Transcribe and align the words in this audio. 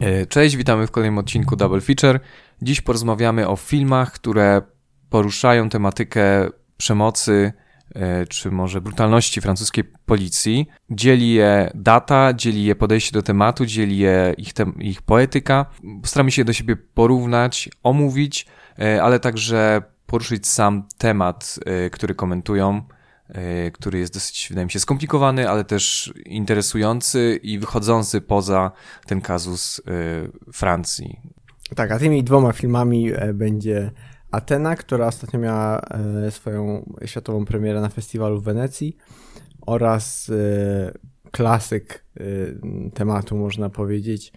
E, 0.00 0.26
cześć, 0.26 0.56
witamy 0.56 0.86
w 0.86 0.90
kolejnym 0.90 1.18
odcinku 1.18 1.56
Double 1.56 1.80
Feature. 1.80 2.20
Dziś 2.62 2.80
porozmawiamy 2.80 3.48
o 3.48 3.56
filmach, 3.56 4.12
które 4.12 4.62
poruszają 5.10 5.68
tematykę 5.68 6.48
przemocy 6.76 7.52
e, 7.94 8.26
czy 8.26 8.50
może 8.50 8.80
brutalności 8.80 9.40
francuskiej 9.40 9.84
policji. 10.06 10.66
Dzieli 10.90 11.32
je 11.32 11.70
data, 11.74 12.34
dzieli 12.34 12.64
je 12.64 12.74
podejście 12.74 13.12
do 13.12 13.22
tematu, 13.22 13.66
dzieli 13.66 13.98
je 13.98 14.34
ich, 14.38 14.52
te, 14.52 14.72
ich 14.78 15.02
poetyka. 15.02 15.66
Postaramy 16.02 16.30
się 16.30 16.44
do 16.44 16.52
siebie 16.52 16.76
porównać, 16.76 17.68
omówić, 17.82 18.46
e, 18.78 19.02
ale 19.02 19.20
także 19.20 19.82
poruszyć 20.06 20.46
sam 20.46 20.88
temat, 20.98 21.58
który 21.92 22.14
komentują 22.14 22.82
który 23.72 23.98
jest 23.98 24.14
dosyć, 24.14 24.46
wydaje 24.48 24.64
mi 24.64 24.70
się, 24.70 24.80
skomplikowany, 24.80 25.48
ale 25.48 25.64
też 25.64 26.12
interesujący 26.26 27.40
i 27.42 27.58
wychodzący 27.58 28.20
poza 28.20 28.72
ten 29.06 29.20
kazus 29.20 29.80
Francji. 30.52 31.20
Tak, 31.74 31.92
a 31.92 31.98
tymi 31.98 32.24
dwoma 32.24 32.52
filmami 32.52 33.12
e, 33.12 33.34
będzie 33.34 33.90
Atena, 34.30 34.76
która 34.76 35.06
ostatnio 35.06 35.40
miała 35.40 35.80
e, 35.80 36.30
swoją 36.30 36.92
światową 37.04 37.44
premierę 37.44 37.80
na 37.80 37.88
festiwalu 37.88 38.40
w 38.40 38.44
Wenecji 38.44 38.96
oraz 39.66 40.30
e, 40.30 40.92
klasyk 41.30 42.04
tematu, 42.94 43.36
można 43.36 43.70
powiedzieć, 43.70 44.32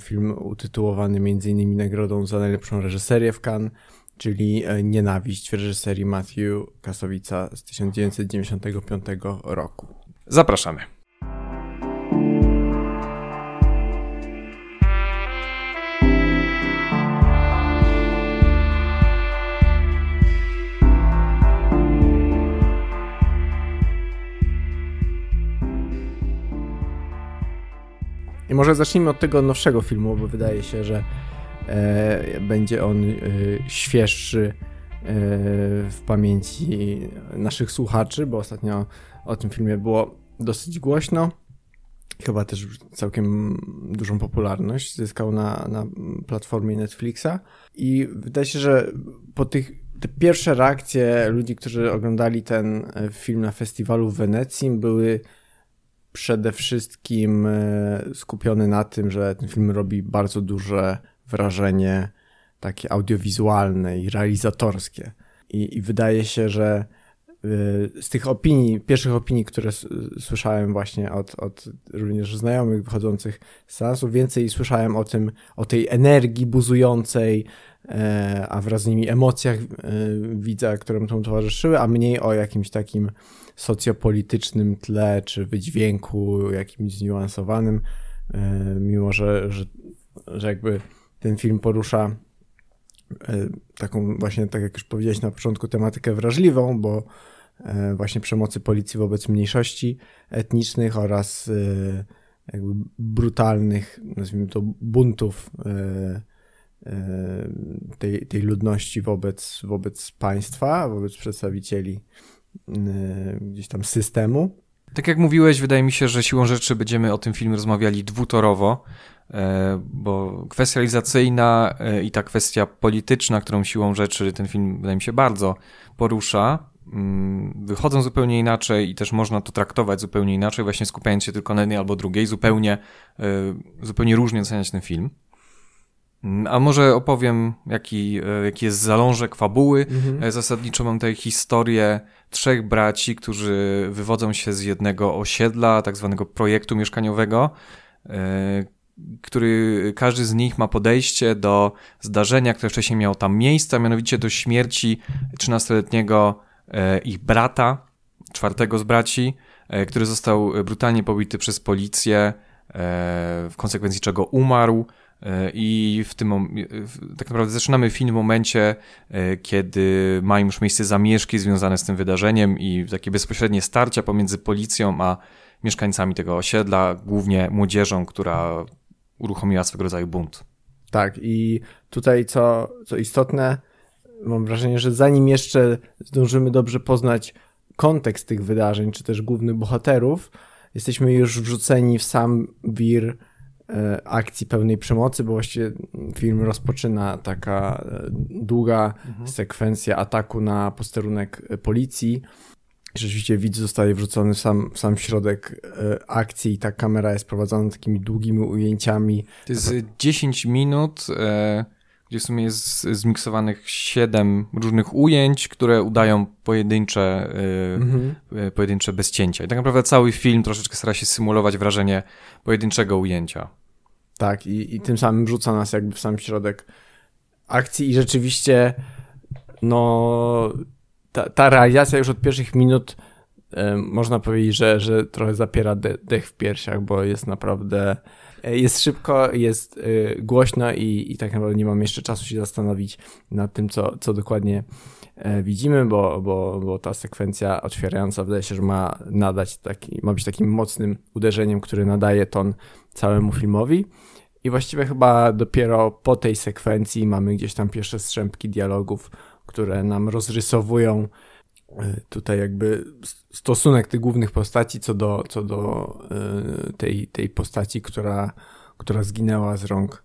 film 0.00 0.34
utytułowany 0.38 1.18
m.in. 1.18 1.76
nagrodą 1.76 2.26
za 2.26 2.38
najlepszą 2.38 2.80
reżyserię 2.80 3.32
w 3.32 3.40
Cannes, 3.40 3.72
czyli 4.18 4.64
Nienawiść 4.82 5.50
w 5.50 5.52
reżyserii 5.52 6.04
Matthew 6.04 6.66
Kasowica 6.80 7.48
z 7.56 7.64
1995 7.64 9.04
roku. 9.44 9.86
Zapraszamy. 10.26 10.80
I 28.50 28.54
może 28.54 28.74
zacznijmy 28.74 29.10
od 29.10 29.18
tego 29.18 29.42
nowszego 29.42 29.82
filmu, 29.82 30.16
bo 30.16 30.26
wydaje 30.26 30.62
się, 30.62 30.84
że 30.84 30.96
e, 30.96 31.27
będzie 32.40 32.84
on 32.84 33.04
e, 33.04 33.14
świeższy 33.68 34.46
e, 34.46 34.54
w 35.90 36.02
pamięci 36.06 37.00
naszych 37.32 37.72
słuchaczy, 37.72 38.26
bo 38.26 38.38
ostatnio 38.38 38.86
o 39.24 39.36
tym 39.36 39.50
filmie 39.50 39.78
było 39.78 40.14
dosyć 40.40 40.78
głośno. 40.78 41.32
Chyba 42.22 42.44
też 42.44 42.66
całkiem 42.92 43.56
dużą 43.90 44.18
popularność 44.18 44.96
zyskał 44.96 45.32
na, 45.32 45.68
na 45.70 45.86
platformie 46.26 46.76
Netflixa. 46.76 47.38
I 47.74 48.08
wydaje 48.12 48.46
się, 48.46 48.58
że 48.58 48.92
po 49.34 49.44
tych 49.44 49.72
te 50.00 50.08
pierwsze 50.08 50.54
reakcje 50.54 51.28
ludzi, 51.30 51.56
którzy 51.56 51.92
oglądali 51.92 52.42
ten 52.42 52.84
e, 52.94 53.08
film 53.12 53.40
na 53.40 53.52
festiwalu 53.52 54.10
w 54.10 54.16
Wenecji, 54.16 54.70
były 54.70 55.20
przede 56.12 56.52
wszystkim 56.52 57.46
e, 57.46 58.04
skupiony 58.14 58.68
na 58.68 58.84
tym, 58.84 59.10
że 59.10 59.34
ten 59.34 59.48
film 59.48 59.70
robi 59.70 60.02
bardzo 60.02 60.40
duże 60.40 60.98
wrażenie 61.30 62.08
takie 62.60 62.92
audiowizualne 62.92 63.98
i 63.98 64.10
realizatorskie. 64.10 65.12
I, 65.50 65.76
i 65.76 65.82
wydaje 65.82 66.24
się, 66.24 66.48
że 66.48 66.66
e, 66.66 66.84
z 68.02 68.08
tych 68.08 68.28
opinii, 68.28 68.80
pierwszych 68.80 69.12
opinii, 69.12 69.44
które 69.44 69.70
słyszałem 70.20 70.72
właśnie 70.72 71.12
od, 71.12 71.34
od 71.38 71.64
również 71.92 72.36
znajomych 72.36 72.82
wychodzących 72.82 73.40
z 73.66 73.76
seansu, 73.76 74.08
więcej 74.08 74.48
słyszałem 74.48 74.96
o 74.96 75.04
tym, 75.04 75.32
o 75.56 75.64
tej 75.64 75.88
energii 75.88 76.46
buzującej, 76.46 77.46
e, 77.88 78.46
a 78.48 78.60
wraz 78.60 78.82
z 78.82 78.86
nimi 78.86 79.08
emocjach 79.08 79.58
widza, 80.34 80.78
które 80.78 81.00
mu 81.00 81.06
towarzyszyły, 81.06 81.80
a 81.80 81.88
mniej 81.88 82.20
o 82.20 82.32
jakimś 82.32 82.70
takim 82.70 83.10
socjopolitycznym 83.56 84.76
tle 84.76 85.22
czy 85.22 85.46
wydźwięku 85.46 86.52
jakimś 86.52 86.94
zniuansowanym, 86.94 87.80
e, 88.34 88.40
mimo 88.80 89.12
że, 89.12 89.52
że, 89.52 89.64
że 90.26 90.48
jakby 90.48 90.80
ten 91.20 91.36
film 91.36 91.58
porusza 91.58 92.16
e, 93.28 93.48
taką 93.78 94.18
właśnie, 94.18 94.46
tak 94.46 94.62
jak 94.62 94.74
już 94.74 94.84
powiedziałeś 94.84 95.20
na 95.20 95.30
początku, 95.30 95.68
tematykę 95.68 96.14
wrażliwą, 96.14 96.80
bo 96.80 97.02
e, 97.60 97.94
właśnie 97.94 98.20
przemocy 98.20 98.60
policji 98.60 98.98
wobec 98.98 99.28
mniejszości 99.28 99.98
etnicznych 100.30 100.98
oraz 100.98 101.50
jakby 102.52 102.74
brutalnych, 102.98 104.00
nazwijmy 104.16 104.46
to, 104.46 104.62
buntów 104.80 105.50
tej, 107.98 108.26
tej 108.26 108.42
ludności 108.42 109.02
wobec, 109.02 109.60
wobec 109.64 110.10
państwa, 110.10 110.88
wobec 110.88 111.16
przedstawicieli 111.16 112.00
gdzieś 113.40 113.68
tam 113.68 113.84
systemu. 113.84 114.56
Tak 114.94 115.08
jak 115.08 115.18
mówiłeś, 115.18 115.60
wydaje 115.60 115.82
mi 115.82 115.92
się, 115.92 116.08
że 116.08 116.22
siłą 116.22 116.46
rzeczy 116.46 116.76
będziemy 116.76 117.12
o 117.12 117.18
tym 117.18 117.34
filmie 117.34 117.56
rozmawiali 117.56 118.04
dwutorowo, 118.04 118.84
e, 118.84 119.17
bo 119.78 120.44
kwestia 120.48 120.80
realizacyjna 120.80 121.74
e, 121.78 122.02
i 122.02 122.10
ta 122.10 122.22
kwestia 122.22 122.66
polityczna, 122.66 123.40
którą 123.40 123.64
siłą 123.64 123.94
rzeczy 123.94 124.32
ten 124.32 124.48
film, 124.48 124.76
wydaje 124.76 124.96
mi 124.96 125.02
się, 125.02 125.12
bardzo 125.12 125.54
porusza, 125.96 126.58
mm, 126.92 127.66
wychodzą 127.66 128.02
zupełnie 128.02 128.38
inaczej 128.38 128.90
i 128.90 128.94
też 128.94 129.12
można 129.12 129.40
to 129.40 129.52
traktować 129.52 130.00
zupełnie 130.00 130.34
inaczej, 130.34 130.62
właśnie 130.62 130.86
skupiając 130.86 131.24
się 131.24 131.32
tylko 131.32 131.54
na 131.54 131.62
jednej 131.62 131.78
albo 131.78 131.96
drugiej, 131.96 132.26
zupełnie, 132.26 132.78
e, 133.18 133.24
zupełnie 133.82 134.16
różnie 134.16 134.40
oceniać 134.40 134.70
ten 134.70 134.80
film. 134.80 135.10
Mm, 136.24 136.46
a 136.46 136.60
może 136.60 136.94
opowiem, 136.94 137.54
jaki, 137.66 138.20
e, 138.24 138.44
jaki 138.44 138.64
jest 138.64 138.78
zalążek 138.78 139.34
fabuły. 139.34 139.86
Mhm. 139.90 140.22
E, 140.22 140.32
zasadniczo 140.32 140.84
mam 140.84 140.96
tutaj 140.96 141.14
historię 141.14 142.00
trzech 142.30 142.68
braci, 142.68 143.16
którzy 143.16 143.88
wywodzą 143.90 144.32
się 144.32 144.52
z 144.52 144.62
jednego 144.62 145.16
osiedla, 145.16 145.82
tak 145.82 145.96
zwanego 145.96 146.26
projektu 146.26 146.76
mieszkaniowego, 146.76 147.50
e, 148.06 148.77
który 149.22 149.92
każdy 149.96 150.24
z 150.24 150.34
nich 150.34 150.58
ma 150.58 150.68
podejście 150.68 151.34
do 151.34 151.72
zdarzenia, 152.00 152.54
które 152.54 152.70
wcześniej 152.70 152.96
miało 152.96 153.14
tam 153.14 153.36
miejsce, 153.36 153.76
a 153.76 153.80
mianowicie 153.80 154.18
do 154.18 154.28
śmierci 154.28 154.98
13-letniego 155.40 156.34
ich 157.04 157.18
brata, 157.18 157.86
czwartego 158.32 158.78
z 158.78 158.82
braci, 158.82 159.36
który 159.88 160.06
został 160.06 160.52
brutalnie 160.64 161.02
pobity 161.02 161.38
przez 161.38 161.60
policję, 161.60 162.32
w 163.50 163.54
konsekwencji 163.56 164.00
czego 164.00 164.24
umarł. 164.24 164.86
E, 165.22 165.50
I 165.54 166.04
w 166.08 166.14
tym, 166.14 166.54
tak 167.18 167.30
naprawdę 167.30 167.52
zaczynamy 167.52 167.90
film 167.90 168.10
w 168.10 168.12
momencie, 168.12 168.76
e, 169.10 169.36
kiedy 169.36 170.20
mają 170.22 170.46
już 170.46 170.60
miejsce 170.60 170.84
zamieszki 170.84 171.38
związane 171.38 171.78
z 171.78 171.84
tym 171.84 171.96
wydarzeniem 171.96 172.58
i 172.58 172.86
takie 172.90 173.10
bezpośrednie 173.10 173.62
starcia 173.62 174.02
pomiędzy 174.02 174.38
policją 174.38 175.00
a 175.00 175.16
mieszkańcami 175.64 176.14
tego 176.14 176.36
osiedla, 176.36 176.94
głównie 176.94 177.48
młodzieżą, 177.50 178.06
która 178.06 178.64
uruchomiła 179.18 179.64
swego 179.64 179.84
rodzaju 179.84 180.06
bunt. 180.06 180.44
Tak, 180.90 181.18
i 181.22 181.60
tutaj 181.90 182.24
co, 182.24 182.72
co 182.86 182.96
istotne, 182.96 183.58
mam 184.24 184.44
wrażenie, 184.44 184.78
że 184.78 184.92
zanim 184.92 185.28
jeszcze 185.28 185.78
zdążymy 185.98 186.50
dobrze 186.50 186.80
poznać 186.80 187.34
kontekst 187.76 188.28
tych 188.28 188.44
wydarzeń, 188.44 188.92
czy 188.92 189.04
też 189.04 189.22
głównych 189.22 189.56
bohaterów, 189.56 190.30
jesteśmy 190.74 191.12
już 191.12 191.40
wrzuceni 191.40 191.98
w 191.98 192.02
sam 192.02 192.46
wir 192.64 193.16
E, 193.72 194.08
akcji 194.08 194.46
pełnej 194.46 194.78
przemocy, 194.78 195.24
bo 195.24 195.32
właściwie 195.32 195.72
film 196.14 196.42
rozpoczyna 196.42 197.18
taka 197.18 197.84
e, 197.92 198.06
długa 198.30 198.94
mhm. 199.08 199.28
sekwencja 199.28 199.96
ataku 199.96 200.40
na 200.40 200.70
posterunek 200.70 201.42
policji. 201.62 202.22
Rzeczywiście 202.94 203.38
widz 203.38 203.56
zostaje 203.56 203.94
wrzucony 203.94 204.34
w 204.34 204.38
sam, 204.38 204.70
w 204.74 204.78
sam 204.78 204.96
środek 204.96 205.60
akcji 206.08 206.52
i 206.52 206.58
ta 206.58 206.72
kamera 206.72 207.12
jest 207.12 207.24
prowadzona 207.24 207.70
takimi 207.70 208.00
długimi 208.00 208.38
ujęciami. 208.38 209.24
To 209.46 209.52
jest 209.52 209.74
10 209.98 210.44
minut, 210.44 211.06
gdzie 212.10 212.18
w 212.18 212.22
sumie 212.22 212.44
jest 212.44 212.82
zmiksowanych 212.82 213.70
7 213.70 214.46
różnych 214.54 214.94
ujęć, 214.94 215.48
które 215.48 215.82
udają 215.82 216.26
pojedyncze, 216.44 217.32
mhm. 217.74 218.14
pojedyncze 218.54 218.92
bezcięcia. 218.92 219.44
I 219.44 219.48
tak 219.48 219.58
naprawdę 219.58 219.82
cały 219.82 220.12
film 220.12 220.42
troszeczkę 220.42 220.76
stara 220.76 220.94
się 220.94 221.06
symulować 221.06 221.58
wrażenie 221.58 222.02
pojedynczego 222.44 222.98
ujęcia. 222.98 223.48
Tak, 224.18 224.46
i, 224.46 224.76
i 224.76 224.80
tym 224.80 224.98
samym 224.98 225.28
rzuca 225.28 225.52
nas 225.52 225.72
jakby 225.72 225.94
w 225.94 225.98
sam 225.98 226.18
środek 226.18 226.66
akcji 227.48 227.90
i 227.90 227.94
rzeczywiście 227.94 228.74
no 229.62 230.52
ta, 231.12 231.30
ta 231.30 231.50
realizacja 231.50 231.98
już 231.98 232.08
od 232.08 232.20
pierwszych 232.20 232.54
minut 232.54 232.96
e, 233.52 233.76
można 233.76 234.20
powiedzieć, 234.20 234.56
że, 234.56 234.80
że 234.80 235.06
trochę 235.06 235.34
zapiera 235.34 235.74
de, 235.74 235.98
dech 236.02 236.26
w 236.26 236.32
piersiach, 236.32 236.82
bo 236.82 237.02
jest 237.02 237.26
naprawdę 237.26 237.96
e, 238.44 238.58
jest 238.58 238.80
szybko, 238.80 239.32
jest 239.32 239.78
e, 239.78 240.22
głośno 240.22 240.72
i, 240.72 241.06
i 241.08 241.16
tak 241.16 241.32
naprawdę 241.32 241.56
nie 241.56 241.64
mam 241.64 241.82
jeszcze 241.82 242.02
czasu 242.02 242.24
się 242.24 242.40
zastanowić 242.40 242.98
nad 243.30 243.52
tym, 243.52 243.68
co, 243.68 243.98
co 244.00 244.14
dokładnie 244.14 244.64
widzimy, 245.42 245.86
bo, 245.86 246.20
bo, 246.20 246.60
bo 246.60 246.78
ta 246.78 246.94
sekwencja 246.94 247.62
otwierająca 247.62 248.24
wydaje 248.24 248.42
się, 248.42 248.54
że 248.54 248.62
ma 248.62 248.98
nadać 249.10 249.58
taki, 249.58 250.00
ma 250.02 250.14
być 250.14 250.24
takim 250.24 250.50
mocnym 250.50 250.98
uderzeniem, 251.14 251.60
który 251.60 251.86
nadaje 251.86 252.26
ton 252.26 252.54
całemu 252.94 253.32
filmowi. 253.32 253.86
I 254.44 254.50
właściwie 254.50 254.86
chyba 254.86 255.32
dopiero 255.32 255.90
po 255.90 256.16
tej 256.16 256.36
sekwencji 256.36 257.06
mamy 257.06 257.34
gdzieś 257.34 257.54
tam 257.54 257.68
pierwsze 257.68 257.98
strzępki 257.98 258.48
dialogów, 258.48 259.10
które 259.58 259.84
nam 259.84 260.08
rozrysowują 260.08 261.08
e, 261.78 262.00
tutaj 262.08 262.38
jakby 262.38 262.84
stosunek 263.32 263.86
tych 263.86 264.00
głównych 264.00 264.30
postaci 264.30 264.80
co 264.80 264.94
do, 264.94 265.24
co 265.28 265.42
do 265.42 265.92
e, 266.68 266.72
tej, 266.72 267.06
tej 267.06 267.28
postaci, 267.28 267.82
która, 267.82 268.32
która 268.76 269.02
zginęła 269.02 269.56
z 269.56 269.64
rąk, 269.64 270.04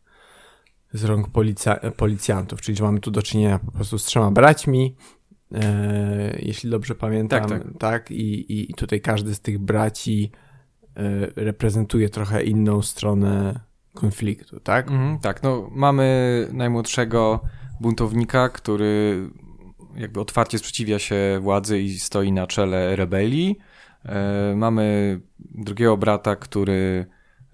z 0.93 1.03
rąk 1.03 1.29
policja, 1.29 1.75
policjantów. 1.97 2.61
Czyli 2.61 2.81
mamy 2.81 2.99
tu 2.99 3.11
do 3.11 3.21
czynienia 3.21 3.59
po 3.59 3.71
prostu 3.71 3.97
z 3.97 4.05
trzema 4.05 4.31
braćmi, 4.31 4.95
e, 5.51 6.39
jeśli 6.39 6.69
dobrze 6.69 6.95
pamiętam. 6.95 7.49
Tak, 7.49 7.63
tak. 7.63 7.77
tak? 7.79 8.11
I, 8.11 8.61
I 8.69 8.73
tutaj 8.73 9.01
każdy 9.01 9.35
z 9.35 9.41
tych 9.41 9.59
braci 9.59 10.31
reprezentuje 11.35 12.09
trochę 12.09 12.43
inną 12.43 12.81
stronę 12.81 13.59
konfliktu, 13.93 14.59
tak? 14.59 14.87
Mhm, 14.87 15.19
tak, 15.19 15.43
no 15.43 15.69
mamy 15.71 16.47
najmłodszego 16.53 17.39
buntownika, 17.81 18.49
który 18.49 19.29
jakby 19.95 20.19
otwarcie 20.19 20.57
sprzeciwia 20.57 20.99
się 20.99 21.39
władzy 21.41 21.79
i 21.79 21.99
stoi 21.99 22.31
na 22.31 22.47
czele 22.47 22.95
rebelii. 22.95 23.57
E, 24.05 24.53
mamy 24.55 25.19
drugiego 25.39 25.97
brata, 25.97 26.35
który 26.35 27.05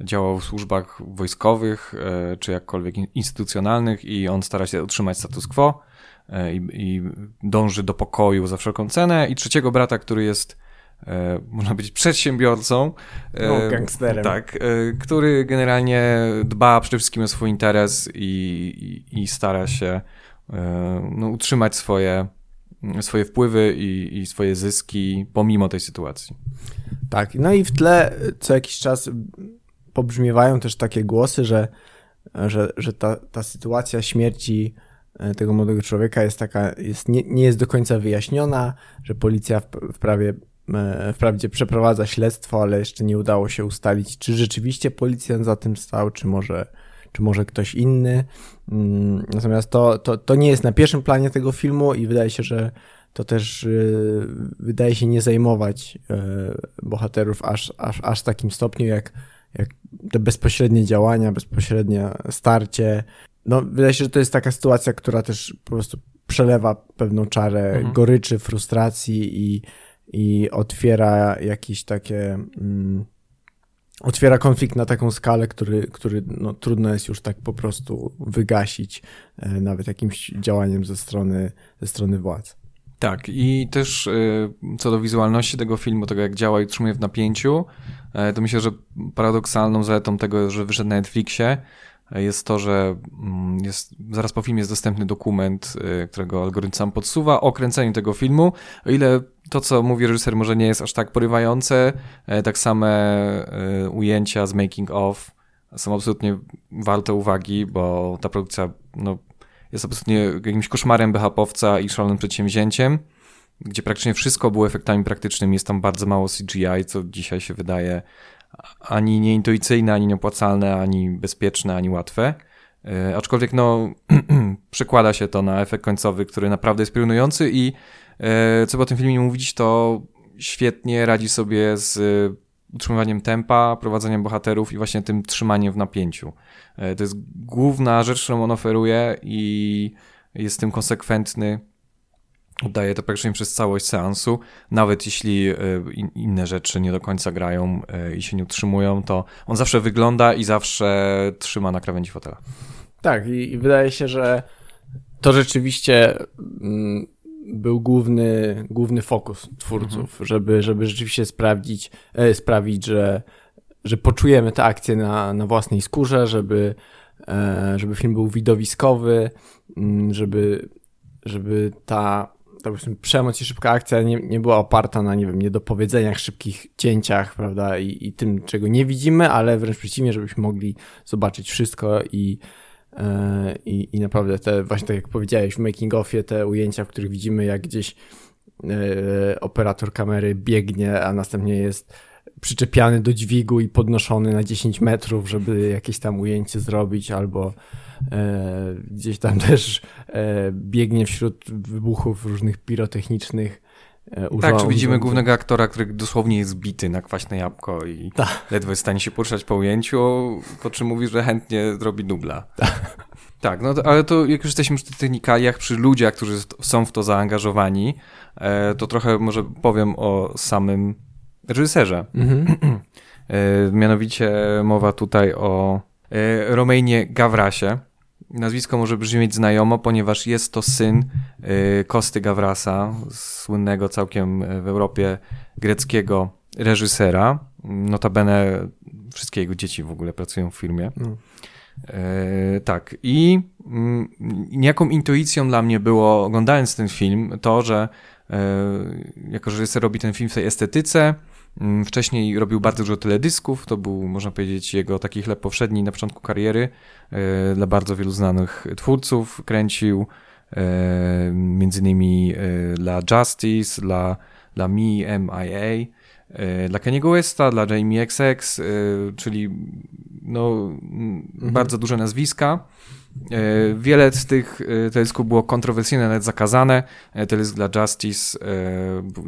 działał 0.03 0.39
w 0.39 0.43
służbach 0.43 1.01
wojskowych 1.07 1.93
e, 1.93 2.37
czy 2.37 2.51
jakkolwiek 2.51 2.95
instytucjonalnych 3.15 4.05
i 4.05 4.27
on 4.27 4.43
stara 4.43 4.67
się 4.67 4.83
utrzymać 4.83 5.17
status 5.17 5.47
quo 5.47 5.81
e, 6.29 6.53
i, 6.53 6.67
i 6.73 7.01
dąży 7.43 7.83
do 7.83 7.93
pokoju 7.93 8.47
za 8.47 8.57
wszelką 8.57 8.89
cenę. 8.89 9.27
I 9.27 9.35
trzeciego 9.35 9.71
brata, 9.71 9.97
który 9.97 10.23
jest 10.23 10.57
można 11.49 11.71
powiedzieć, 11.71 11.91
przedsiębiorcą. 11.91 12.93
No, 13.33 13.69
gangsterem. 13.71 14.23
Tak, 14.23 14.57
który 14.99 15.45
generalnie 15.45 16.17
dba 16.45 16.81
przede 16.81 16.97
wszystkim 16.97 17.23
o 17.23 17.27
swój 17.27 17.49
interes 17.49 18.09
i, 18.13 19.03
i, 19.11 19.21
i 19.21 19.27
stara 19.27 19.67
się 19.67 20.01
no, 21.11 21.27
utrzymać 21.27 21.75
swoje, 21.75 22.27
swoje 23.01 23.25
wpływy 23.25 23.75
i, 23.77 24.17
i 24.17 24.25
swoje 24.25 24.55
zyski 24.55 25.25
pomimo 25.33 25.69
tej 25.69 25.79
sytuacji. 25.79 26.35
Tak, 27.09 27.35
no 27.35 27.53
i 27.53 27.63
w 27.63 27.71
tle 27.71 28.15
co 28.39 28.53
jakiś 28.53 28.79
czas 28.79 29.09
pobrzmiewają 29.93 30.59
też 30.59 30.75
takie 30.75 31.03
głosy, 31.03 31.45
że, 31.45 31.67
że, 32.47 32.73
że 32.77 32.93
ta, 32.93 33.15
ta 33.15 33.43
sytuacja 33.43 34.01
śmierci 34.01 34.75
tego 35.37 35.53
młodego 35.53 35.81
człowieka 35.81 36.23
jest 36.23 36.39
taka, 36.39 36.73
jest, 36.77 37.09
nie, 37.09 37.23
nie 37.23 37.43
jest 37.43 37.57
do 37.57 37.67
końca 37.67 37.99
wyjaśniona, 37.99 38.73
że 39.03 39.15
policja 39.15 39.61
wprawie 39.93 40.33
E, 40.73 41.13
wprawdzie 41.13 41.49
przeprowadza 41.49 42.05
śledztwo, 42.05 42.61
ale 42.61 42.79
jeszcze 42.79 43.03
nie 43.03 43.17
udało 43.17 43.49
się 43.49 43.65
ustalić, 43.65 44.17
czy 44.17 44.33
rzeczywiście 44.33 44.91
policjant 44.91 45.45
za 45.45 45.55
tym 45.55 45.77
stał, 45.77 46.11
czy 46.11 46.27
może, 46.27 46.65
czy 47.11 47.21
może 47.21 47.45
ktoś 47.45 47.75
inny. 47.75 48.23
Mm, 48.71 49.25
natomiast 49.33 49.69
to, 49.69 49.97
to, 49.97 50.17
to 50.17 50.35
nie 50.35 50.49
jest 50.49 50.63
na 50.63 50.71
pierwszym 50.71 51.03
planie 51.03 51.29
tego 51.29 51.51
filmu 51.51 51.93
i 51.93 52.07
wydaje 52.07 52.29
się, 52.29 52.43
że 52.43 52.71
to 53.13 53.23
też 53.23 53.63
e, 53.63 53.69
wydaje 54.59 54.95
się 54.95 55.05
nie 55.05 55.21
zajmować 55.21 55.97
e, 56.09 56.17
bohaterów 56.83 57.43
aż, 57.43 57.73
aż, 57.77 57.99
aż 58.03 58.21
takim 58.21 58.51
stopniu, 58.51 58.85
jak, 58.85 59.13
jak 59.57 59.69
te 60.11 60.19
bezpośrednie 60.19 60.85
działania, 60.85 61.31
bezpośrednie 61.31 62.09
starcie. 62.29 63.03
No, 63.45 63.61
wydaje 63.61 63.93
się, 63.93 64.03
że 64.03 64.09
to 64.09 64.19
jest 64.19 64.33
taka 64.33 64.51
sytuacja, 64.51 64.93
która 64.93 65.21
też 65.21 65.55
po 65.63 65.71
prostu 65.71 65.97
przelewa 66.27 66.75
pewną 66.75 67.25
czarę 67.25 67.73
mhm. 67.73 67.93
goryczy, 67.93 68.39
frustracji 68.39 69.41
i 69.41 69.61
i 70.13 70.49
otwiera 70.51 71.39
jakieś 71.41 71.83
takie. 71.83 72.33
Mm, 72.57 73.05
otwiera 73.99 74.37
konflikt 74.37 74.75
na 74.75 74.85
taką 74.85 75.11
skalę, 75.11 75.47
który, 75.47 75.87
który 75.87 76.23
no, 76.27 76.53
trudno 76.53 76.93
jest 76.93 77.07
już 77.07 77.21
tak 77.21 77.37
po 77.41 77.53
prostu 77.53 78.11
wygasić, 78.19 79.01
e, 79.37 79.49
nawet 79.49 79.87
jakimś 79.87 80.31
działaniem 80.39 80.85
ze 80.85 80.97
strony, 80.97 81.51
ze 81.81 81.87
strony 81.87 82.19
władz. 82.19 82.59
Tak, 82.99 83.29
i 83.29 83.67
też 83.71 84.07
y, 84.07 84.53
co 84.79 84.91
do 84.91 84.99
wizualności 84.99 85.57
tego 85.57 85.77
filmu, 85.77 86.05
tego 86.05 86.21
jak 86.21 86.35
działa 86.35 86.61
i 86.61 86.63
utrzymuje 86.63 86.93
w 86.93 86.99
napięciu, 86.99 87.65
e, 88.13 88.33
to 88.33 88.41
myślę, 88.41 88.59
że 88.59 88.71
paradoksalną 89.15 89.83
zaletą 89.83 90.17
tego, 90.17 90.51
że 90.51 90.65
wyszedł 90.65 90.89
na 90.89 90.95
Netflixie, 90.95 91.57
jest 92.11 92.45
to, 92.45 92.59
że 92.59 92.95
mm, 93.21 93.57
jest, 93.63 93.95
zaraz 94.11 94.33
po 94.33 94.41
filmie 94.41 94.59
jest 94.59 94.71
dostępny 94.71 95.05
dokument, 95.05 95.73
y, 96.03 96.07
którego 96.07 96.43
algorytm 96.43 96.73
sam 96.73 96.91
podsuwa 96.91 97.41
o 97.41 97.51
kręceniu 97.51 97.93
tego 97.93 98.13
filmu. 98.13 98.53
O 98.85 98.89
ile 98.89 99.21
to, 99.49 99.61
co 99.61 99.83
mówi 99.83 100.07
reżyser, 100.07 100.35
może 100.35 100.55
nie 100.55 100.67
jest 100.67 100.81
aż 100.81 100.93
tak 100.93 101.11
porywające, 101.11 101.93
e, 102.27 102.43
tak 102.43 102.57
same 102.57 102.87
e, 102.87 103.89
ujęcia 103.89 104.45
z 104.45 104.53
making 104.53 104.91
of 104.91 105.31
są 105.77 105.95
absolutnie 105.95 106.37
warte 106.71 107.13
uwagi, 107.13 107.65
bo 107.65 108.17
ta 108.21 108.29
produkcja 108.29 108.69
no, 108.95 109.17
jest 109.71 109.85
absolutnie 109.85 110.15
jakimś 110.45 110.67
koszmarem 110.67 111.13
BHP-owca 111.13 111.79
i 111.79 111.89
szalonym 111.89 112.17
przedsięwzięciem, 112.17 112.99
gdzie 113.61 113.83
praktycznie 113.83 114.13
wszystko 114.13 114.51
było 114.51 114.67
efektami 114.67 115.03
praktycznymi, 115.03 115.55
jest 115.55 115.67
tam 115.67 115.81
bardzo 115.81 116.05
mało 116.05 116.27
CGI, 116.27 116.85
co 116.87 117.03
dzisiaj 117.03 117.41
się 117.41 117.53
wydaje 117.53 118.01
ani 118.79 119.19
nieintuicyjne, 119.19 119.93
ani 119.93 120.07
nieopłacalne, 120.07 120.75
ani 120.75 121.09
bezpieczne, 121.09 121.75
ani 121.75 121.89
łatwe. 121.89 122.33
E, 122.85 123.17
aczkolwiek 123.17 123.53
no, 123.53 123.89
przekłada 124.71 125.13
się 125.13 125.27
to 125.27 125.41
na 125.41 125.61
efekt 125.61 125.83
końcowy, 125.83 126.25
który 126.25 126.49
naprawdę 126.49 126.81
jest 126.81 126.93
piorunujący 126.93 127.49
i 127.53 127.73
e, 128.19 128.67
co 128.67 128.77
po 128.77 128.85
tym 128.85 128.97
filmie 128.97 129.19
mówić, 129.19 129.53
to 129.53 130.01
świetnie 130.37 131.05
radzi 131.05 131.29
sobie 131.29 131.77
z 131.77 131.97
e, 131.97 132.35
utrzymywaniem 132.73 133.21
tempa, 133.21 133.77
prowadzeniem 133.81 134.23
bohaterów 134.23 134.73
i 134.73 134.77
właśnie 134.77 135.01
tym 135.01 135.23
trzymaniem 135.23 135.73
w 135.73 135.77
napięciu. 135.77 136.33
To 136.97 137.03
jest 137.03 137.15
główna 137.45 138.03
rzecz, 138.03 138.23
którą 138.23 138.43
on 138.43 138.51
oferuje 138.51 139.17
i 139.21 139.93
jest 140.35 140.59
tym 140.59 140.71
konsekwentny 140.71 141.59
Oddaje 142.65 142.95
to 142.95 143.03
praktycznie 143.03 143.31
przez 143.31 143.53
całość 143.53 143.85
seansu. 143.85 144.39
Nawet 144.71 145.05
jeśli 145.05 145.49
e, 145.49 145.55
inne 146.15 146.47
rzeczy 146.47 146.81
nie 146.81 146.91
do 146.91 146.99
końca 146.99 147.31
grają 147.31 147.81
e, 147.87 148.15
i 148.15 148.21
się 148.21 148.37
nie 148.37 148.43
utrzymują, 148.43 149.03
to 149.03 149.25
on 149.45 149.55
zawsze 149.55 149.79
wygląda 149.79 150.33
i 150.33 150.43
zawsze 150.43 151.31
trzyma 151.39 151.71
na 151.71 151.79
krawędzi 151.79 152.11
fotela. 152.11 152.37
Tak, 153.01 153.27
i, 153.27 153.51
i 153.53 153.57
wydaje 153.57 153.91
się, 153.91 154.07
że 154.07 154.43
to 155.21 155.33
rzeczywiście 155.33 156.17
mm, 156.61 157.07
był 157.53 157.81
główny, 157.81 158.55
główny 158.69 159.01
fokus 159.01 159.49
twórców, 159.57 160.01
mhm. 160.01 160.25
żeby, 160.25 160.63
żeby 160.63 160.87
rzeczywiście 160.87 161.25
sprawdzić, 161.25 161.91
e, 162.13 162.33
sprawić, 162.33 162.85
że, 162.85 163.21
że 163.83 163.97
poczujemy 163.97 164.51
tę 164.51 164.63
akcję 164.63 164.95
na, 164.95 165.33
na 165.33 165.47
własnej 165.47 165.81
skórze, 165.81 166.27
żeby, 166.27 166.75
e, 167.27 167.73
żeby 167.77 167.95
film 167.95 168.13
był 168.13 168.27
widowiskowy, 168.27 169.29
mm, 169.77 170.13
żeby, 170.13 170.69
żeby 171.25 171.71
ta 171.85 172.33
powiedzmy, 172.63 172.95
przemoc 172.95 173.41
i 173.41 173.45
szybka 173.45 173.71
akcja 173.71 174.01
nie, 174.01 174.15
nie 174.15 174.39
była 174.39 174.57
oparta 174.57 175.01
na, 175.01 175.15
nie 175.15 175.25
wiem, 175.25 175.41
niedopowiedzeniach, 175.41 176.19
szybkich 176.19 176.67
cięciach, 176.77 177.35
prawda, 177.35 177.77
i, 177.77 178.07
i 178.07 178.13
tym, 178.13 178.43
czego 178.43 178.67
nie 178.67 178.85
widzimy, 178.85 179.29
ale 179.29 179.57
wręcz 179.57 179.77
przeciwnie, 179.77 180.13
żebyśmy 180.13 180.43
mogli 180.43 180.75
zobaczyć 181.05 181.51
wszystko 181.51 182.01
i, 182.11 182.39
e, 182.93 183.55
i, 183.65 183.89
i 183.93 183.99
naprawdę 183.99 184.39
te, 184.39 184.63
właśnie 184.63 184.87
tak 184.87 184.95
jak 184.95 185.07
powiedziałeś, 185.07 185.55
w 185.55 185.59
making 185.59 185.93
offie 185.93 186.23
te 186.23 186.47
ujęcia, 186.47 186.85
w 186.85 186.87
których 186.87 187.09
widzimy, 187.09 187.45
jak 187.45 187.61
gdzieś 187.61 187.95
e, 188.63 189.39
operator 189.39 189.93
kamery 189.93 190.35
biegnie, 190.35 191.01
a 191.01 191.13
następnie 191.13 191.57
jest 191.57 191.93
przyczepiany 192.41 193.01
do 193.01 193.13
dźwigu 193.13 193.59
i 193.59 193.69
podnoszony 193.69 194.33
na 194.33 194.43
10 194.43 194.81
metrów, 194.81 195.29
żeby 195.29 195.69
jakieś 195.69 195.99
tam 195.99 196.19
ujęcie 196.19 196.59
zrobić, 196.59 197.11
albo 197.11 197.53
e, 198.11 198.75
gdzieś 198.91 199.19
tam 199.19 199.39
też 199.49 199.81
e, 200.07 200.51
biegnie 200.51 201.05
wśród 201.05 201.45
wybuchów 201.51 202.25
różnych 202.25 202.57
pirotechnicznych. 202.57 203.61
E, 204.11 204.39
tak, 204.41 204.57
czy 204.57 204.67
widzimy 204.67 204.99
głównego 204.99 205.33
aktora, 205.33 205.67
który 205.67 205.85
dosłownie 205.85 206.37
jest 206.37 206.55
bity 206.55 206.89
na 206.89 207.01
kwaśne 207.01 207.37
jabłko 207.37 207.85
i 207.85 208.11
Ta. 208.15 208.27
ledwo 208.51 208.71
jest 208.71 208.81
w 208.81 208.85
stanie 208.85 208.99
się 208.99 209.11
poruszać 209.11 209.43
po 209.43 209.55
ujęciu, 209.55 209.99
po 210.63 210.69
czym 210.69 210.87
mówi, 210.87 211.07
że 211.07 211.23
chętnie 211.23 211.73
zrobi 211.79 212.05
dubla. 212.05 212.47
Ta. 212.55 212.67
Tak, 213.41 213.61
no 213.61 213.73
to, 213.73 213.85
ale 213.85 214.03
to 214.03 214.25
jak 214.25 214.39
już 214.39 214.45
jesteśmy 214.45 214.75
przy 214.75 214.85
tych 214.85 214.97
technikaliach, 214.97 215.57
przy 215.57 215.75
ludziach, 215.75 216.13
którzy 216.13 216.37
są 216.61 216.85
w 216.85 216.91
to 216.91 217.03
zaangażowani, 217.03 217.95
e, 218.35 218.75
to 218.75 218.87
trochę 218.87 219.17
może 219.17 219.43
powiem 219.43 219.93
o 219.97 220.33
samym 220.37 220.95
reżyserze. 221.49 222.05
Mhm. 222.15 222.45
E, 223.29 223.71
mianowicie 223.71 224.31
mowa 224.63 224.93
tutaj 224.93 225.33
o 225.33 225.81
e, 226.11 226.55
Romejnie 226.55 227.07
Gawrasie. 227.07 227.77
Nazwisko 228.29 228.77
może 228.77 228.97
brzmieć 228.97 229.35
znajomo, 229.35 229.79
ponieważ 229.79 230.27
jest 230.27 230.53
to 230.53 230.61
syn 230.61 231.05
e, 231.41 231.83
Kosty 231.83 232.21
Gawrasa, 232.21 232.93
słynnego 233.11 233.89
całkiem 233.89 234.39
w 234.63 234.67
Europie 234.67 235.17
greckiego 235.57 236.29
reżysera. 236.57 237.39
Notabene 237.63 238.67
wszystkie 239.13 239.41
jego 239.41 239.55
dzieci 239.55 239.83
w 239.83 239.91
ogóle 239.91 240.13
pracują 240.13 240.51
w 240.51 240.55
firmie. 240.55 240.91
No. 240.97 241.17
E, 241.87 242.61
tak. 242.61 242.95
I 243.03 243.41
mm, 243.65 244.09
niejaką 244.51 244.89
intuicją 244.89 245.47
dla 245.47 245.61
mnie 245.61 245.79
było, 245.79 246.25
oglądając 246.25 246.75
ten 246.75 246.87
film, 246.87 247.39
to, 247.41 247.61
że 247.61 247.89
e, 248.29 248.37
jako 249.29 249.49
reżyser 249.49 249.83
robi 249.83 249.99
ten 249.99 250.13
film 250.13 250.29
w 250.29 250.33
tej 250.33 250.45
estetyce, 250.45 250.99
Mm, 250.99 251.15
wcześniej 251.85 252.39
robił 252.39 252.59
bardzo 252.59 252.83
dużo 252.83 252.97
teledysków, 252.97 253.65
to 253.65 253.77
był, 253.77 254.07
można 254.07 254.31
powiedzieć, 254.31 254.73
jego 254.73 254.99
taki 254.99 255.21
chleb 255.21 255.39
powszedni 255.39 255.83
na 255.83 255.91
początku 255.91 256.21
kariery. 256.21 256.69
E, 257.11 257.55
dla 257.55 257.67
bardzo 257.67 257.95
wielu 257.95 258.11
znanych 258.11 258.67
twórców 258.77 259.41
kręcił, 259.45 260.07
e, 260.51 261.31
między 261.33 261.79
innymi 261.79 262.33
e, 262.37 262.73
dla 262.73 262.99
Justice, 263.11 263.81
dla, 263.81 264.17
dla 264.55 264.67
Me, 264.67 265.19
MIA, 265.19 265.85
dla 266.69 266.79
Keniego 266.79 267.11
Westa, 267.11 267.51
dla 267.51 267.65
Jamie 267.69 268.01
XX, 268.01 268.61
czyli 269.15 269.49
no, 270.21 270.71
mhm. 270.81 271.53
bardzo 271.53 271.77
duże 271.77 271.97
nazwiska. 271.97 272.59
E, 273.31 273.73
wiele 273.75 274.11
z 274.11 274.25
tych 274.25 274.61
e, 274.61 274.65
teledysków 274.89 275.27
było 275.27 275.43
kontrowersyjne, 275.43 276.07
nawet 276.07 276.23
zakazane. 276.23 276.83
E, 277.13 277.27
teledysk 277.27 277.55
dla 277.55 277.69
Justice 277.75 278.39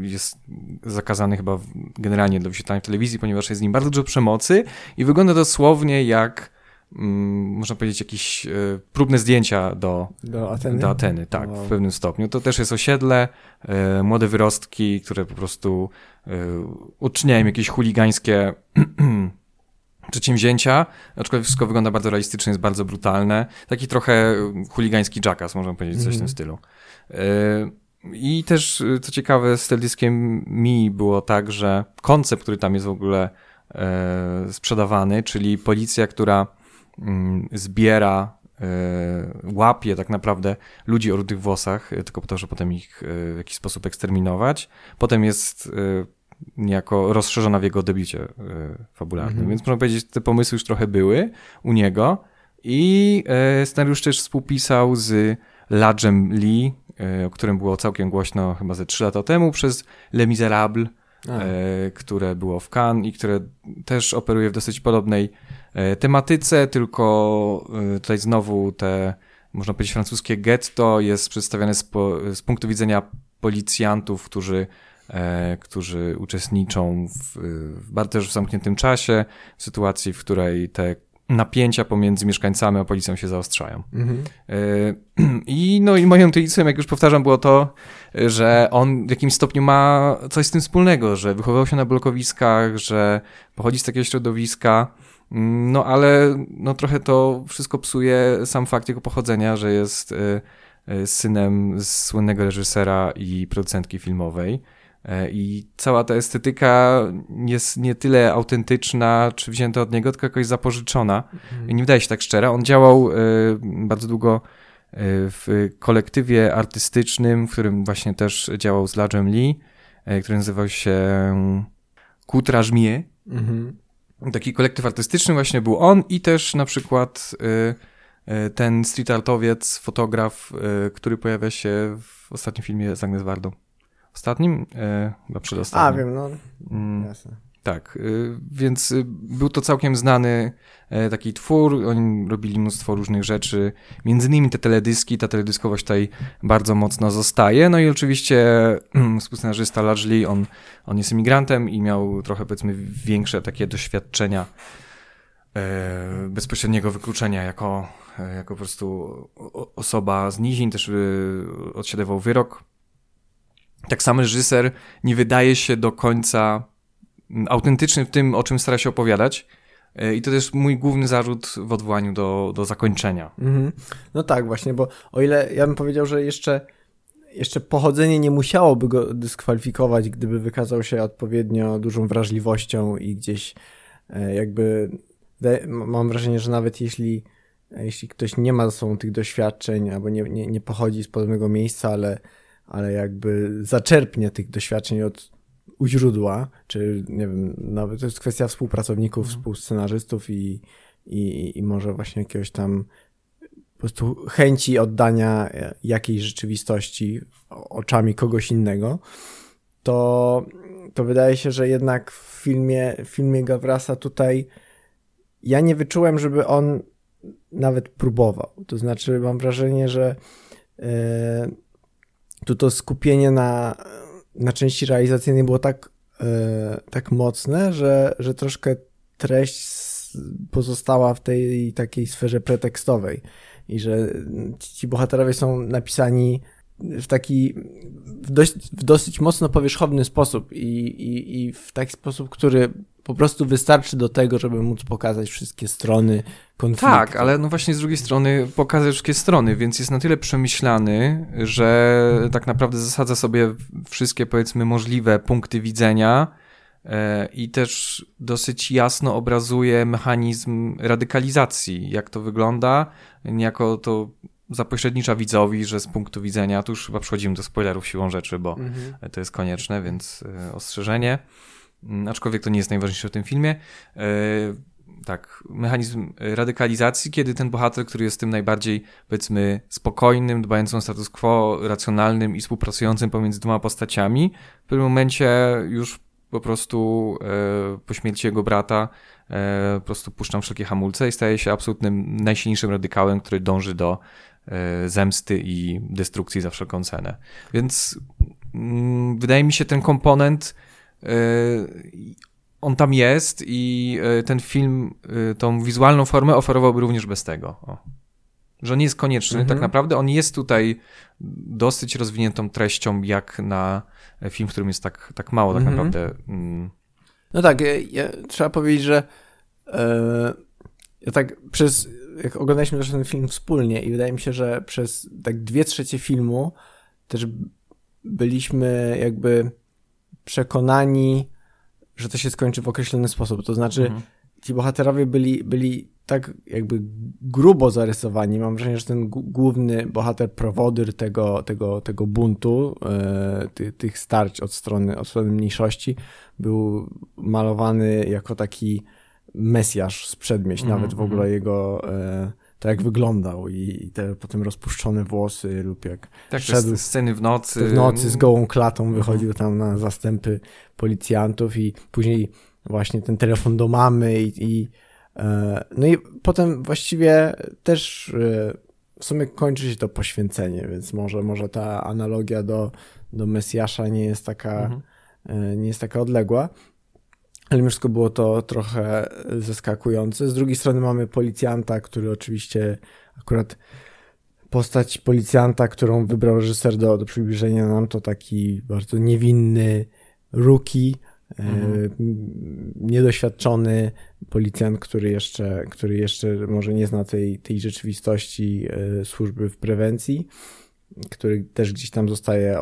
jest 0.01 0.37
zakazany 0.85 1.37
chyba 1.37 1.59
generalnie 1.99 2.39
do 2.39 2.49
wyświetlania 2.49 2.81
w 2.81 2.85
telewizji, 2.85 3.19
ponieważ 3.19 3.49
jest 3.49 3.59
z 3.59 3.61
nim 3.61 3.71
bardzo 3.71 3.89
dużo 3.89 4.03
przemocy 4.03 4.63
i 4.97 5.05
wygląda 5.05 5.33
dosłownie 5.33 6.03
jak 6.03 6.49
można 6.91 7.75
powiedzieć, 7.75 7.99
jakieś 7.99 8.47
próbne 8.93 9.17
zdjęcia 9.17 9.75
do, 9.75 10.07
do 10.23 10.51
Ateny. 10.51 10.79
Do 10.79 10.89
Ateny 10.89 11.25
tak, 11.25 11.49
wow. 11.49 11.65
w 11.65 11.69
pewnym 11.69 11.91
stopniu. 11.91 12.27
To 12.27 12.41
też 12.41 12.59
jest 12.59 12.71
osiedle, 12.71 13.27
młode 14.03 14.27
wyrostki, 14.27 15.01
które 15.01 15.25
po 15.25 15.35
prostu 15.35 15.89
uczyniają 16.99 17.45
jakieś 17.45 17.69
chuligańskie 17.69 18.53
przedsięwzięcia, 20.11 20.85
aczkolwiek 21.15 21.45
wszystko 21.45 21.65
wygląda 21.67 21.91
bardzo 21.91 22.09
realistycznie, 22.09 22.51
jest 22.51 22.59
bardzo 22.59 22.85
brutalne. 22.85 23.45
Taki 23.67 23.87
trochę 23.87 24.35
chuligański 24.69 25.21
jackass, 25.25 25.55
można 25.55 25.73
powiedzieć, 25.73 26.03
coś 26.03 26.15
mm. 26.15 26.27
w 26.27 26.35
tym 26.35 26.47
mhm. 26.47 26.57
stylu. 26.57 26.57
I 28.13 28.43
też, 28.43 28.83
co 29.01 29.11
ciekawe, 29.11 29.57
z 29.57 29.67
teledyskiem 29.67 30.45
Mi 30.47 30.91
było 30.91 31.21
tak, 31.21 31.51
że 31.51 31.85
koncept, 32.01 32.41
który 32.43 32.57
tam 32.57 32.73
jest 32.73 32.85
w 32.85 32.89
ogóle 32.89 33.29
sprzedawany, 34.51 35.23
czyli 35.23 35.57
policja, 35.57 36.07
która 36.07 36.35
mm, 36.35 36.60
zbiera 37.51 38.37
łapie 39.53 39.95
tak 39.95 40.09
naprawdę 40.09 40.55
ludzi 40.87 41.11
o 41.11 41.15
rudych 41.15 41.41
włosach, 41.41 41.89
tylko 41.89 42.21
po 42.21 42.27
to, 42.27 42.37
żeby 42.37 42.49
potem 42.49 42.73
ich 42.73 43.03
w 43.33 43.37
jakiś 43.37 43.55
sposób 43.55 43.85
eksterminować. 43.85 44.69
Potem 44.97 45.23
jest 45.23 45.71
niejako 46.57 47.13
rozszerzona 47.13 47.59
w 47.59 47.63
jego 47.63 47.83
debiucie 47.83 48.27
fabularnym. 48.93 49.33
Mhm. 49.33 49.49
Więc 49.49 49.61
można 49.61 49.77
powiedzieć, 49.77 50.07
te 50.07 50.21
pomysły 50.21 50.55
już 50.55 50.63
trochę 50.63 50.87
były 50.87 51.29
u 51.63 51.73
niego. 51.73 52.23
I 52.63 53.23
scenariusz 53.65 54.01
też 54.01 54.19
współpisał 54.19 54.95
z 54.95 55.39
Ladżem 55.69 56.33
Lee, 56.33 56.73
o 57.27 57.29
którym 57.29 57.57
było 57.57 57.77
całkiem 57.77 58.09
głośno 58.09 58.55
chyba 58.55 58.73
ze 58.73 58.85
3 58.85 59.03
lata 59.03 59.23
temu 59.23 59.51
przez 59.51 59.83
Les 60.13 60.27
Miserables, 60.27 60.87
które 61.93 62.35
było 62.35 62.59
w 62.59 62.69
Cannes 62.69 63.07
i 63.07 63.13
które 63.13 63.39
też 63.85 64.13
operuje 64.13 64.49
w 64.49 64.53
dosyć 64.53 64.79
podobnej 64.79 65.31
tematyce, 65.99 66.67
tylko 66.67 67.71
tutaj 68.01 68.17
znowu 68.17 68.71
te, 68.71 69.13
można 69.53 69.73
powiedzieć, 69.73 69.93
francuskie 69.93 70.37
getto 70.37 70.99
jest 70.99 71.29
przedstawiane 71.29 71.73
z, 71.73 71.83
po, 71.83 72.17
z 72.35 72.41
punktu 72.41 72.67
widzenia 72.67 73.01
policjantów, 73.39 74.23
którzy 74.23 74.67
E, 75.13 75.57
którzy 75.57 76.15
uczestniczą 76.19 77.07
w, 77.07 77.37
w 77.81 77.91
bardzo 77.91 78.09
też 78.09 78.29
w 78.29 78.31
zamkniętym 78.31 78.75
czasie, 78.75 79.25
w 79.57 79.63
sytuacji, 79.63 80.13
w 80.13 80.19
której 80.19 80.69
te 80.69 80.95
napięcia 81.29 81.85
pomiędzy 81.85 82.25
mieszkańcami 82.25 82.79
a 82.79 82.85
policją 82.85 83.15
się 83.15 83.27
zaostrzają. 83.27 83.83
Mhm. 83.93 84.23
E, 84.49 84.55
I 85.47 85.81
no 85.81 85.97
i 85.97 86.05
moją 86.05 86.25
intuicją, 86.25 86.65
jak 86.65 86.77
już 86.77 86.85
powtarzam, 86.85 87.23
było 87.23 87.37
to, 87.37 87.73
że 88.15 88.67
on 88.71 89.07
w 89.07 89.09
jakimś 89.09 89.33
stopniu 89.33 89.61
ma 89.61 90.17
coś 90.29 90.45
z 90.45 90.51
tym 90.51 90.61
wspólnego, 90.61 91.15
że 91.15 91.35
wychowywał 91.35 91.67
się 91.67 91.75
na 91.75 91.85
blokowiskach, 91.85 92.77
że 92.77 93.21
pochodzi 93.55 93.79
z 93.79 93.83
takiego 93.83 94.03
środowiska, 94.03 94.87
no 95.71 95.85
ale 95.85 96.35
no 96.49 96.73
trochę 96.73 96.99
to 96.99 97.43
wszystko 97.47 97.77
psuje 97.77 98.39
sam 98.45 98.65
fakt 98.65 98.87
jego 98.89 99.01
pochodzenia, 99.01 99.55
że 99.55 99.73
jest 99.73 100.13
e, 100.87 101.07
synem 101.07 101.75
słynnego 101.83 102.45
reżysera 102.45 103.13
i 103.15 103.47
producentki 103.47 103.99
filmowej. 103.99 104.61
E, 105.05 105.31
I 105.31 105.67
cała 105.77 106.03
ta 106.03 106.13
estetyka 106.13 107.01
jest 107.45 107.77
nie 107.77 107.95
tyle 107.95 108.33
autentyczna, 108.33 109.31
czy 109.35 109.51
wzięta 109.51 109.81
od 109.81 109.91
niego, 109.91 110.11
tylko 110.11 110.25
jakoś 110.25 110.45
zapożyczona. 110.45 111.23
Mhm. 111.33 111.67
Nie 111.67 111.83
wydaje 111.83 112.01
się 112.01 112.07
tak 112.07 112.21
szczera. 112.21 112.51
On 112.51 112.63
działał 112.63 113.11
y, 113.11 113.15
bardzo 113.61 114.07
długo 114.07 114.41
y, 114.93 114.97
w 115.29 115.69
kolektywie 115.79 116.55
artystycznym, 116.55 117.47
w 117.47 117.51
którym 117.51 117.85
właśnie 117.85 118.13
też 118.13 118.51
działał 118.57 118.87
z 118.87 118.95
Lajem 118.95 119.29
Lee, 119.29 119.59
y, 120.07 120.21
który 120.21 120.37
nazywał 120.37 120.69
się 120.69 120.97
Kutraż 122.25 122.71
Mie. 122.71 123.03
Mhm. 123.27 123.77
Taki 124.33 124.53
kolektyw 124.53 124.85
artystyczny 124.85 125.33
właśnie 125.33 125.61
był 125.61 125.77
on 125.79 126.03
i 126.09 126.21
też 126.21 126.55
na 126.55 126.65
przykład 126.65 127.35
ten 128.55 128.83
street 128.85 129.11
artowiec, 129.11 129.77
fotograf, 129.77 130.53
który 130.93 131.17
pojawia 131.17 131.49
się 131.51 131.97
w 132.01 132.31
ostatnim 132.33 132.63
filmie 132.63 132.95
z 132.95 133.03
Agnes 133.03 133.21
Vardą. 133.21 133.51
Ostatnim? 134.15 134.65
Chyba 135.27 135.39
przedostatnim. 135.39 135.93
A, 135.93 135.97
wiem, 135.97 136.13
no. 136.13 136.29
Mm, 136.71 137.05
Jasne. 137.05 137.50
Tak, 137.63 137.95
y, 137.95 138.37
więc 138.51 138.91
y, 138.91 139.03
był 139.07 139.49
to 139.49 139.61
całkiem 139.61 139.95
znany 139.95 140.53
e, 140.89 141.09
taki 141.09 141.33
twór, 141.33 141.85
oni 141.87 142.29
robili 142.29 142.59
mnóstwo 142.59 142.95
różnych 142.95 143.23
rzeczy, 143.23 143.71
między 144.05 144.27
innymi 144.27 144.49
te 144.49 144.57
teledyski, 144.57 145.17
ta 145.17 145.27
teledyskowość 145.27 145.83
tutaj 145.83 146.09
bardzo 146.43 146.75
mocno 146.75 147.11
zostaje, 147.11 147.69
no 147.69 147.79
i 147.79 147.89
oczywiście 147.89 148.45
współscenarzysta 149.19 149.81
Largely, 149.81 150.27
on, 150.27 150.45
on 150.85 150.97
jest 150.97 151.11
imigrantem 151.11 151.69
i 151.69 151.81
miał 151.81 152.21
trochę 152.21 152.45
powiedzmy 152.45 152.75
większe 153.05 153.41
takie 153.41 153.67
doświadczenia 153.67 154.45
e, 155.55 156.29
bezpośredniego 156.29 156.91
wykluczenia 156.91 157.43
jako, 157.43 157.87
jako 158.35 158.53
po 158.53 158.57
prostu 158.57 159.29
osoba 159.75 160.31
z 160.31 160.39
nizin, 160.39 160.71
też 160.71 160.91
odsiadywał 161.73 162.19
wyrok. 162.19 162.63
Tak 163.89 164.03
samo 164.03 164.21
reżyser 164.21 164.71
nie 165.03 165.15
wydaje 165.15 165.55
się 165.55 165.77
do 165.77 165.91
końca 165.91 166.70
autentyczny 167.49 168.05
w 168.05 168.09
tym, 168.09 168.35
o 168.35 168.43
czym 168.43 168.59
stara 168.59 168.77
się 168.77 168.89
opowiadać. 168.89 169.47
E, 169.95 170.15
I 170.15 170.21
to 170.21 170.31
też 170.31 170.53
mój 170.53 170.77
główny 170.77 171.07
zarzut 171.07 171.55
w 171.57 171.73
odwołaniu 171.73 172.13
do, 172.13 172.51
do 172.55 172.65
zakończenia. 172.65 173.31
Mhm. 173.39 173.71
No 174.13 174.23
tak, 174.23 174.45
właśnie, 174.45 174.73
bo 174.73 174.87
o 175.11 175.21
ile 175.21 175.53
ja 175.53 175.67
bym 175.67 175.75
powiedział, 175.75 176.05
że 176.05 176.23
jeszcze, 176.23 176.61
jeszcze 177.33 177.59
pochodzenie 177.59 178.19
nie 178.19 178.31
musiałoby 178.31 178.87
go 178.87 179.13
dyskwalifikować, 179.13 180.09
gdyby 180.09 180.39
wykazał 180.39 180.83
się 180.83 181.03
odpowiednio 181.03 181.79
dużą 181.79 182.07
wrażliwością 182.07 182.97
i 182.97 183.15
gdzieś 183.15 183.55
e, 184.09 184.35
jakby 184.35 184.91
mam 185.67 186.09
wrażenie, 186.09 186.39
że 186.39 186.51
nawet 186.51 186.81
jeśli, 186.81 187.23
jeśli 187.71 188.07
ktoś 188.07 188.37
nie 188.37 188.53
ma 188.53 188.69
ze 188.69 188.77
sobą 188.77 188.97
tych 188.97 189.11
doświadczeń 189.11 189.89
albo 189.89 190.09
nie, 190.09 190.23
nie, 190.23 190.47
nie 190.47 190.61
pochodzi 190.61 191.03
z 191.03 191.07
podobnego 191.07 191.49
miejsca, 191.49 191.89
ale 191.89 192.19
ale 192.71 192.91
jakby 192.91 193.59
zaczerpnie 193.61 194.31
tych 194.31 194.49
doświadczeń 194.49 195.01
od 195.01 195.31
u 195.79 195.87
źródła, 195.87 196.47
czy 196.67 197.03
nie 197.09 197.27
wiem, 197.27 197.55
nawet 197.57 197.99
to 197.99 198.05
jest 198.05 198.19
kwestia 198.19 198.47
współpracowników, 198.47 199.25
mhm. 199.25 199.39
współscenarzystów 199.39 200.29
i, 200.29 200.61
i, 201.05 201.51
i 201.55 201.63
może 201.63 201.93
właśnie 201.93 202.21
jakiegoś 202.21 202.51
tam 202.51 202.85
po 203.73 203.79
prostu 203.79 204.15
chęci 204.29 204.79
oddania 204.79 205.49
jakiejś 205.83 206.21
rzeczywistości 206.21 207.21
oczami 207.49 208.15
kogoś 208.15 208.51
innego, 208.51 208.99
to, 209.83 210.45
to 210.93 211.03
wydaje 211.03 211.37
się, 211.37 211.51
że 211.51 211.67
jednak 211.67 212.11
w 212.11 212.41
filmie, 212.43 212.95
w 213.05 213.07
filmie 213.07 213.43
Gawrasa 213.43 213.95
tutaj 213.95 214.47
ja 215.43 215.59
nie 215.59 215.75
wyczułem, 215.75 216.19
żeby 216.19 216.47
on 216.47 216.79
nawet 217.51 217.89
próbował. 217.89 218.49
To 218.67 218.77
znaczy 218.77 219.19
mam 219.19 219.37
wrażenie, 219.37 219.89
że 219.89 220.15
yy, 220.79 220.85
tu 222.45 222.55
to 222.55 222.71
skupienie 222.71 223.31
na, 223.31 223.75
na 224.41 224.53
części 224.53 224.85
realizacyjnej 224.85 225.43
było 225.43 225.59
tak, 225.59 225.89
e, 226.21 226.79
tak 226.89 227.11
mocne, 227.11 227.73
że, 227.73 228.15
że 228.19 228.33
troszkę 228.33 228.75
treść 229.17 229.81
pozostała 230.51 231.13
w 231.13 231.21
tej 231.21 231.73
takiej 231.73 232.07
sferze 232.07 232.41
pretekstowej 232.41 233.21
i 233.67 233.79
że 233.79 234.13
ci 234.59 234.87
bohaterowie 234.87 235.33
są 235.33 235.59
napisani 235.59 236.41
w 236.79 237.07
taki 237.07 237.53
w 238.05 238.31
dość, 238.31 238.53
w 238.53 238.83
dosyć 238.83 239.21
mocno 239.21 239.49
powierzchowny 239.49 240.05
sposób 240.05 240.53
i, 240.53 240.77
i, 240.87 241.41
i 241.45 241.53
w 241.53 241.71
taki 241.71 241.91
sposób, 241.91 242.29
który 242.29 242.73
po 243.03 243.15
prostu 243.15 243.45
wystarczy 243.45 243.97
do 243.97 244.09
tego, 244.09 244.39
żeby 244.39 244.63
móc 244.63 244.83
pokazać 244.83 245.29
wszystkie 245.29 245.67
strony 245.67 246.23
konfliktu. 246.57 246.85
Tak, 246.85 247.15
ale 247.15 247.37
no 247.37 247.49
właśnie 247.49 247.73
z 247.73 247.79
drugiej 247.79 247.97
strony 247.97 248.47
pokazać 248.55 248.91
wszystkie 248.91 249.13
strony, 249.13 249.55
więc 249.55 249.79
jest 249.79 249.91
na 249.91 249.99
tyle 249.99 250.17
przemyślany, 250.17 251.27
że 251.37 252.29
tak 252.31 252.47
naprawdę 252.47 252.77
zasadza 252.77 253.15
sobie 253.15 253.53
wszystkie 253.89 254.25
powiedzmy 254.25 254.65
możliwe 254.65 255.19
punkty 255.19 255.61
widzenia 255.61 256.27
e, 256.85 257.25
i 257.33 257.49
też 257.49 258.05
dosyć 258.19 258.71
jasno 258.71 259.15
obrazuje 259.15 259.85
mechanizm 259.85 260.75
radykalizacji, 260.79 261.89
jak 261.89 262.09
to 262.09 262.21
wygląda, 262.21 262.85
niejako 263.25 263.77
to 263.77 264.09
zapośrednicza 264.49 265.15
widzowi, 265.15 265.65
że 265.65 265.79
z 265.79 265.87
punktu 265.87 266.21
widzenia, 266.21 266.63
tu 266.63 266.71
już 266.71 266.85
chyba 266.85 266.99
przechodzimy 266.99 267.35
do 267.35 267.43
spoilerów 267.43 267.87
siłą 267.87 268.09
rzeczy, 268.09 268.39
bo 268.39 268.51
mhm. 268.51 269.11
to 269.11 269.21
jest 269.21 269.31
konieczne, 269.31 269.81
więc 269.81 270.23
e, 270.49 270.53
ostrzeżenie. 270.53 271.19
Mm, 271.83 272.07
aczkolwiek 272.07 272.43
to 272.43 272.49
nie 272.49 272.57
jest 272.57 272.69
najważniejsze 272.69 273.07
w 273.07 273.11
tym 273.11 273.23
filmie. 273.23 273.55
E, 273.95 274.01
tak, 275.05 275.43
mechanizm 275.49 276.13
radykalizacji, 276.19 277.11
kiedy 277.11 277.33
ten 277.33 277.49
bohater, 277.49 277.85
który 277.85 278.03
jest 278.03 278.19
tym 278.19 278.29
najbardziej, 278.29 278.83
powiedzmy, 279.07 279.61
spokojnym, 279.69 280.41
dbającym 280.41 280.77
o 280.77 280.81
status 280.81 281.09
quo, 281.09 281.59
racjonalnym 281.61 282.35
i 282.35 282.41
współpracującym 282.41 283.09
pomiędzy 283.09 283.39
dwoma 283.39 283.59
postaciami, 283.59 284.31
w 284.65 284.67
pewnym 284.67 284.87
momencie 284.87 285.29
już 285.69 285.99
po 286.31 286.39
prostu 286.39 287.17
e, 287.21 287.77
po 287.85 287.93
śmierci 287.93 288.27
jego 288.27 288.43
brata 288.43 288.89
e, 289.29 289.75
po 289.79 289.85
prostu 289.85 290.11
puszczam 290.11 290.41
wszelkie 290.41 290.65
hamulce 290.65 291.07
i 291.07 291.11
staje 291.11 291.37
się 291.37 291.51
absolutnym 291.51 292.17
najsilniejszym 292.17 292.69
radykałem, 292.69 293.19
który 293.19 293.39
dąży 293.39 293.75
do 293.75 293.99
e, 294.47 294.89
zemsty 294.89 295.41
i 295.45 295.79
destrukcji 295.81 296.41
za 296.41 296.49
wszelką 296.49 296.83
cenę. 296.83 297.17
Więc 297.53 297.99
mm, 298.53 299.19
wydaje 299.19 299.43
mi 299.43 299.53
się 299.53 299.65
ten 299.65 299.81
komponent 299.81 300.55
on 302.61 302.75
tam 302.75 302.93
jest 302.93 303.43
i 303.47 303.97
e, 304.01 304.23
ten 304.23 304.39
film 304.39 304.93
e, 305.31 305.35
tą 305.35 305.63
wizualną 305.63 306.05
formę 306.05 306.35
oferowałby 306.35 306.81
również 306.81 307.05
bez 307.05 307.23
tego. 307.23 307.49
O. 307.49 307.77
Że 308.61 308.73
on 308.73 308.79
nie 308.79 308.85
jest 308.85 308.95
konieczny, 308.95 309.37
tak 309.37 309.41
mhm. 309.41 309.59
tak 309.59 309.61
naprawdę 309.61 309.97
on 309.97 310.09
jest 310.09 310.35
tutaj 310.35 310.79
dosyć 311.47 311.95
rozwiniętą 311.95 312.49
treścią, 312.49 313.01
jak 313.01 313.39
na 313.39 313.81
film, 314.29 314.49
w 314.49 314.51
którym 314.51 314.67
jest 314.67 314.83
tak, 314.83 315.13
tak 315.15 315.31
mało 315.31 315.53
tak 315.53 315.61
mhm. 315.61 315.77
naprawdę. 315.77 316.15
Mm. 316.27 316.69
No 317.33 317.41
tak, 317.41 317.61
ja, 317.61 317.77
ja, 317.91 318.09
trzeba 318.27 318.49
powiedzieć, 318.49 318.83
że 318.83 319.03
e, 319.67 320.33
ja 321.01 321.11
tak 321.11 321.35
przez, 321.51 321.89
jak 322.23 322.35
oglądaliśmy 322.35 322.77
też 322.77 322.91
ten 322.91 323.05
film 323.05 323.27
wspólnie 323.27 323.81
i 323.81 323.91
wydaje 323.91 324.13
mi 324.13 324.19
się, 324.19 324.33
że 324.33 324.61
przez 324.61 325.09
tak 325.23 325.43
dwie 325.43 325.65
trzecie 325.65 325.99
filmu 325.99 326.51
też 327.07 327.27
byliśmy 328.03 328.97
jakby 328.99 329.51
przekonani, 330.25 331.29
że 331.95 332.09
to 332.09 332.17
się 332.17 332.29
skończy 332.29 332.61
w 332.61 332.67
określony 332.67 333.07
sposób. 333.07 333.45
To 333.45 333.53
znaczy, 333.53 333.81
mhm. 333.81 334.01
ci 334.41 334.53
bohaterowie 334.53 335.05
byli, 335.05 335.43
byli 335.43 335.91
tak 336.05 336.33
jakby 336.47 336.81
grubo 337.21 337.71
zarysowani. 337.71 338.39
Mam 338.39 338.55
wrażenie, 338.55 338.77
że 338.77 338.85
ten 338.85 339.09
główny 339.09 339.85
bohater, 339.85 340.31
prowodyr 340.31 340.93
tego, 340.93 341.43
tego, 341.43 341.81
tego 341.81 342.07
buntu, 342.07 342.75
e, 342.85 343.47
ty, 343.53 343.71
tych 343.71 343.97
starć 343.97 344.39
od 344.39 344.53
strony, 344.53 344.97
od 344.97 345.07
strony 345.07 345.31
mniejszości, 345.31 345.95
był 346.39 346.89
malowany 347.17 348.05
jako 348.05 348.35
taki 348.35 348.83
mesjasz 349.33 350.07
z 350.07 350.15
przedmieść, 350.15 350.63
nawet 350.63 350.93
w 350.93 351.01
ogóle 351.01 351.21
mhm. 351.21 351.33
jego 351.33 351.81
e, 351.93 352.31
to 352.61 352.69
jak 352.69 352.81
wyglądał 352.81 353.49
i 353.49 353.91
te 353.93 354.15
potem 354.15 354.43
rozpuszczone 354.43 355.03
włosy 355.03 355.63
lub 355.63 355.85
jak 355.85 356.07
tak, 356.29 356.41
szedł 356.41 356.77
sceny 356.77 357.15
w 357.15 357.21
nocy. 357.21 357.67
W 357.67 357.73
nocy 357.73 358.09
z 358.09 358.17
gołą 358.17 358.47
klatą 358.47 358.83
mhm. 358.83 359.03
wychodził 359.03 359.33
tam 359.33 359.57
na 359.57 359.77
zastępy 359.77 360.39
policjantów 360.77 361.57
i 361.57 361.73
później 361.91 362.31
właśnie 362.65 363.01
ten 363.01 363.17
telefon 363.17 363.57
do 363.57 363.67
mamy 363.67 364.21
i, 364.21 364.43
i 364.43 364.69
e, 365.15 365.63
no 365.77 365.87
i 365.87 365.97
potem 366.23 366.63
właściwie 366.63 367.33
też 367.63 368.09
e, 368.09 368.57
w 368.99 369.05
sumie 369.05 369.27
kończy 369.27 369.69
się 369.69 369.75
to 369.75 369.89
poświęcenie, 369.89 370.67
więc 370.71 370.93
może, 370.93 371.23
może 371.23 371.49
ta 371.49 371.83
analogia 371.83 372.43
do, 372.43 372.71
do 373.13 373.27
Mesjasza 373.27 373.87
nie 373.87 374.05
jest 374.05 374.25
taka, 374.25 374.61
mhm. 374.61 374.81
E, 375.25 375.57
nie 375.57 375.67
jest 375.67 375.81
taka 375.81 376.01
odległa 376.01 376.49
ale 377.51 377.57
mimo 377.61 377.69
wszystko 377.69 377.89
było 377.89 378.09
to 378.09 378.41
trochę 378.41 379.09
zaskakujące. 379.39 380.27
Z 380.27 380.33
drugiej 380.33 380.55
strony 380.55 380.79
mamy 380.81 381.07
policjanta, 381.07 381.81
który 381.81 382.11
oczywiście 382.11 382.77
akurat 383.19 383.57
postać 384.49 384.97
policjanta, 384.97 385.67
którą 385.67 386.05
wybrał 386.05 386.35
reżyser 386.35 386.77
do, 386.77 386.97
do 386.97 387.05
przybliżenia 387.05 387.67
nam, 387.67 387.87
to 387.87 388.01
taki 388.01 388.61
bardzo 388.61 388.97
niewinny 388.97 389.85
rookie, 390.31 390.91
e, 391.39 391.43
mhm. 391.43 391.85
e, 391.85 391.89
niedoświadczony 392.75 393.91
policjant, 394.29 394.79
który 394.79 395.09
jeszcze, 395.09 395.65
który 395.69 395.97
jeszcze 395.97 396.27
może 396.47 396.73
nie 396.73 396.87
zna 396.87 397.03
tej, 397.03 397.39
tej 397.39 397.59
rzeczywistości 397.59 398.67
e, 398.69 399.05
służby 399.05 399.49
w 399.49 399.57
prewencji, 399.57 400.27
który 401.09 401.43
też 401.53 401.73
gdzieś 401.73 401.89
tam 401.89 402.09
zostaje, 402.09 402.57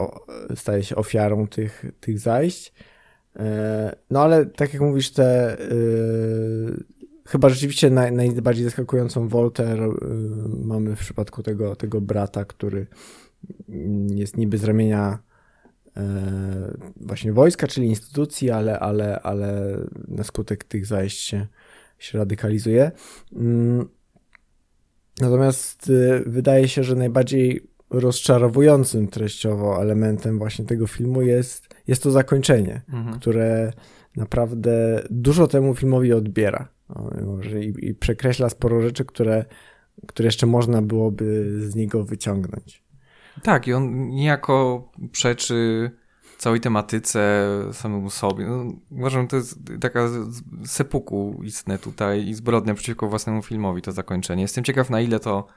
staje 0.56 0.84
się 0.84 0.96
ofiarą 0.96 1.48
tych, 1.48 1.86
tych 2.00 2.20
zajść. 2.20 2.74
E, 3.40 3.96
no 4.10 4.22
ale 4.22 4.46
tak 4.46 4.74
jak 4.74 4.82
mówisz, 4.82 5.12
te 5.12 5.58
yy, 5.72 6.84
chyba 7.26 7.50
rzeczywiście 7.50 7.90
naj, 7.90 8.12
najbardziej 8.12 8.66
zaskakującą 8.66 9.28
Volter 9.28 9.80
yy, 9.80 9.90
mamy 10.64 10.96
w 10.96 11.00
przypadku 11.00 11.44
tego, 11.44 11.76
tego 11.76 12.02
brata, 12.02 12.46
który 12.46 12.88
jest 14.08 14.38
niby 14.38 14.58
z 14.58 14.64
ramienia 14.64 15.20
właśnie 16.96 17.34
wojska, 17.34 17.68
czyli 17.68 17.88
instytucji, 17.88 18.52
ale, 18.52 18.80
ale, 18.80 19.20
ale 19.20 19.78
na 20.08 20.24
skutek 20.24 20.64
tych 20.64 20.86
zajść 20.86 21.22
się, 21.22 21.48
się 21.98 22.18
radykalizuje. 22.18 22.92
Mm. 23.36 23.90
Natomiast 25.22 25.92
wydaje 26.26 26.68
się, 26.68 26.84
że 26.84 26.96
najbardziej 26.96 27.70
rozczarowującym 27.90 29.08
treściowo 29.08 29.82
elementem 29.82 30.38
właśnie 30.38 30.66
tego 30.66 30.88
filmu 30.88 31.22
jest, 31.22 31.69
jest 31.90 32.04
to 32.04 32.12
zakończenie, 32.12 32.82
mhm. 32.94 33.20
które 33.20 33.74
naprawdę 34.16 35.04
dużo 35.10 35.48
temu 35.48 35.76
filmowi 35.76 36.14
odbiera 36.14 36.68
i, 37.62 37.88
i 37.88 37.96
przekreśla 37.96 38.50
sporo 38.50 38.82
rzeczy, 38.82 39.06
które, 39.06 39.46
które 40.08 40.28
jeszcze 40.28 40.46
można 40.46 40.82
byłoby 40.82 41.46
z 41.70 41.76
niego 41.76 42.04
wyciągnąć. 42.04 42.84
Tak, 43.44 43.68
i 43.68 43.74
on 43.74 44.10
niejako 44.10 44.90
przeczy 45.12 45.92
całej 46.38 46.60
tematyce 46.60 47.48
samemu 47.72 48.10
sobie. 48.10 48.46
No, 48.46 48.74
uważam, 48.92 49.28
to 49.28 49.36
jest 49.36 49.60
taka 49.82 50.10
sepuku 50.66 51.42
istne 51.44 51.78
tutaj 51.78 52.28
i 52.28 52.34
zbrodnia 52.34 52.74
przeciwko 52.74 53.10
własnemu 53.10 53.42
filmowi, 53.42 53.82
to 53.82 53.92
zakończenie. 53.92 54.42
Jestem 54.42 54.64
ciekaw, 54.64 54.90
na 54.90 55.02
ile 55.02 55.20
to 55.20 55.48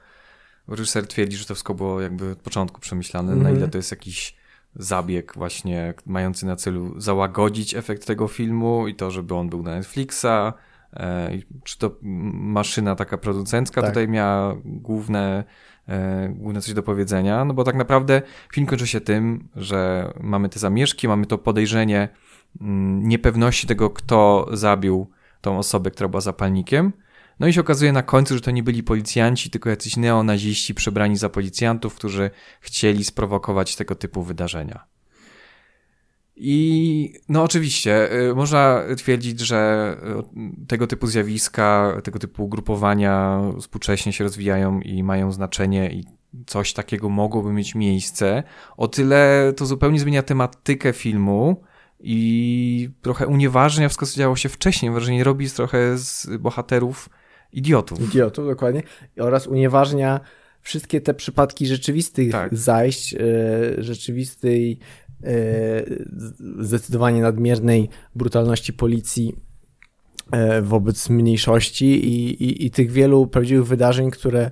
reżyser 0.67 1.07
twierdzi, 1.07 1.37
że 1.37 1.45
to 1.45 1.53
wszystko 1.53 1.73
było 1.73 2.01
jakby 2.01 2.31
od 2.31 2.39
początku 2.39 2.81
przemyślane, 2.81 3.31
mm 3.31 3.39
-hmm. 3.39 3.43
na 3.43 3.49
ile 3.49 3.57
mhm. 3.57 3.71
to 3.71 3.77
jest 3.77 3.91
jakiś 3.91 4.42
zabieg 4.75 5.33
właśnie 5.35 5.93
mający 6.05 6.45
na 6.45 6.55
celu 6.55 7.01
załagodzić 7.01 7.75
efekt 7.75 8.07
tego 8.07 8.27
filmu 8.27 8.87
i 8.87 8.95
to, 8.95 9.11
żeby 9.11 9.35
on 9.35 9.49
był 9.49 9.63
na 9.63 9.75
Netflixa, 9.75 10.53
e, 10.93 11.29
czy 11.63 11.77
to 11.77 11.95
maszyna 12.01 12.95
taka 12.95 13.17
producencka 13.17 13.81
tak. 13.81 13.89
tutaj 13.89 14.07
miała 14.07 14.55
główne, 14.65 15.43
e, 15.87 16.29
główne 16.29 16.61
coś 16.61 16.73
do 16.73 16.83
powiedzenia, 16.83 17.45
no 17.45 17.53
bo 17.53 17.63
tak 17.63 17.75
naprawdę 17.75 18.21
film 18.53 18.67
kończy 18.67 18.87
się 18.87 19.01
tym, 19.01 19.47
że 19.55 20.11
mamy 20.21 20.49
te 20.49 20.59
zamieszki, 20.59 21.07
mamy 21.07 21.25
to 21.25 21.37
podejrzenie 21.37 22.09
mm, 22.61 23.07
niepewności 23.07 23.67
tego, 23.67 23.89
kto 23.89 24.47
zabił 24.51 25.07
tą 25.41 25.57
osobę, 25.57 25.91
która 25.91 26.09
była 26.09 26.21
zapalnikiem, 26.21 26.93
no 27.39 27.47
i 27.47 27.53
się 27.53 27.61
okazuje 27.61 27.91
na 27.91 28.03
końcu, 28.03 28.35
że 28.35 28.41
to 28.41 28.51
nie 28.51 28.63
byli 28.63 28.83
policjanci, 28.83 29.49
tylko 29.49 29.69
jacyś 29.69 29.97
neonaziści 29.97 30.73
przebrani 30.73 31.17
za 31.17 31.29
policjantów, 31.29 31.95
którzy 31.95 32.31
chcieli 32.61 33.03
sprowokować 33.03 33.75
tego 33.75 33.95
typu 33.95 34.23
wydarzenia. 34.23 34.93
I 36.35 37.13
no 37.29 37.43
oczywiście, 37.43 38.13
y, 38.29 38.35
można 38.35 38.83
twierdzić, 38.97 39.39
że 39.39 39.95
y, 40.63 40.67
tego 40.67 40.87
typu 40.87 41.07
zjawiska, 41.07 41.97
tego 42.03 42.19
typu 42.19 42.43
ugrupowania 42.43 43.41
współcześnie 43.59 44.13
się 44.13 44.23
rozwijają 44.23 44.79
i 44.79 45.03
mają 45.03 45.31
znaczenie 45.31 45.91
i 45.91 46.03
coś 46.45 46.73
takiego 46.73 47.09
mogłoby 47.09 47.53
mieć 47.53 47.75
miejsce. 47.75 48.43
O 48.77 48.87
tyle 48.87 49.53
to 49.57 49.65
zupełnie 49.65 49.99
zmienia 49.99 50.23
tematykę 50.23 50.93
filmu 50.93 51.63
i 51.99 52.89
trochę 53.01 53.27
unieważnia 53.27 53.89
wszystko, 53.89 54.05
co 54.05 54.17
działo 54.17 54.35
się 54.35 54.49
wcześniej. 54.49 54.91
Wrażenie 54.91 55.23
robi 55.23 55.49
trochę 55.49 55.97
z 55.97 56.27
bohaterów 56.39 57.09
idiotów. 57.53 58.01
Idiotów, 58.01 58.45
dokładnie. 58.45 58.83
Oraz 59.19 59.47
unieważnia 59.47 60.19
wszystkie 60.61 61.01
te 61.01 61.13
przypadki 61.13 61.67
rzeczywistych 61.67 62.31
tak. 62.31 62.55
zajść, 62.57 63.13
e, 63.13 63.19
rzeczywistej, 63.77 64.79
e, 65.23 65.29
zdecydowanie 66.59 67.21
nadmiernej 67.21 67.89
brutalności 68.15 68.73
policji 68.73 69.35
e, 70.31 70.61
wobec 70.61 71.09
mniejszości 71.09 71.85
i, 71.85 72.43
i, 72.43 72.65
i 72.65 72.71
tych 72.71 72.91
wielu 72.91 73.27
prawdziwych 73.27 73.65
wydarzeń, 73.65 74.11
które 74.11 74.51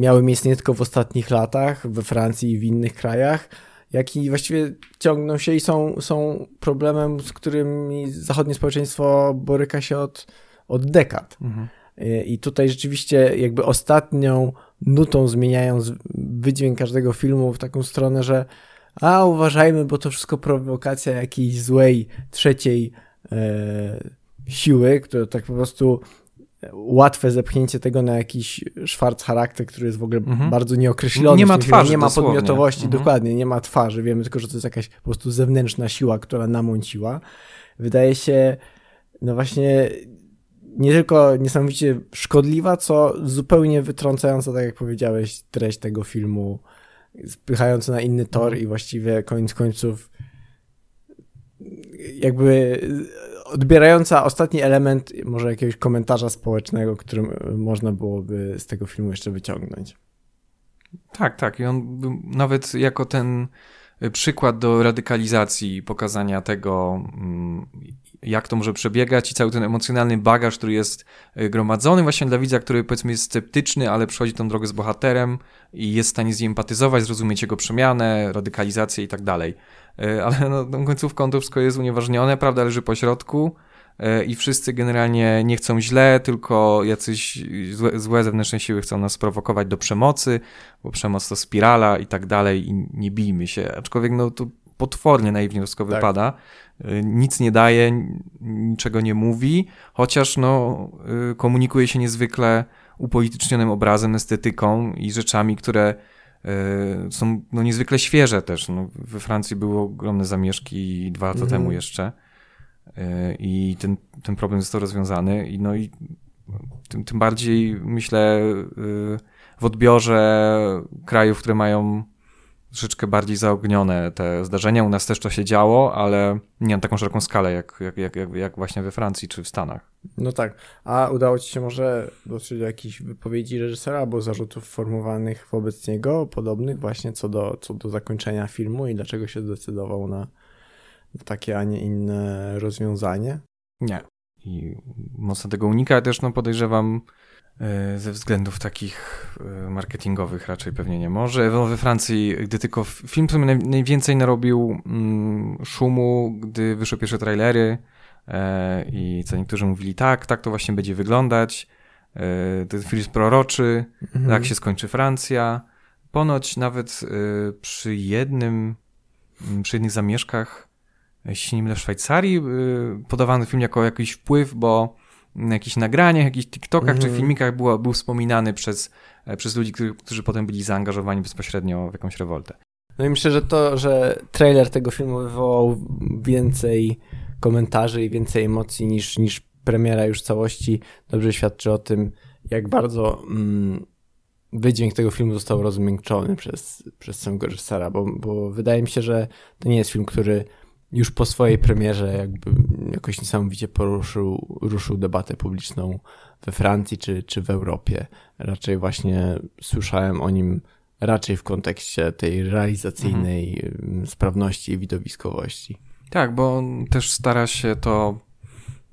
miały 0.00 0.22
miejsce 0.22 0.48
nie 0.48 0.56
tylko 0.56 0.74
w 0.74 0.80
ostatnich 0.80 1.30
latach 1.30 1.90
we 1.90 2.02
Francji 2.02 2.50
i 2.50 2.58
w 2.58 2.64
innych 2.64 2.94
krajach, 2.94 3.48
jak 3.92 4.16
i 4.16 4.28
właściwie 4.28 4.74
ciągną 4.98 5.38
się 5.38 5.54
i 5.54 5.60
są, 5.60 6.00
są 6.00 6.46
problemem, 6.60 7.20
z 7.20 7.32
którym 7.32 7.90
zachodnie 8.06 8.54
społeczeństwo 8.54 9.34
boryka 9.34 9.80
się 9.80 9.98
od 9.98 10.26
od 10.68 10.90
dekad. 10.90 11.36
Mhm. 11.42 11.68
I 12.24 12.38
tutaj 12.38 12.68
rzeczywiście 12.68 13.36
jakby 13.36 13.64
ostatnią 13.64 14.52
nutą 14.86 15.28
zmieniając 15.28 15.92
wydźwięk 16.14 16.78
każdego 16.78 17.12
filmu 17.12 17.52
w 17.52 17.58
taką 17.58 17.82
stronę, 17.82 18.22
że 18.22 18.44
a 19.00 19.24
uważajmy, 19.24 19.84
bo 19.84 19.98
to 19.98 20.10
wszystko 20.10 20.38
prowokacja 20.38 21.12
jakiejś 21.12 21.62
złej 21.62 22.06
trzeciej 22.30 22.92
e, 23.32 24.04
siły, 24.46 25.00
które 25.00 25.26
tak 25.26 25.44
po 25.44 25.52
prostu 25.52 26.00
łatwe 26.72 27.30
zepchnięcie 27.30 27.80
tego 27.80 28.02
na 28.02 28.16
jakiś 28.16 28.64
szwarc 28.86 29.22
charakter, 29.22 29.66
który 29.66 29.86
jest 29.86 29.98
w 29.98 30.02
ogóle 30.02 30.18
mhm. 30.18 30.50
bardzo 30.50 30.76
nieokreślony. 30.76 31.38
Nie 31.38 31.46
ma 31.46 31.58
twarzy, 31.58 31.90
Nie 31.90 31.98
ma 31.98 32.10
podmiotowości, 32.10 32.84
mhm. 32.84 32.98
dokładnie, 32.98 33.34
nie 33.34 33.46
ma 33.46 33.60
twarzy. 33.60 34.02
Wiemy 34.02 34.22
tylko, 34.22 34.38
że 34.38 34.48
to 34.48 34.54
jest 34.54 34.64
jakaś 34.64 34.88
po 34.88 35.02
prostu 35.02 35.30
zewnętrzna 35.30 35.88
siła, 35.88 36.18
która 36.18 36.46
namąciła. 36.46 37.20
wydaje 37.78 38.14
się, 38.14 38.56
no 39.22 39.34
właśnie, 39.34 39.90
nie 40.76 40.92
tylko 40.92 41.36
niesamowicie 41.36 42.00
szkodliwa, 42.14 42.76
co 42.76 43.14
zupełnie 43.22 43.82
wytrącająca, 43.82 44.52
tak 44.52 44.64
jak 44.64 44.74
powiedziałeś, 44.74 45.42
treść 45.50 45.78
tego 45.78 46.04
filmu, 46.04 46.58
spychająca 47.26 47.92
na 47.92 48.00
inny 48.00 48.26
tor 48.26 48.58
i 48.58 48.66
właściwie 48.66 49.22
koniec 49.22 49.54
końców 49.54 50.10
jakby 52.14 52.80
odbierająca 53.44 54.24
ostatni 54.24 54.62
element 54.62 55.12
może 55.24 55.50
jakiegoś 55.50 55.76
komentarza 55.76 56.28
społecznego, 56.28 56.96
którym 56.96 57.30
można 57.56 57.92
byłoby 57.92 58.54
z 58.58 58.66
tego 58.66 58.86
filmu 58.86 59.10
jeszcze 59.10 59.30
wyciągnąć. 59.30 59.96
Tak, 61.12 61.36
tak. 61.36 61.60
I 61.60 61.64
on 61.64 62.00
nawet 62.24 62.74
jako 62.74 63.04
ten 63.04 63.46
przykład 64.12 64.58
do 64.58 64.82
radykalizacji, 64.82 65.82
pokazania 65.82 66.40
tego, 66.40 67.02
mm, 67.14 67.66
jak 68.22 68.48
to 68.48 68.56
może 68.56 68.72
przebiegać 68.72 69.30
i 69.30 69.34
cały 69.34 69.50
ten 69.50 69.62
emocjonalny 69.62 70.18
bagaż, 70.18 70.58
który 70.58 70.72
jest 70.72 71.04
y, 71.36 71.50
gromadzony 71.50 72.02
właśnie 72.02 72.26
dla 72.26 72.38
widza, 72.38 72.58
który 72.58 72.84
powiedzmy 72.84 73.10
jest 73.10 73.22
sceptyczny, 73.22 73.90
ale 73.90 74.06
przechodzi 74.06 74.32
tą 74.32 74.48
drogę 74.48 74.66
z 74.66 74.72
bohaterem 74.72 75.38
i 75.72 75.92
jest 75.92 76.08
w 76.08 76.10
stanie 76.10 76.34
z 76.34 76.40
nim 76.40 76.52
empatyzować, 76.52 77.04
zrozumieć 77.04 77.42
jego 77.42 77.56
przemianę, 77.56 78.32
radykalizację 78.32 79.04
i 79.04 79.08
tak 79.08 79.22
dalej. 79.22 79.54
Y, 80.02 80.24
ale 80.24 80.48
no, 80.48 80.64
tą 80.64 80.84
końcówką 80.84 81.30
to 81.30 81.40
wszystko 81.40 81.60
jest 81.60 81.78
unieważnione, 81.78 82.36
prawda 82.36 82.64
leży 82.64 82.82
po 82.82 82.94
środku 82.94 83.54
i 84.26 84.34
wszyscy 84.34 84.72
generalnie 84.72 85.42
nie 85.44 85.56
chcą 85.56 85.80
źle, 85.80 86.20
tylko 86.20 86.84
jacyś 86.84 87.44
złe, 87.72 88.00
złe 88.00 88.24
zewnętrzne 88.24 88.60
siły 88.60 88.80
chcą 88.80 88.98
nas 88.98 89.12
sprowokować 89.12 89.68
do 89.68 89.76
przemocy, 89.76 90.40
bo 90.84 90.90
przemoc 90.90 91.28
to 91.28 91.36
spirala 91.36 91.98
i 91.98 92.06
tak 92.06 92.26
dalej 92.26 92.68
i 92.68 92.86
nie 92.94 93.10
bijmy 93.10 93.46
się. 93.46 93.74
Aczkolwiek 93.76 94.12
no 94.12 94.30
to 94.30 94.46
potwornie 94.76 95.32
naiwnie 95.32 95.60
wszystko 95.60 95.84
tak. 95.84 95.94
wypada. 95.94 96.32
Y, 96.80 97.02
nic 97.04 97.40
nie 97.40 97.52
daje, 97.52 98.08
niczego 98.40 99.00
nie 99.00 99.14
mówi, 99.14 99.66
chociaż 99.92 100.36
no, 100.36 100.88
y, 101.32 101.34
komunikuje 101.34 101.88
się 101.88 101.98
niezwykle 101.98 102.64
upolitycznionym 102.98 103.70
obrazem, 103.70 104.14
estetyką 104.14 104.92
i 104.92 105.12
rzeczami, 105.12 105.56
które 105.56 105.94
są 107.10 107.42
no, 107.52 107.62
niezwykle 107.62 107.98
świeże 107.98 108.42
też. 108.42 108.68
No, 108.68 108.88
we 108.94 109.20
Francji 109.20 109.56
były 109.56 109.80
ogromne 109.80 110.24
zamieszki 110.24 111.12
dwa 111.12 111.26
lata 111.26 111.40
mhm. 111.40 111.50
temu 111.50 111.72
jeszcze 111.72 112.12
i 113.38 113.76
ten, 113.80 113.96
ten 114.22 114.36
problem 114.36 114.60
został 114.60 114.80
rozwiązany. 114.80 115.48
I, 115.48 115.58
no 115.58 115.74
i 115.74 115.90
tym, 116.88 117.04
tym 117.04 117.18
bardziej 117.18 117.80
myślę 117.84 118.40
w 119.60 119.64
odbiorze 119.64 120.82
krajów, 121.06 121.38
które 121.38 121.54
mają 121.54 122.04
troszeczkę 122.70 123.06
bardziej 123.06 123.36
zaognione 123.36 124.12
te 124.12 124.44
zdarzenia. 124.44 124.84
U 124.84 124.88
nas 124.88 125.06
też 125.06 125.20
to 125.20 125.30
się 125.30 125.44
działo, 125.44 125.94
ale 125.94 126.38
nie 126.60 126.76
na 126.76 126.80
taką 126.80 126.96
szeroką 126.96 127.20
skalę 127.20 127.52
jak, 127.52 127.80
jak, 127.96 128.16
jak, 128.16 128.34
jak 128.34 128.56
właśnie 128.56 128.82
we 128.82 128.90
Francji 128.90 129.28
czy 129.28 129.42
w 129.42 129.48
Stanach. 129.48 129.90
No 130.18 130.32
tak. 130.32 130.54
A 130.84 131.10
udało 131.10 131.38
ci 131.38 131.52
się 131.52 131.60
może 131.60 132.10
dotrzeć 132.26 132.58
do 132.58 132.64
jakichś 132.64 133.02
wypowiedzi 133.02 133.58
reżysera 133.58 133.98
albo 133.98 134.20
zarzutów 134.20 134.68
formułowanych 134.68 135.48
wobec 135.52 135.88
niego, 135.88 136.26
podobnych 136.26 136.78
właśnie 136.78 137.12
co 137.12 137.28
do, 137.28 137.58
co 137.60 137.74
do 137.74 137.88
zakończenia 137.88 138.46
filmu 138.46 138.86
i 138.86 138.94
dlaczego 138.94 139.26
się 139.26 139.40
zdecydował 139.40 140.08
na, 140.08 140.26
na 141.14 141.24
takie, 141.24 141.58
a 141.58 141.64
nie 141.64 141.80
inne 141.80 142.58
rozwiązanie? 142.58 143.38
Nie. 143.80 144.00
I 144.44 144.76
mocno 145.18 145.50
tego 145.50 145.66
unika. 145.66 146.00
Też 146.00 146.22
no 146.22 146.32
podejrzewam, 146.32 147.00
E, 147.60 147.98
ze 147.98 148.12
względów 148.12 148.58
takich 148.58 149.26
e, 149.40 149.70
marketingowych 149.70 150.48
raczej 150.48 150.72
pewnie 150.72 150.98
nie 150.98 151.10
może. 151.10 151.50
We 151.50 151.76
Francji, 151.76 152.36
gdy 152.42 152.58
tylko 152.58 152.84
film 152.84 153.26
najwięcej 153.64 154.16
narobił 154.16 154.82
mm, 154.86 155.58
szumu, 155.64 156.38
gdy 156.40 156.76
wyszły 156.76 156.98
pierwsze 156.98 157.18
trailery 157.18 157.78
e, 158.28 158.84
i 158.92 159.24
co 159.26 159.36
niektórzy 159.36 159.66
mówili, 159.66 159.94
tak, 159.94 160.26
tak 160.26 160.40
to 160.40 160.50
właśnie 160.50 160.74
będzie 160.74 160.94
wyglądać. 160.94 161.66
Ten 162.68 162.82
film 162.82 162.98
jest 162.98 163.10
proroczy, 163.10 163.84
mhm. 164.02 164.28
tak 164.28 164.44
się 164.44 164.54
skończy 164.54 164.88
Francja. 164.88 165.60
Ponoć 166.10 166.56
nawet 166.56 167.00
przy 167.60 167.96
jednym, 167.96 168.74
mm, 169.48 169.62
przy 169.62 169.76
jednych 169.76 169.90
zamieszkach, 169.90 170.67
jeśli 171.24 171.56
nie 171.56 171.62
mylę, 171.62 171.74
w 171.74 171.78
Szwajcarii, 171.78 172.42
podawano 173.08 173.44
film 173.44 173.60
jako 173.60 173.84
jakiś 173.84 174.12
wpływ, 174.12 174.54
bo 174.54 174.96
na 175.34 175.54
jakichś 175.54 175.76
nagraniach, 175.76 176.24
jakichś 176.24 176.46
TikTokach 176.46 176.90
mm. 176.90 177.00
czy 177.00 177.06
mhm. 177.06 177.20
filmikach 177.20 177.56
było, 177.56 177.78
był 177.78 177.92
wspominany 177.92 178.52
przez, 178.52 178.90
e, 179.26 179.36
przez 179.36 179.56
ludzi, 179.56 179.72
którzy, 179.72 179.94
którzy 179.94 180.22
potem 180.22 180.46
byli 180.46 180.62
zaangażowani 180.62 181.22
bezpośrednio 181.22 181.90
w 181.90 181.92
jakąś 181.92 182.16
rewoltę. 182.16 182.54
No 182.98 183.04
i 183.04 183.10
myślę, 183.10 183.30
że 183.30 183.42
to, 183.42 183.76
że 183.76 184.22
trailer 184.32 184.70
tego 184.70 184.90
filmu 184.90 185.18
wywołał 185.18 185.76
więcej 186.20 186.98
komentarzy 187.40 188.04
i 188.04 188.10
więcej 188.10 188.44
emocji 188.44 188.86
niż, 188.86 189.18
niż 189.18 189.40
premiera 189.64 190.06
już 190.06 190.22
całości, 190.22 190.80
dobrze 191.08 191.32
świadczy 191.32 191.72
o 191.72 191.78
tym, 191.78 192.12
jak 192.50 192.68
bardzo 192.68 193.22
mm, 193.30 193.86
wydźwięk 194.52 194.94
tego 194.94 195.10
filmu 195.10 195.34
został 195.34 195.62
rozmiękczony 195.62 196.36
przez, 196.36 196.82
przez 196.98 197.20
samego 197.20 197.46
reżysera, 197.46 197.90
bo, 197.90 198.06
bo 198.18 198.50
wydaje 198.50 198.82
mi 198.82 198.88
się, 198.88 199.02
że 199.02 199.28
to 199.58 199.68
nie 199.68 199.76
jest 199.76 199.90
film, 199.90 200.04
który 200.04 200.44
już 200.92 201.10
po 201.10 201.26
swojej 201.26 201.58
premierze 201.58 202.16
jakby 202.16 202.50
jakoś 202.92 203.20
niesamowicie 203.20 203.68
poruszył 203.68 204.58
ruszył 204.60 204.96
debatę 204.96 205.36
publiczną 205.36 205.98
we 206.46 206.52
Francji 206.52 206.98
czy, 206.98 207.22
czy 207.22 207.42
w 207.42 207.50
Europie. 207.50 208.06
Raczej 208.38 208.78
właśnie 208.78 209.38
słyszałem 209.62 210.20
o 210.22 210.30
nim 210.30 210.60
raczej 211.00 211.36
w 211.36 211.42
kontekście 211.42 212.12
tej 212.12 212.42
realizacyjnej 212.42 213.64
mhm. 213.64 214.06
sprawności 214.06 214.72
i 214.72 214.78
widowiskowości. 214.78 215.78
Tak, 216.10 216.34
bo 216.34 216.56
on 216.58 216.86
też 216.86 217.10
stara 217.10 217.46
się 217.46 217.76
to 217.76 218.18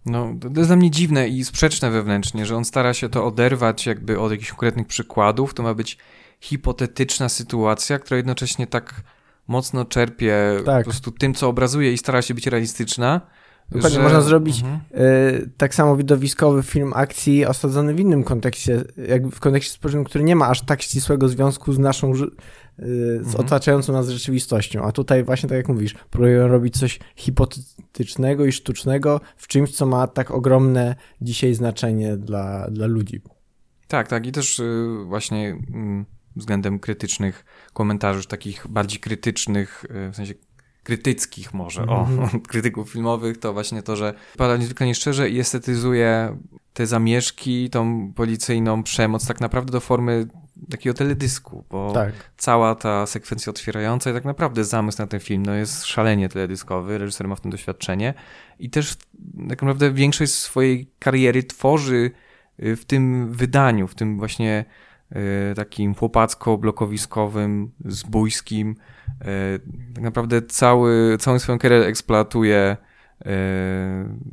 no, 0.06 0.36
to 0.42 0.48
jest 0.58 0.70
dla 0.70 0.76
mnie 0.76 0.92
dziwne 0.92 1.28
i 1.28 1.46
sprzeczne 1.46 1.92
wewnętrznie, 1.92 2.46
że 2.46 2.56
on 2.56 2.66
stara 2.66 2.94
się 2.94 3.10
to 3.10 3.26
oderwać 3.26 3.86
jakby 3.86 4.20
od 4.20 4.32
jakichś 4.32 4.50
konkretnych 4.50 4.88
przykładów. 4.88 5.54
To 5.54 5.64
ma 5.64 5.74
być 5.74 5.98
hipotetyczna 6.40 7.30
sytuacja, 7.30 8.00
która 8.00 8.18
jednocześnie 8.18 8.68
tak 8.68 9.04
mocno 9.48 9.86
czerpie 9.86 10.36
tak. 10.66 10.84
po 10.84 10.90
prostu 10.90 11.12
tym, 11.12 11.34
co 11.34 11.50
obrazuje 11.50 11.94
i 11.94 11.98
stara 11.98 12.22
się 12.22 12.34
być 12.34 12.48
realistyczna. 12.48 13.22
Dokładnie, 13.72 13.98
że... 13.98 14.04
można 14.04 14.22
zrobić 14.22 14.62
mhm. 14.62 14.80
y, 15.06 15.50
tak 15.58 15.76
samo 15.76 15.98
widowiskowy 15.98 16.64
film 16.64 16.92
akcji 16.96 17.46
osadzony 17.46 17.94
w 17.94 18.00
innym 18.00 18.24
kontekście, 18.24 18.84
jak 19.08 19.28
w 19.28 19.40
kontekście 19.40 19.74
społecznym, 19.74 20.04
który 20.04 20.24
nie 20.24 20.36
ma 20.36 20.48
aż 20.48 20.62
tak 20.62 20.82
ścisłego 20.82 21.30
związku 21.30 21.74
z 21.74 21.80
naszą, 21.80 22.14
y, 22.14 22.16
z 22.16 23.28
mhm. 23.28 23.36
otaczającą 23.36 23.94
nas 23.94 24.10
rzeczywistością. 24.10 24.84
A 24.84 24.92
tutaj 24.92 25.24
właśnie, 25.24 25.50
tak 25.50 25.58
jak 25.58 25.68
mówisz, 25.68 25.96
próbują 26.10 26.48
robić 26.48 26.78
coś 26.80 27.00
hipotetycznego 27.16 28.46
i 28.46 28.52
sztucznego 28.52 29.22
w 29.38 29.48
czymś, 29.48 29.72
co 29.72 29.86
ma 29.86 30.08
tak 30.08 30.32
ogromne 30.32 30.96
dzisiaj 31.22 31.54
znaczenie 31.54 32.18
dla, 32.18 32.68
dla 32.72 32.88
ludzi. 32.88 33.22
Tak, 33.88 34.08
tak. 34.08 34.26
I 34.26 34.32
też 34.32 34.60
y, 34.60 34.88
właśnie 35.06 35.58
mm, 35.74 36.06
względem 36.36 36.80
krytycznych 36.80 37.46
komentarzy, 37.76 38.28
takich 38.28 38.68
bardziej 38.68 39.00
krytycznych, 39.00 39.86
e, 39.90 40.12
w 40.12 40.16
sensie 40.16 40.34
krytyckich 40.84 41.54
może, 41.54 41.82
mm 41.82 41.96
-hmm. 41.96 42.20
o, 42.20 42.22
mhm. 42.24 42.42
krytyków 42.52 42.90
filmowych, 42.90 43.38
to 43.38 43.54
właśnie 43.54 43.84
to, 43.84 43.96
że 43.96 44.14
pada 44.38 44.58
niezwykle 44.58 44.88
nieszczerze 44.88 45.30
i 45.30 45.40
estetyzuje 45.40 46.38
te 46.74 46.88
zamieszki, 46.88 47.70
tą 47.70 48.14
policyjną 48.14 48.84
przemoc 48.84 49.28
tak 49.28 49.42
naprawdę 49.42 49.72
do 49.72 49.80
formy 49.80 50.28
takiego 50.72 50.94
teledysku, 50.94 51.66
bo 51.70 51.92
tak. 51.94 52.14
cała 52.38 52.76
ta 52.76 53.06
sekwencja 53.06 53.50
otwierająca 53.50 54.12
i 54.12 54.14
tak 54.14 54.26
naprawdę 54.26 54.64
zamysł 54.64 55.02
na 55.02 55.08
ten 55.08 55.20
film 55.20 55.46
no 55.46 55.54
jest 55.54 55.86
szalenie 55.86 56.30
teledyskowy, 56.30 56.98
reżyser 56.98 57.28
ma 57.28 57.36
w 57.36 57.42
tym 57.42 57.52
doświadczenie 57.52 58.14
i 58.60 58.70
też 58.70 58.96
tak 59.50 59.62
naprawdę 59.62 59.92
większość 59.92 60.34
swojej 60.34 60.92
kariery 61.00 61.44
tworzy 61.44 62.12
y, 62.64 62.76
w 62.76 62.86
tym 62.86 63.32
wydaniu, 63.32 63.88
w 63.88 63.96
tym 63.96 64.18
właśnie 64.18 64.66
takim 65.56 65.96
chłopacko-blokowiskowym, 65.96 67.68
zbójskim. 67.86 68.76
Y, 69.22 69.60
tak 69.94 70.04
naprawdę 70.04 70.42
cały, 70.42 71.18
całą 71.20 71.40
swoją 71.40 71.60
karierę 71.60 71.86
eksploatuje 71.86 72.78
y, 73.22 73.26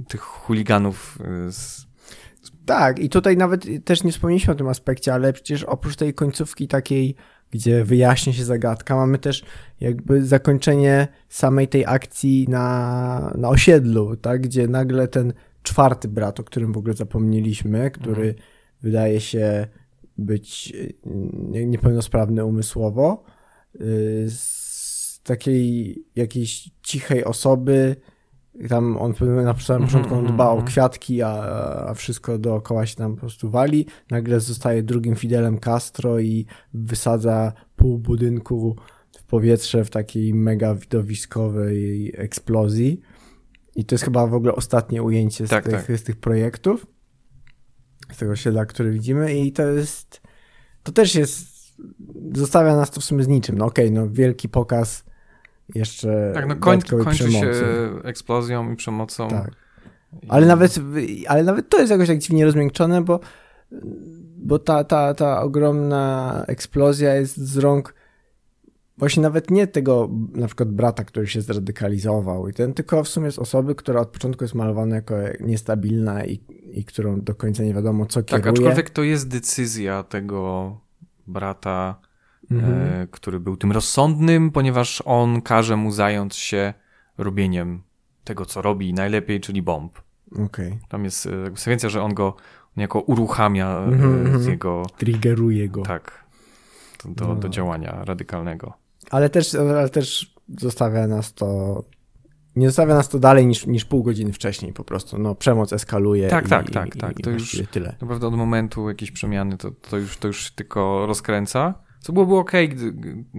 tych 0.08 0.20
chuliganów 0.20 1.18
z 1.48 1.92
tak, 2.66 2.98
i 2.98 3.08
tutaj 3.08 3.36
nawet 3.36 3.66
też 3.84 4.04
nie 4.04 4.12
wspomnieliśmy 4.12 4.52
o 4.52 4.56
tym 4.56 4.68
aspekcie, 4.68 5.14
ale 5.14 5.32
przecież 5.32 5.64
oprócz 5.64 5.96
tej 5.96 6.14
końcówki 6.14 6.68
takiej, 6.68 7.16
gdzie 7.50 7.84
wyjaśnia 7.84 8.32
się 8.32 8.44
zagadka, 8.44 8.96
mamy 8.96 9.18
też 9.18 9.44
jakby 9.80 10.26
zakończenie 10.26 11.08
samej 11.28 11.68
tej 11.68 11.86
akcji 11.86 12.46
na, 12.48 13.32
na 13.38 13.48
osiedlu, 13.48 14.16
tak, 14.16 14.40
gdzie 14.40 14.68
nagle 14.68 15.08
ten 15.08 15.32
czwarty 15.62 16.08
brat, 16.08 16.40
o 16.40 16.44
którym 16.44 16.72
w 16.72 16.76
ogóle 16.76 16.94
zapomnieliśmy, 16.94 17.90
który 17.90 18.28
mhm. 18.28 18.34
wydaje 18.82 19.20
się 19.20 19.66
być 20.22 20.72
niepełnosprawny 21.66 22.44
umysłowo, 22.44 23.24
y, 23.80 24.26
z 24.28 25.20
takiej 25.22 25.96
jakiejś 26.16 26.70
cichej 26.82 27.24
osoby, 27.24 27.96
tam 28.68 28.96
on 28.96 29.14
na 29.44 29.58
samym 29.58 29.88
początku 29.88 30.14
on 30.14 30.26
dba 30.26 30.48
o 30.48 30.52
mhm. 30.52 30.66
kwiatki, 30.66 31.22
a, 31.22 31.32
a 31.88 31.94
wszystko 31.94 32.38
dookoła 32.38 32.86
się 32.86 32.96
tam 32.96 33.14
po 33.14 33.20
prostu 33.20 33.50
wali. 33.50 33.86
Nagle 34.10 34.40
zostaje 34.40 34.82
drugim 34.82 35.16
Fidelem 35.16 35.58
Castro 35.58 36.18
i 36.18 36.46
wysadza 36.74 37.52
pół 37.76 37.98
budynku 37.98 38.76
w 39.18 39.24
powietrze 39.24 39.84
w 39.84 39.90
takiej 39.90 40.34
mega 40.34 40.74
widowiskowej 40.74 42.12
eksplozji. 42.16 43.00
I 43.76 43.84
to 43.84 43.94
jest 43.94 44.04
chyba 44.04 44.26
w 44.26 44.34
ogóle 44.34 44.54
ostatnie 44.54 45.02
ujęcie 45.02 45.46
z, 45.46 45.50
Tak, 45.50 45.64
tych, 45.64 45.86
tak. 45.86 45.98
z 45.98 46.02
tych 46.02 46.16
projektów, 46.16 46.86
z 48.12 48.16
tego 48.16 48.32
osiedla, 48.32 48.66
który 48.66 48.90
widzimy 48.90 49.34
i 49.38 49.52
to 49.52 49.62
jest, 49.62 50.20
to 50.82 50.92
też 50.92 51.14
jest, 51.14 51.46
zostawia 52.34 52.76
nas 52.76 52.90
to 52.90 53.00
w 53.00 53.04
sumie 53.04 53.24
z 53.24 53.28
niczym. 53.28 53.58
No 53.58 53.64
okej, 53.64 53.90
no 53.92 54.08
wielki 54.10 54.48
pokaz 54.48 55.04
jeszcze 55.74 56.30
Tak, 56.34 56.46
no 56.48 56.56
koń, 56.56 56.82
kończy 56.82 57.16
się 57.16 57.24
przemocy. 57.28 57.64
eksplozją 58.04 58.72
i 58.72 58.76
przemocą. 58.76 59.28
Tak. 59.28 59.50
I- 60.22 60.30
Ale 60.30 60.46
nawet, 60.46 60.74
ale 61.28 61.44
nawet 61.44 61.68
to 61.68 61.78
jest 61.78 61.90
jakoś 61.90 62.08
tak 62.08 62.18
dziwnie 62.18 62.44
rozmiękczone, 62.44 63.04
bo, 63.04 63.20
bo 64.36 64.58
ta, 64.58 64.84
ta, 64.84 65.14
ta 65.14 65.42
ogromna 65.42 66.44
eksplozja 66.48 67.14
jest 67.14 67.36
z 67.36 67.56
rąk 67.58 67.94
właśnie 69.02 69.22
nawet 69.22 69.50
nie 69.50 69.66
tego 69.66 70.08
na 70.34 70.46
przykład 70.46 70.72
brata, 70.72 71.04
który 71.04 71.26
się 71.26 71.40
zradykalizował 71.40 72.48
i 72.48 72.52
ten, 72.52 72.74
tylko 72.74 73.04
w 73.04 73.08
sumie 73.08 73.30
z 73.30 73.38
osoby, 73.38 73.74
która 73.74 74.00
od 74.00 74.08
początku 74.08 74.44
jest 74.44 74.54
malowana 74.54 74.96
jako 74.96 75.14
niestabilna 75.40 76.24
i, 76.24 76.40
i 76.72 76.84
którą 76.84 77.20
do 77.20 77.34
końca 77.34 77.62
nie 77.62 77.74
wiadomo 77.74 78.06
co 78.06 78.22
Tak, 78.22 78.42
kieruje. 78.42 78.50
aczkolwiek 78.50 78.90
to 78.90 79.02
jest 79.02 79.28
decyzja 79.28 80.02
tego 80.02 80.80
brata, 81.26 82.00
Mhm. 82.50 83.02
e, 83.02 83.06
który 83.10 83.40
był 83.40 83.56
tym 83.56 83.72
rozsądnym, 83.72 84.50
ponieważ 84.50 85.02
on 85.06 85.42
każe 85.42 85.76
mu 85.76 85.90
zająć 85.92 86.36
się 86.36 86.74
robieniem 87.18 87.82
tego, 88.24 88.46
co 88.46 88.62
robi 88.62 88.94
najlepiej, 88.94 89.40
czyli 89.40 89.62
bomb. 89.62 90.02
Okej. 90.46 90.78
Tam 90.88 91.04
jest 91.04 91.28
sekwencja, 91.54 91.88
że 91.88 92.02
on 92.02 92.14
go 92.14 92.36
niejako 92.76 93.00
uruchamia 93.00 93.84
z 93.88 93.92
mhm. 93.92 94.50
jego, 94.50 94.82
Triggeruje 94.96 95.68
go. 95.68 95.82
tak, 95.82 96.24
do, 97.04 97.10
do, 97.10 97.26
No. 97.28 97.34
do 97.40 97.48
działania 97.48 98.04
radykalnego. 98.04 98.81
Ale 99.10 99.30
też, 99.30 99.54
ale 99.54 99.88
też 99.88 100.34
zostawia 100.60 101.06
nas 101.06 101.34
to. 101.34 101.84
Nie 102.56 102.66
zostawia 102.66 102.94
nas 102.94 103.08
to 103.08 103.18
dalej 103.18 103.46
niż, 103.46 103.66
niż 103.66 103.84
pół 103.84 104.02
godziny 104.02 104.32
wcześniej 104.32 104.72
po 104.72 104.84
prostu. 104.84 105.18
No, 105.18 105.34
przemoc 105.34 105.72
eskaluje. 105.72 106.28
Tak, 106.28 106.46
i, 106.46 106.48
tak, 106.48 106.68
i, 106.68 106.72
tak, 106.72 106.96
tak. 106.96 107.18
I, 107.18 107.22
To 107.22 107.30
i 107.30 107.32
już- 107.32 107.62
tyle. 107.70 107.96
Naprawdę 108.00 108.26
od 108.26 108.34
momentu 108.34 108.88
jakiejś 108.88 109.10
przemiany 109.10 109.56
to, 109.56 109.70
to, 109.70 109.98
już, 109.98 110.16
to 110.16 110.28
już 110.28 110.50
tylko 110.50 111.06
rozkręca. 111.06 111.74
Co 112.00 112.12
byłoby 112.12 112.36
ok, 112.36 112.52
gdy, 112.68 112.94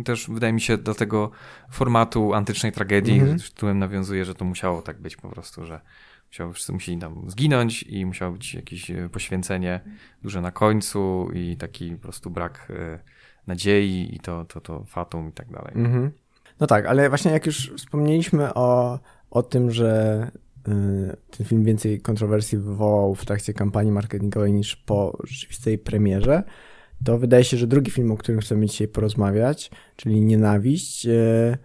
też 0.06 0.30
wydaje 0.30 0.54
mi 0.54 0.62
się 0.62 0.78
do 0.78 0.96
tego 0.96 1.32
formatu 1.72 2.34
antycznej 2.34 2.72
tragedii, 2.72 3.20
Mhm. 3.20 3.40
z 3.40 3.50
tytułem 3.54 3.80
nawiązuje, 3.80 4.26
że 4.26 4.36
to 4.36 4.46
musiało 4.46 4.82
tak 4.82 5.02
być 5.02 5.16
po 5.16 5.30
prostu, 5.30 5.66
że 5.66 5.82
musiało, 6.28 6.54
wszyscy 6.54 6.74
musieli 6.74 6.98
tam 6.98 7.26
zginąć 7.28 7.84
i 7.84 8.06
musiało 8.06 8.32
być 8.32 8.54
jakieś 8.54 8.92
e, 8.92 9.10
poświęcenie 9.10 9.82
duże 10.22 10.42
na 10.42 10.52
końcu 10.52 11.30
i 11.34 11.58
taki 11.58 11.92
po 11.92 12.02
prostu 12.02 12.30
brak 12.30 12.68
e, 12.70 13.00
nadziei 13.48 14.16
i 14.16 14.20
to, 14.20 14.46
to, 14.46 14.62
to 14.62 14.84
fatum 14.84 15.30
i 15.30 15.32
tak 15.32 15.52
dalej. 15.52 15.74
Mhm. 15.76 16.12
No 16.60 16.68
tak, 16.68 16.86
ale 16.86 17.10
właśnie 17.10 17.32
jak 17.32 17.46
już 17.46 17.74
wspomnieliśmy 17.78 18.54
o, 18.54 19.00
o 19.32 19.44
tym, 19.44 19.72
że 19.72 20.32
y, 20.68 21.18
ten 21.38 21.46
film 21.46 21.64
więcej 21.64 22.02
kontrowersji 22.02 22.58
wywołał 22.58 23.16
w 23.16 23.26
trakcie 23.26 23.54
kampanii 23.54 23.92
marketingowej 23.92 24.54
niż 24.54 24.76
po 24.76 25.18
rzeczywistej 25.24 25.78
premierze, 25.78 26.44
to 27.04 27.18
wydaje 27.18 27.44
się, 27.44 27.58
że 27.58 27.68
drugi 27.68 27.92
film, 27.92 28.12
o 28.12 28.18
którym 28.18 28.42
chcemy 28.42 28.66
dzisiaj 28.66 28.88
porozmawiać, 28.88 29.72
czyli 29.96 30.22
Nienawiść, 30.22 31.06
y, 31.06 31.58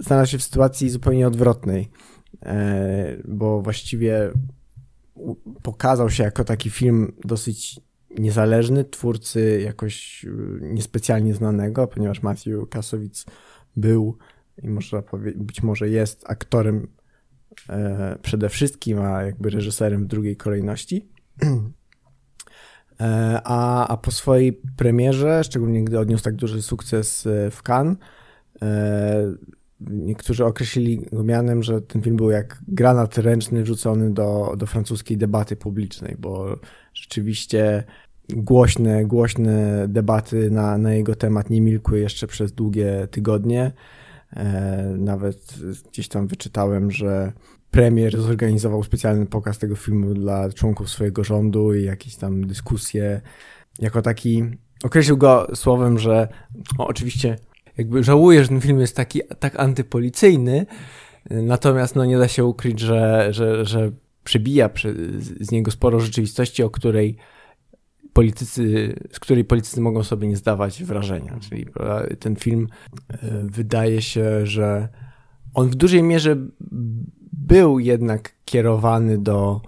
znalazł 0.00 0.30
się 0.30 0.38
w 0.38 0.42
sytuacji 0.42 0.90
zupełnie 0.90 1.26
odwrotnej, 1.26 1.88
y, 2.34 2.48
bo 3.28 3.62
właściwie 3.62 4.30
pokazał 5.62 6.10
się 6.10 6.24
jako 6.24 6.44
taki 6.44 6.70
film 6.70 7.12
dosyć 7.24 7.80
niezależny, 8.18 8.84
twórcy 8.84 9.60
jakoś 9.64 10.24
y, 10.24 10.58
niespecjalnie 10.62 11.34
znanego, 11.34 11.86
ponieważ 11.86 12.22
Matthew 12.22 12.68
Kasowitz 12.68 13.24
był 13.76 14.18
i 14.62 14.68
można 14.68 15.02
powiedzieć, 15.02 15.42
być 15.42 15.62
może 15.62 15.88
jest 15.88 16.24
aktorem 16.30 16.88
e, 17.68 18.18
przede 18.22 18.48
wszystkim, 18.48 19.00
a 19.00 19.22
jakby 19.22 19.50
reżyserem 19.50 20.04
w 20.04 20.06
drugiej 20.06 20.36
kolejności. 20.36 21.08
E, 23.00 23.40
a, 23.44 23.88
a 23.88 23.96
po 23.96 24.10
swojej 24.10 24.60
premierze, 24.76 25.44
szczególnie 25.44 25.84
gdy 25.84 25.98
odniósł 25.98 26.24
tak 26.24 26.34
duży 26.34 26.62
sukces 26.62 27.26
e, 27.26 27.50
w 27.50 27.62
Cannes, 27.62 27.96
e, 28.62 29.34
niektórzy 29.80 30.44
określili 30.44 30.98
go 31.12 31.24
mianem, 31.24 31.62
że 31.62 31.82
ten 31.82 32.02
film 32.02 32.16
był 32.16 32.30
jak 32.30 32.58
granat 32.68 33.18
ręczny 33.18 33.62
wrzucony 33.62 34.10
do, 34.10 34.54
do 34.56 34.66
francuskiej 34.66 35.16
debaty 35.16 35.56
publicznej, 35.56 36.16
bo 36.18 36.58
rzeczywiście 36.94 37.84
głośne, 38.28 39.04
głośne 39.04 39.86
debaty 39.88 40.50
na, 40.50 40.78
na 40.78 40.94
jego 40.94 41.14
temat 41.14 41.50
nie 41.50 41.60
milkły 41.60 42.00
jeszcze 42.00 42.26
przez 42.26 42.52
długie 42.52 43.08
tygodnie. 43.10 43.72
E, 44.36 44.94
nawet 44.98 45.54
gdzieś 45.90 46.08
tam 46.08 46.26
wyczytałem, 46.26 46.90
że 46.90 47.32
premier 47.70 48.20
zorganizował 48.20 48.82
specjalny 48.82 49.26
pokaz 49.26 49.58
tego 49.58 49.76
filmu 49.76 50.14
dla 50.14 50.52
członków 50.52 50.90
swojego 50.90 51.24
rządu 51.24 51.74
i 51.74 51.84
jakieś 51.84 52.16
tam 52.16 52.46
dyskusje. 52.46 53.20
Jako 53.78 54.02
taki, 54.02 54.44
określił 54.84 55.16
go 55.16 55.46
słowem, 55.54 55.98
że 55.98 56.28
o, 56.78 56.86
oczywiście 56.86 57.36
jakby 57.76 58.04
żałuję, 58.04 58.42
że 58.42 58.48
ten 58.48 58.60
film 58.60 58.80
jest 58.80 58.96
taki 58.96 59.20
tak 59.38 59.60
antypolicyjny, 59.60 60.66
natomiast 61.30 61.96
no 61.96 62.04
nie 62.04 62.18
da 62.18 62.28
się 62.28 62.44
ukryć, 62.44 62.80
że, 62.80 63.28
że, 63.30 63.64
że 63.64 63.90
przebija 64.24 64.70
z 65.40 65.50
niego 65.50 65.70
sporo 65.70 66.00
rzeczywistości, 66.00 66.62
o 66.62 66.70
której 66.70 67.16
politycy, 68.16 68.94
z 69.12 69.20
której 69.20 69.44
politycy 69.44 69.80
mogą 69.80 70.02
sobie 70.02 70.28
nie 70.28 70.36
zdawać 70.36 70.84
wrażenia. 70.84 71.38
Czyli 71.40 71.66
prawda, 71.66 72.16
ten 72.16 72.36
film 72.36 72.68
e, 73.08 73.16
wydaje 73.44 74.02
się, 74.02 74.46
że 74.46 74.88
on 75.54 75.68
w 75.68 75.74
dużej 75.74 76.02
mierze 76.02 76.36
był 77.32 77.78
jednak 77.78 78.34
kierowany 78.44 79.18
do, 79.18 79.60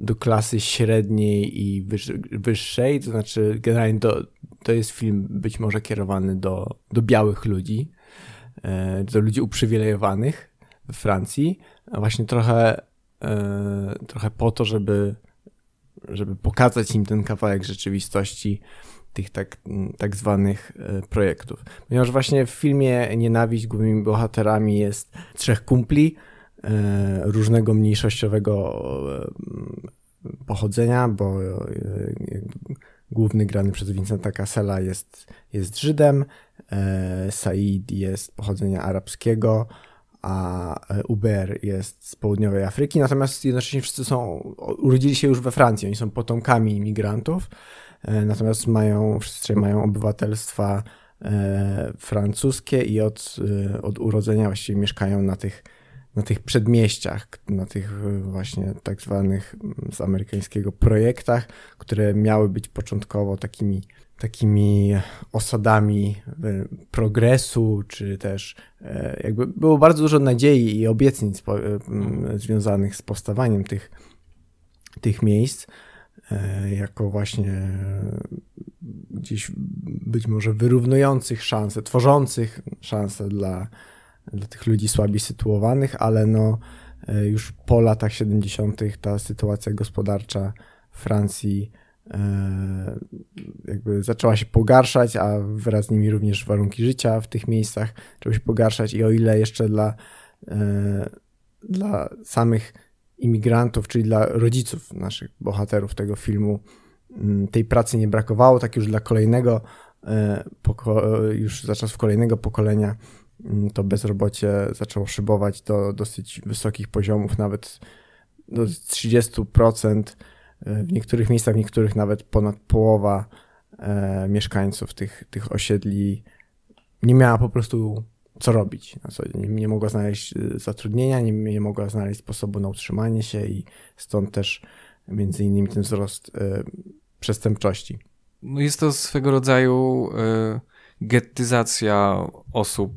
do 0.00 0.14
klasy 0.14 0.60
średniej 0.60 1.62
i 1.62 1.86
wyż- 1.86 2.38
wyższej, 2.38 3.00
to 3.00 3.10
znaczy 3.10 3.58
generalnie 3.60 3.98
do, 3.98 4.26
to 4.64 4.72
jest 4.72 4.90
film 4.90 5.26
być 5.30 5.60
może 5.60 5.80
kierowany 5.80 6.36
do, 6.36 6.78
do 6.92 7.02
białych 7.02 7.44
ludzi, 7.44 7.90
e, 8.62 9.04
do 9.04 9.20
ludzi 9.20 9.40
uprzywilejowanych 9.40 10.56
w 10.92 10.96
Francji, 10.96 11.58
a 11.92 12.00
właśnie 12.00 12.24
trochę, 12.24 12.82
e, 13.24 13.94
trochę 14.06 14.30
po 14.30 14.50
to, 14.50 14.64
żeby 14.64 15.16
żeby 16.08 16.36
pokazać 16.36 16.94
im 16.94 17.04
ten 17.06 17.22
kawałek 17.22 17.64
rzeczywistości 17.64 18.60
tych 19.16 19.30
tak, 19.30 19.56
tak 19.98 20.16
zwanych 20.16 20.72
e, 20.78 21.02
projektów. 21.02 21.64
Ponieważ 21.88 22.10
właśnie 22.10 22.46
w 22.46 22.50
filmie 22.50 23.16
Nienawiść 23.16 23.66
głównymi 23.66 24.02
bohaterami 24.02 24.78
jest 24.78 25.12
trzech 25.34 25.64
kumpli 25.64 26.16
e, 26.64 27.20
różnego 27.24 27.74
mniejszościowego 27.74 28.82
e, 29.22 30.36
pochodzenia, 30.46 31.08
bo 31.08 31.38
główny 33.10 33.46
grany 33.46 33.72
przez 33.72 33.90
Vincenta 33.90 34.32
Cassela 34.32 34.80
jest, 34.80 35.26
jest 35.52 35.80
Żydem, 35.80 36.24
Said 37.30 37.90
jest 37.90 38.36
pochodzenia 38.36 38.82
arabskiego, 38.82 39.66
a 40.26 40.74
e, 40.94 41.02
Uber 41.04 41.58
jest 41.62 42.08
z 42.08 42.16
południowej 42.16 42.64
Afryki, 42.64 43.00
natomiast 43.00 43.44
jednocześnie 43.44 43.80
wszyscy 43.80 44.04
są, 44.04 44.38
urodzili 44.78 45.14
się 45.14 45.28
już 45.28 45.40
we 45.40 45.50
Francji, 45.50 45.86
oni 45.86 45.96
są 45.96 46.10
potomkami 46.10 46.76
imigrantów, 46.76 47.50
e, 48.02 48.24
natomiast 48.24 48.66
mają, 48.66 49.20
wszyscy 49.20 49.56
mają 49.56 49.82
obywatelstwa 49.82 50.82
e, 51.22 51.92
francuskie 51.98 52.82
i 52.82 53.00
od, 53.00 53.36
od 53.82 53.98
urodzenia 53.98 54.46
właściwie 54.46 54.78
mieszkają 54.78 55.22
na 55.22 55.36
tych, 55.36 55.64
na 56.16 56.22
tych 56.22 56.40
przedmieściach, 56.40 57.28
na 57.48 57.66
tych 57.66 57.92
właśnie 58.22 58.74
tak 58.82 59.00
zwanych 59.00 59.54
z 59.92 60.00
amerykańskiego 60.00 60.72
projektach, 60.72 61.48
które 61.78 62.14
miały 62.14 62.48
być 62.48 62.68
początkowo 62.68 63.36
takimi 63.36 63.82
takimi 64.18 64.92
osadami 65.32 66.16
e, 66.44 66.64
progresu, 66.90 67.82
czy 67.88 68.18
też 68.18 68.56
e, 68.80 69.20
jakby 69.24 69.46
było 69.46 69.78
bardzo 69.78 70.02
dużo 70.02 70.18
nadziei 70.18 70.78
i 70.78 70.86
obietnic 70.86 71.42
e, 71.48 72.38
związanych 72.38 72.96
z 72.96 73.02
powstawaniem 73.02 73.64
tych, 73.64 73.90
tych 75.00 75.22
miejsc, 75.22 75.66
jako 76.70 77.10
właśnie 77.10 77.78
gdzieś 79.10 79.52
być 80.06 80.26
może 80.26 80.52
wyrównujących 80.52 81.44
szanse, 81.44 81.82
tworzących 81.82 82.60
szanse 82.80 83.28
dla, 83.28 83.68
dla 84.32 84.46
tych 84.46 84.66
ludzi 84.66 84.88
słabiej 84.88 85.20
sytuowanych, 85.20 86.02
ale 86.02 86.26
no 86.26 86.58
już 87.24 87.52
po 87.52 87.80
latach 87.80 88.12
70. 88.12 88.80
ta 89.00 89.18
sytuacja 89.18 89.72
gospodarcza 89.72 90.52
Francji 90.90 91.70
jakby 93.64 94.02
zaczęła 94.02 94.36
się 94.36 94.46
pogarszać, 94.46 95.16
a 95.16 95.40
wraz 95.40 95.86
z 95.86 95.90
nimi 95.90 96.10
również 96.10 96.44
warunki 96.44 96.84
życia 96.84 97.20
w 97.20 97.28
tych 97.28 97.48
miejscach 97.48 97.94
zaczęły 98.14 98.34
się 98.34 98.40
pogarszać. 98.40 98.94
I 98.94 99.04
o 99.04 99.10
ile 99.10 99.38
jeszcze 99.38 99.68
dla, 99.68 99.94
e, 100.48 101.10
dla 101.62 102.08
samych 102.24 102.72
imigrantów, 103.18 103.88
czyli 103.88 104.04
dla 104.04 104.26
rodziców 104.26 104.92
naszych 104.92 105.30
bohaterów 105.40 105.94
tego 105.94 106.16
filmu 106.16 106.60
m, 107.16 107.48
tej 107.48 107.64
pracy 107.64 107.98
nie 107.98 108.08
brakowało, 108.08 108.58
tak 108.58 108.76
już 108.76 108.86
dla 108.86 109.00
kolejnego 109.00 109.60
e, 110.06 110.44
już 111.32 111.64
za 111.64 111.74
czasów 111.74 111.98
kolejnego 111.98 112.36
pokolenia 112.36 112.96
mm, 113.44 113.70
to 113.70 113.84
bezrobocie 113.84 114.52
zaczęło 114.72 115.06
szybować 115.06 115.62
do 115.62 115.92
dosyć 115.92 116.40
wysokich 116.46 116.88
poziomów, 116.88 117.38
nawet 117.38 117.80
do 118.48 118.62
30%, 118.64 119.98
e, 119.98 120.02
w 120.60 120.92
niektórych 120.92 121.30
miejscach, 121.30 121.54
w 121.54 121.58
niektórych 121.58 121.96
nawet 121.96 122.22
ponad 122.22 122.56
połowa 122.56 123.26
e, 123.78 124.26
mieszkańców 124.28 124.94
tych, 124.94 125.24
tych 125.30 125.52
osiedli 125.52 126.22
nie 127.02 127.14
miała 127.14 127.38
po 127.38 127.48
prostu 127.48 128.04
co 128.40 128.52
robić 128.52 128.96
na 129.04 129.10
co 129.10 129.22
nie, 129.34 129.48
nie 129.48 129.68
mogła 129.68 129.88
znaleźć 129.88 130.36
e, 130.36 130.58
zatrudnienia, 130.58 131.20
nie, 131.20 131.32
nie 131.32 131.60
mogła 131.60 131.88
znaleźć 131.88 132.20
sposobu 132.20 132.60
na 132.60 132.68
utrzymanie 132.68 133.22
się 133.22 133.46
i 133.46 133.64
stąd 133.96 134.30
też 134.32 134.62
między 135.08 135.44
innymi 135.44 135.68
ten 135.68 135.82
wzrost 135.82 136.30
przestępczości. 137.20 137.98
No 138.42 138.60
jest 138.60 138.80
to 138.80 138.92
swego 138.92 139.30
rodzaju 139.30 140.08
gettyzacja 141.00 142.26
osób 142.52 142.92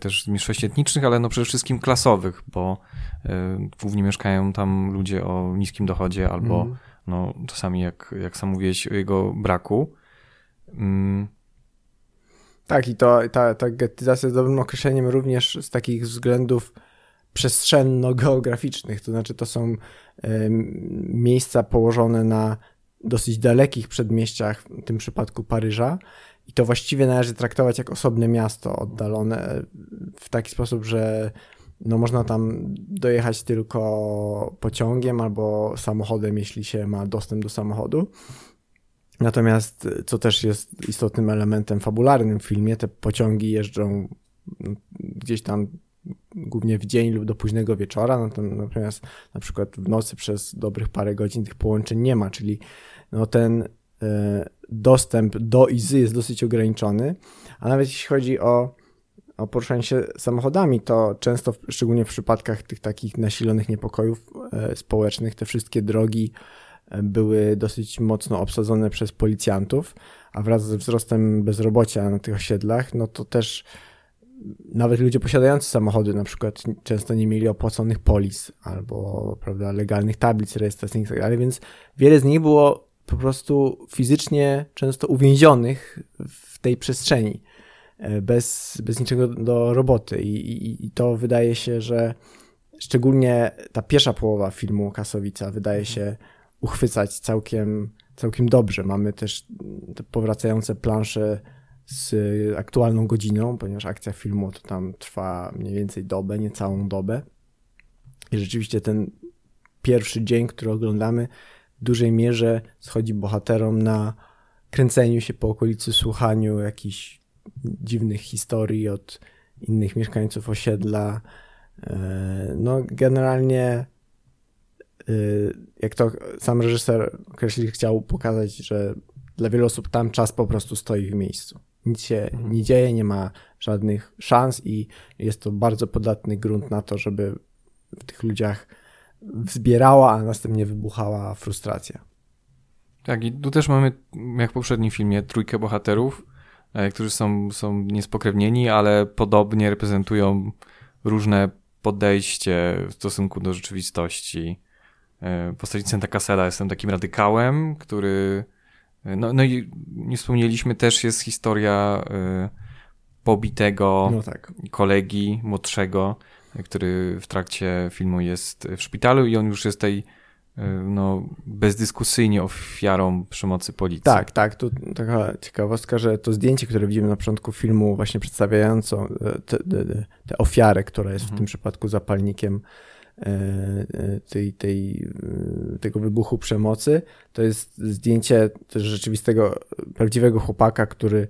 też 0.00 0.26
mniejszości 0.26 0.66
etnicznych, 0.66 1.04
ale 1.04 1.18
no 1.18 1.28
przede 1.28 1.44
wszystkim 1.44 1.78
klasowych, 1.78 2.42
bo 2.46 2.80
głównie 3.82 4.02
mieszkają 4.02 4.52
tam 4.52 4.92
ludzie 4.92 5.24
o 5.24 5.56
niskim 5.56 5.86
dochodzie 5.86 6.30
albo 6.30 6.62
mm. 6.62 6.76
No 7.10 7.34
czasami 7.46 7.80
jak, 7.80 8.14
jak 8.22 8.36
sam 8.36 8.48
mówiłeś 8.48 8.86
o 8.86 8.94
jego 8.94 9.32
braku. 9.32 9.92
Mm. 10.72 11.28
Tak 12.66 12.88
i 12.88 12.96
to, 12.96 13.20
ta, 13.32 13.54
ta 13.54 13.70
gettyzacja 13.70 14.26
jest 14.26 14.36
dobrym 14.36 14.58
określeniem 14.58 15.06
również 15.06 15.58
z 15.62 15.70
takich 15.70 16.02
względów 16.02 16.72
przestrzenno-geograficznych, 17.34 19.00
to 19.00 19.10
znaczy 19.10 19.34
to 19.34 19.46
są 19.46 19.76
miejsca 21.08 21.62
położone 21.62 22.24
na 22.24 22.56
dosyć 23.04 23.38
dalekich 23.38 23.88
przedmieściach, 23.88 24.62
w 24.62 24.84
tym 24.84 24.98
przypadku 24.98 25.44
Paryża, 25.44 25.98
i 26.46 26.52
to 26.52 26.64
właściwie 26.64 27.06
należy 27.06 27.34
traktować 27.34 27.78
jak 27.78 27.90
osobne 27.90 28.28
miasto 28.28 28.76
oddalone 28.76 29.62
w 30.20 30.28
taki 30.28 30.50
sposób, 30.50 30.84
że 30.84 31.30
no 31.80 31.98
można 31.98 32.24
tam 32.24 32.74
dojechać 32.88 33.42
tylko 33.42 34.56
pociągiem 34.60 35.20
albo 35.20 35.74
samochodem, 35.76 36.38
jeśli 36.38 36.64
się 36.64 36.86
ma 36.86 37.06
dostęp 37.06 37.42
do 37.42 37.48
samochodu. 37.48 38.06
Natomiast, 39.20 39.88
co 40.06 40.18
też 40.18 40.44
jest 40.44 40.88
istotnym 40.88 41.30
elementem 41.30 41.80
fabularnym 41.80 42.40
w 42.40 42.44
filmie, 42.44 42.76
te 42.76 42.88
pociągi 42.88 43.50
jeżdżą 43.50 44.08
no, 44.60 44.70
gdzieś 45.00 45.42
tam 45.42 45.66
głównie 46.34 46.78
w 46.78 46.86
dzień 46.86 47.10
lub 47.10 47.24
do 47.24 47.34
późnego 47.34 47.76
wieczora, 47.76 48.28
natomiast 48.38 49.02
na 49.34 49.40
przykład 49.40 49.76
w 49.76 49.88
nocy 49.88 50.16
przez 50.16 50.54
dobrych 50.54 50.88
parę 50.88 51.14
godzin 51.14 51.44
tych 51.44 51.54
połączeń 51.54 52.00
nie 52.00 52.16
ma, 52.16 52.30
czyli 52.30 52.58
no 53.12 53.26
ten 53.26 53.68
e, 54.02 54.48
dostęp 54.68 55.38
do 55.38 55.66
i 55.66 55.80
jest 55.92 56.14
dosyć 56.14 56.44
ograniczony, 56.44 57.14
a 57.60 57.68
nawet 57.68 57.88
jeśli 57.88 58.08
chodzi 58.08 58.38
o, 58.38 58.74
o 59.40 59.46
poruszanie 59.46 59.82
się 59.82 60.04
samochodami, 60.18 60.80
to 60.80 61.14
często, 61.20 61.54
szczególnie 61.68 62.04
w 62.04 62.08
przypadkach 62.08 62.62
tych 62.62 62.80
takich 62.80 63.18
nasilonych 63.18 63.68
niepokojów 63.68 64.30
e, 64.52 64.76
społecznych, 64.76 65.34
te 65.34 65.46
wszystkie 65.46 65.82
drogi 65.82 66.32
e, 66.90 67.02
były 67.02 67.56
dosyć 67.56 68.00
mocno 68.00 68.40
obsadzone 68.40 68.90
przez 68.90 69.12
policjantów, 69.12 69.94
a 70.32 70.42
wraz 70.42 70.64
ze 70.64 70.76
wzrostem 70.76 71.42
bezrobocia 71.42 72.10
na 72.10 72.18
tych 72.18 72.34
osiedlach, 72.34 72.94
no 72.94 73.06
to 73.06 73.24
też 73.24 73.64
nawet 74.74 75.00
ludzie 75.00 75.20
posiadający 75.20 75.70
samochody 75.70 76.14
na 76.14 76.24
przykład 76.24 76.62
często 76.82 77.14
nie 77.14 77.26
mieli 77.26 77.48
opłaconych 77.48 77.98
polis 77.98 78.52
albo 78.62 79.36
prawda, 79.40 79.72
legalnych 79.72 80.16
tablic 80.16 80.56
rejestracyjnych 80.56 81.10
itd., 81.10 81.30
tak 81.30 81.38
więc 81.38 81.60
wiele 81.96 82.20
z 82.20 82.24
nich 82.24 82.40
było 82.40 82.88
po 83.06 83.16
prostu 83.16 83.86
fizycznie 83.90 84.66
często 84.74 85.06
uwięzionych 85.06 85.98
w 86.28 86.58
tej 86.58 86.76
przestrzeni 86.76 87.42
bez, 88.22 88.78
bez 88.84 89.00
niczego 89.00 89.28
do 89.28 89.74
roboty 89.74 90.22
I, 90.22 90.52
i, 90.52 90.86
i 90.86 90.90
to 90.90 91.16
wydaje 91.16 91.54
się, 91.54 91.80
że 91.80 92.14
szczególnie 92.78 93.50
ta 93.72 93.82
pierwsza 93.82 94.12
połowa 94.12 94.50
filmu 94.50 94.90
Kasowica 94.90 95.50
wydaje 95.50 95.84
się 95.84 96.16
uchwycać 96.60 97.18
całkiem, 97.18 97.90
całkiem 98.16 98.48
dobrze. 98.48 98.82
Mamy 98.82 99.12
też 99.12 99.46
te 99.96 100.02
powracające 100.02 100.74
plansze 100.74 101.40
z 101.86 102.14
aktualną 102.58 103.06
godziną, 103.06 103.58
ponieważ 103.58 103.86
akcja 103.86 104.12
filmu 104.12 104.52
to 104.52 104.60
tam 104.60 104.94
trwa 104.98 105.52
mniej 105.56 105.74
więcej 105.74 106.04
dobę, 106.04 106.38
nie 106.38 106.50
całą 106.50 106.88
dobę. 106.88 107.22
I 108.32 108.38
rzeczywiście 108.38 108.80
ten 108.80 109.10
pierwszy 109.82 110.24
dzień, 110.24 110.46
który 110.46 110.70
oglądamy, 110.70 111.28
w 111.80 111.84
dużej 111.84 112.12
mierze 112.12 112.60
schodzi 112.80 113.14
bohaterom 113.14 113.82
na 113.82 114.14
kręceniu 114.70 115.20
się 115.20 115.34
po 115.34 115.48
okolicy, 115.48 115.92
słuchaniu 115.92 116.58
jakichś 116.58 117.19
dziwnych 117.64 118.20
historii 118.20 118.88
od 118.88 119.20
innych 119.60 119.96
mieszkańców 119.96 120.48
osiedla. 120.48 121.20
E, 121.82 122.54
no, 122.58 122.82
generalnie, 122.86 123.86
e, 125.08 125.12
jak 125.80 125.94
to 125.94 126.10
sam 126.38 126.62
reżyser 126.62 127.18
określił, 127.26 127.70
chciał 127.70 128.02
pokazać, 128.02 128.56
że 128.56 128.94
dla 129.36 129.50
wielu 129.50 129.66
osób 129.66 129.88
tam 129.88 130.10
czas 130.10 130.32
po 130.32 130.46
prostu 130.46 130.76
stoi 130.76 131.10
w 131.10 131.14
miejscu 131.14 131.60
nic 131.86 132.00
się 132.00 132.16
mhm. 132.16 132.52
nie 132.52 132.62
dzieje, 132.62 132.92
nie 132.92 133.04
ma 133.04 133.30
żadnych 133.60 134.12
szans 134.18 134.66
i 134.66 134.88
jest 135.18 135.42
to 135.42 135.52
bardzo 135.52 135.86
podatny 135.86 136.36
grunt 136.36 136.70
na 136.70 136.82
to, 136.82 136.98
żeby 136.98 137.38
w 137.98 138.04
tych 138.04 138.22
ludziach 138.22 138.66
wzbierała, 139.22 140.12
a 140.12 140.22
następnie 140.22 140.66
wybuchała 140.66 141.34
frustracja. 141.34 142.04
Tak, 143.02 143.24
i 143.24 143.32
tu 143.32 143.50
też 143.50 143.68
mamy, 143.68 143.92
jak 144.38 144.50
w 144.50 144.54
poprzednim 144.54 144.90
filmie, 144.90 145.22
trójkę 145.22 145.58
bohaterów, 145.58 146.26
którzy 146.90 147.10
są, 147.10 147.50
są 147.50 147.82
niespokrewnieni, 147.82 148.68
ale 148.68 149.06
podobnie 149.06 149.70
reprezentują 149.70 150.52
różne 151.04 151.50
podejście 151.82 152.76
w 152.88 152.94
stosunku 152.94 153.40
do 153.40 153.54
rzeczywistości. 153.54 154.60
E, 155.22 155.54
postaci 155.58 155.88
Santa 155.88 156.06
Casella 156.06 156.44
jestem 156.44 156.68
takim 156.68 156.90
radykałem, 156.90 157.76
który 157.76 158.44
no, 159.04 159.32
no 159.32 159.44
i 159.44 159.70
nie 159.96 160.16
wspomnieliśmy 160.16 160.74
też, 160.74 161.04
jest 161.04 161.20
historia 161.20 162.04
pobitego 163.24 164.08
no 164.12 164.22
tak. 164.22 164.52
kolegi 164.70 165.40
młodszego, 165.42 166.16
który 166.64 167.20
w 167.20 167.26
trakcie 167.26 167.88
filmu 167.92 168.20
jest 168.20 168.68
w 168.76 168.82
szpitalu 168.82 169.26
i 169.26 169.36
on 169.36 169.46
już 169.46 169.64
jest 169.64 169.80
tej 169.80 170.04
no, 170.84 171.28
bezdyskusyjnie 171.46 172.42
ofiarą 172.42 173.24
przemocy 173.30 173.72
policji. 173.72 174.02
Tak, 174.02 174.30
tak. 174.30 174.54
Tu 174.54 174.70
taka 174.94 175.32
ciekawostka, 175.40 175.98
że 175.98 176.18
to 176.18 176.32
zdjęcie, 176.32 176.66
które 176.66 176.86
widzimy 176.86 177.08
na 177.08 177.16
początku 177.16 177.52
filmu, 177.52 177.96
właśnie 177.96 178.20
przedstawiające 178.20 178.96
te 180.26 180.38
ofiarę, 180.38 180.84
która 180.84 181.12
jest 181.12 181.24
mhm. 181.24 181.36
w 181.36 181.38
tym 181.38 181.46
przypadku 181.46 181.88
zapalnikiem 181.88 182.60
E, 183.20 183.86
e, 183.94 184.20
tej, 184.20 184.52
tej, 184.52 185.08
e, 185.74 185.78
tego 185.78 186.00
wybuchu 186.00 186.38
przemocy. 186.38 187.02
To 187.32 187.42
jest 187.42 187.78
zdjęcie 187.78 188.50
też 188.68 188.82
rzeczywistego, 188.82 189.60
prawdziwego 189.94 190.40
chłopaka, 190.40 190.86
który 190.86 191.28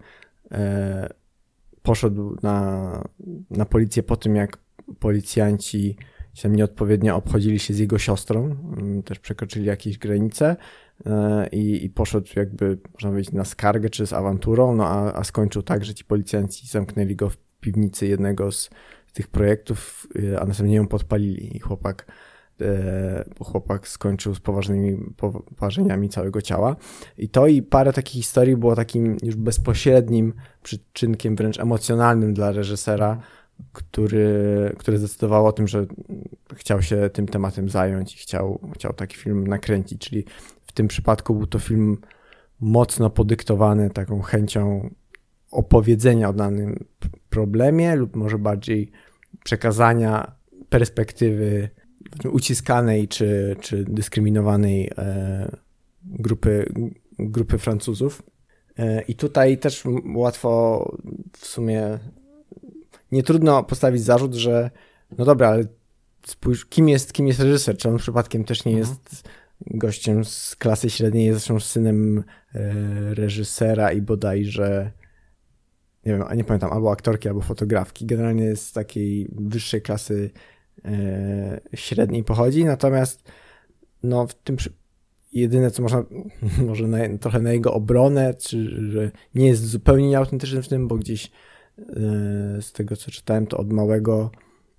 poszedł 1.82 2.36
na, 2.42 3.04
na 3.50 3.64
policję 3.64 4.02
po 4.02 4.16
tym, 4.16 4.36
jak 4.36 4.58
policjanci 4.98 5.96
się 6.34 6.48
nieodpowiednio 6.48 7.16
obchodzili 7.16 7.58
się 7.58 7.74
z 7.74 7.78
jego 7.78 7.98
siostrą, 7.98 8.56
mm, 8.76 9.02
też 9.02 9.18
przekroczyli 9.18 9.66
jakieś 9.66 9.98
granice 9.98 10.56
i, 11.52 11.84
i 11.84 11.90
poszedł 11.90 12.26
jakby, 12.36 12.78
można 12.92 13.10
powiedzieć, 13.10 13.32
na 13.32 13.44
skargę 13.44 13.90
czy 13.90 14.06
z 14.06 14.12
awanturą, 14.12 14.76
no 14.76 14.86
a, 14.86 15.12
a 15.12 15.24
skończył 15.24 15.62
tak, 15.62 15.84
że 15.84 15.94
ci 15.94 16.04
policjanci 16.04 16.66
zamknęli 16.66 17.16
go 17.16 17.30
w 17.30 17.36
piwnicy 17.60 18.06
jednego 18.06 18.52
z 18.52 18.70
tych 19.12 19.28
projektów, 19.28 20.06
y, 20.16 20.40
a 20.40 20.44
następnie 20.44 20.76
ją 20.76 20.86
podpalili 20.86 21.56
i 21.56 21.60
chłopak 21.60 22.06
e, 22.60 23.24
chłopak 23.44 23.88
skończył 23.88 24.34
z 24.34 24.40
poważnymi 24.40 25.14
poparzeniami 25.16 26.08
całego 26.08 26.42
ciała. 26.42 26.76
I 27.18 27.28
to 27.28 27.46
i 27.46 27.62
parę 27.62 27.92
takich 27.92 28.12
historii 28.14 28.56
było 28.56 28.76
takim 28.76 29.16
już 29.22 29.36
bezpośrednim 29.36 30.32
przyczynkiem, 30.62 31.36
wręcz 31.36 31.60
emocjonalnym 31.60 32.34
dla 32.34 32.52
reżysera, 32.52 33.20
który, 33.72 34.72
który 34.78 34.98
zdecydował 34.98 35.46
o 35.46 35.52
tym, 35.52 35.68
że 35.68 35.86
chciał 36.54 36.82
się 36.82 37.10
tym 37.12 37.28
tematem 37.28 37.68
zająć 37.68 38.14
i 38.14 38.18
chciał, 38.18 38.60
chciał 38.74 38.92
taki 38.92 39.16
film 39.16 39.46
nakręcić. 39.46 40.08
Czyli 40.08 40.24
w 40.66 40.72
tym 40.72 40.88
przypadku 40.88 41.34
był 41.34 41.46
to 41.46 41.58
film 41.58 41.98
mocno 42.60 43.10
podyktowany 43.10 43.90
taką 43.90 44.20
chęcią 44.20 44.90
opowiedzenia 45.50 46.28
o 46.28 46.32
danym 46.32 46.84
problemie 47.30 47.96
lub 47.96 48.16
może 48.16 48.38
bardziej 48.38 48.90
przekazania 49.44 50.32
perspektywy 50.68 51.68
uciskanej 52.32 53.08
czy, 53.08 53.56
czy 53.60 53.84
dyskryminowanej 53.84 54.90
e, 54.98 55.56
grupy, 56.04 56.72
grupy 57.18 57.58
Francuzów. 57.58 58.22
E, 58.78 59.02
I 59.02 59.14
tutaj 59.14 59.58
też 59.58 59.84
łatwo 60.14 60.84
w 61.38 61.46
sumie 61.46 61.98
nie 63.12 63.22
trudno 63.22 63.64
postawić 63.64 64.02
zarzut, 64.02 64.34
że 64.34 64.70
no 65.18 65.24
dobra, 65.24 65.48
ale 65.48 65.64
spójrz, 66.26 66.66
kim 66.66 66.88
jest, 66.88 67.12
kim 67.12 67.26
jest 67.26 67.40
reżyser? 67.40 67.76
Czy 67.76 67.88
on 67.88 67.96
przypadkiem 67.96 68.44
też 68.44 68.64
nie 68.64 68.72
mhm. 68.72 68.88
jest 68.88 69.28
gościem 69.66 70.24
z 70.24 70.56
klasy 70.56 70.90
średniej, 70.90 71.26
jest 71.26 71.38
zresztą 71.38 71.60
synem 71.60 72.18
e, 72.18 72.24
reżysera 73.14 73.92
i 73.92 74.02
bodajże 74.02 74.92
nie 76.06 76.12
wiem, 76.12 76.24
nie 76.36 76.44
pamiętam, 76.44 76.72
albo 76.72 76.90
aktorki, 76.90 77.28
albo 77.28 77.40
fotografki. 77.40 78.06
Generalnie 78.06 78.56
z 78.56 78.72
takiej 78.72 79.28
wyższej 79.32 79.82
klasy 79.82 80.30
e, 80.84 81.60
średniej 81.74 82.24
pochodzi, 82.24 82.64
natomiast 82.64 83.32
no 84.02 84.26
w 84.26 84.34
tym 84.34 84.56
jedyne, 85.32 85.70
co 85.70 85.82
można, 85.82 86.04
może 86.68 86.88
na, 86.88 86.98
trochę 87.20 87.40
na 87.40 87.52
jego 87.52 87.74
obronę, 87.74 88.34
czy 88.34 88.90
że 88.90 89.10
nie 89.34 89.46
jest 89.46 89.66
zupełnie 89.66 90.08
nieautentyczny 90.08 90.62
w 90.62 90.68
tym, 90.68 90.88
bo 90.88 90.96
gdzieś 90.96 91.30
z 92.60 92.72
tego, 92.72 92.96
co 92.96 93.10
czytałem, 93.10 93.46
to 93.46 93.56
od 93.56 93.72
małego 93.72 94.30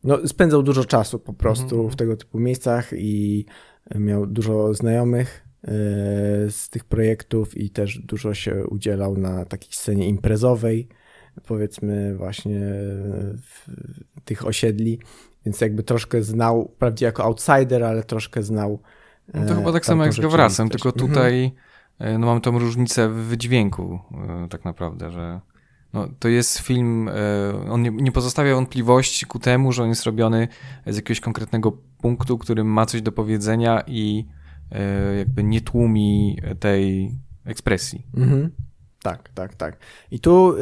no, 0.03 0.27
spędzał 0.27 0.63
dużo 0.63 0.85
czasu 0.85 1.19
po 1.19 1.33
prostu 1.33 1.75
mm 1.75 1.87
-hmm. 1.87 1.93
w 1.93 1.95
tego 1.95 2.17
typu 2.17 2.39
miejscach 2.39 2.89
i 2.93 3.45
miał 3.95 4.27
dużo 4.27 4.73
znajomych 4.73 5.47
e, 5.63 5.67
z 6.51 6.69
tych 6.69 6.83
projektów 6.83 7.57
i 7.57 7.69
też 7.69 7.99
dużo 7.99 8.33
się 8.33 8.65
udzielał 8.67 9.17
na 9.17 9.45
takiej 9.45 9.73
scenie 9.73 10.07
imprezowej, 10.07 10.87
powiedzmy 11.47 12.15
właśnie 12.15 12.61
tych 14.25 14.45
osiedli, 14.45 14.99
więc 15.45 15.61
jakby 15.61 15.83
troszkę 15.83 16.23
znał, 16.23 16.71
wprawdzie 16.75 17.05
jako 17.05 17.23
outsider, 17.23 17.83
ale 17.83 18.03
troszkę 18.03 18.43
znał 18.43 18.81
no 19.33 19.45
to 19.45 19.55
chyba 19.55 19.71
tak 19.73 19.85
samo 19.85 20.03
jak 20.03 20.13
z 20.13 20.19
Gawrasem, 20.19 20.69
tylko 20.69 20.89
mhm. 20.89 21.07
tutaj 21.07 21.53
mm 21.99 22.15
-hmm. 22.15 22.19
no, 22.19 22.25
mamy 22.25 22.41
tą 22.41 22.59
różnicę 22.59 23.09
w 23.09 23.13
wydźwięku 23.13 23.99
e, 24.43 24.47
tak 24.49 24.65
naprawdę, 24.65 25.11
że 25.11 25.41
no, 25.93 26.07
to 26.19 26.27
jest 26.27 26.59
film, 26.59 27.09
on 27.69 27.81
nie, 27.81 27.91
nie 27.91 28.11
pozostawia 28.11 28.55
wątpliwości 28.55 29.25
ku 29.25 29.39
temu, 29.39 29.71
że 29.71 29.83
on 29.83 29.89
jest 29.89 30.03
robiony 30.03 30.47
z 30.87 30.95
jakiegoś 30.95 31.19
konkretnego 31.19 31.71
punktu, 32.01 32.37
którym 32.37 32.67
ma 32.67 32.85
coś 32.85 33.01
do 33.01 33.11
powiedzenia 33.11 33.83
i 33.87 34.25
jakby 35.17 35.43
nie 35.43 35.61
tłumi 35.61 36.37
tej 36.59 37.11
ekspresji. 37.45 38.07
Mhm. 38.17 38.51
Tak, 39.03 39.29
tak, 39.29 39.55
tak. 39.55 39.77
I 40.11 40.19
tu 40.19 40.55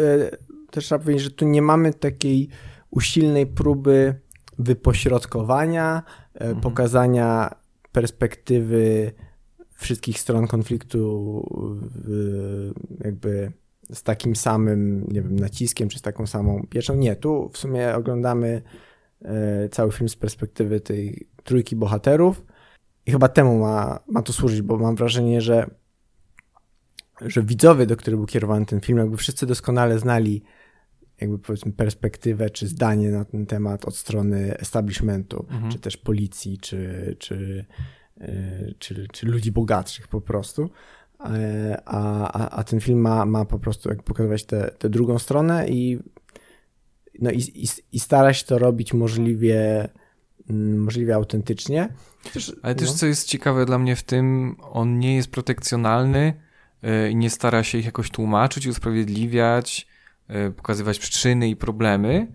też 0.71 0.85
trzeba 0.85 0.99
powiedzieć, 0.99 1.23
że 1.23 1.31
tu 1.31 1.45
nie 1.45 1.61
mamy 1.61 1.93
takiej 1.93 2.49
usilnej 2.91 3.47
próby 3.47 4.15
wypośrodkowania, 4.59 6.03
e, 6.35 6.41
mhm. 6.41 6.61
pokazania 6.61 7.55
perspektywy 7.91 9.11
wszystkich 9.73 10.19
stron 10.19 10.47
konfliktu 10.47 11.43
jakby 12.99 13.51
z 13.91 14.03
takim 14.03 14.35
samym, 14.35 15.07
nie 15.11 15.21
wiem, 15.21 15.35
naciskiem, 15.35 15.89
czy 15.89 15.99
z 15.99 16.01
taką 16.01 16.27
samą 16.27 16.67
pieczą. 16.69 16.95
Nie, 16.95 17.15
tu 17.15 17.49
w 17.53 17.57
sumie 17.57 17.95
oglądamy 17.95 18.61
e, 19.21 19.69
cały 19.69 19.91
film 19.91 20.09
z 20.09 20.15
perspektywy 20.15 20.79
tej 20.79 21.27
trójki 21.43 21.75
bohaterów 21.75 22.45
i 23.05 23.11
chyba 23.11 23.27
temu 23.27 23.59
ma, 23.59 23.99
ma 24.07 24.21
to 24.21 24.33
służyć, 24.33 24.61
bo 24.61 24.77
mam 24.77 24.95
wrażenie, 24.95 25.41
że 25.41 25.69
że 27.21 27.43
widzowie, 27.43 27.85
do 27.85 27.97
których 27.97 28.17
był 28.17 28.27
kierowany 28.27 28.65
ten 28.65 28.81
film, 28.81 28.97
jakby 28.97 29.17
wszyscy 29.17 29.45
doskonale 29.45 29.99
znali 29.99 30.43
jakby 31.21 31.39
powiedzmy 31.39 31.71
perspektywę 31.71 32.49
czy 32.49 32.67
zdanie 32.67 33.11
na 33.11 33.25
ten 33.25 33.45
temat 33.45 33.85
od 33.85 33.95
strony 33.95 34.57
establishmentu, 34.57 35.45
mhm. 35.49 35.71
czy 35.71 35.79
też 35.79 35.97
policji, 35.97 36.57
czy, 36.57 37.15
czy, 37.19 37.65
e, 38.21 38.73
czy, 38.79 39.07
czy 39.13 39.25
ludzi 39.25 39.51
bogatszych 39.51 40.07
po 40.07 40.21
prostu. 40.21 40.69
E, 41.25 41.81
a, 41.85 42.31
a, 42.31 42.49
a 42.49 42.63
ten 42.63 42.79
film 42.79 43.01
ma, 43.01 43.25
ma 43.25 43.45
po 43.45 43.59
prostu 43.59 43.89
jak 43.89 44.03
pokazywać 44.03 44.45
tę 44.79 44.89
drugą 44.89 45.19
stronę 45.19 45.69
i, 45.69 45.99
no 47.21 47.31
i, 47.31 47.39
i, 47.39 47.67
i 47.91 47.99
stara 47.99 48.33
się 48.33 48.45
to 48.45 48.59
robić 48.59 48.93
możliwie, 48.93 49.89
mm, 50.49 50.83
możliwie 50.83 51.15
autentycznie. 51.15 51.89
Też, 52.33 52.55
Ale 52.61 52.75
też 52.75 52.89
no. 52.89 52.95
co 52.95 53.05
jest 53.05 53.27
ciekawe 53.27 53.65
dla 53.65 53.79
mnie 53.79 53.95
w 53.95 54.03
tym, 54.03 54.55
on 54.61 54.99
nie 54.99 55.15
jest 55.15 55.31
protekcjonalny 55.31 56.33
e, 56.83 57.09
i 57.09 57.15
nie 57.15 57.29
stara 57.29 57.63
się 57.63 57.77
ich 57.77 57.85
jakoś 57.85 58.09
tłumaczyć, 58.09 58.67
usprawiedliwiać 58.67 59.89
E, 60.29 60.51
pokazywać 60.51 60.99
przyczyny 60.99 61.49
i 61.49 61.55
problemy, 61.55 62.27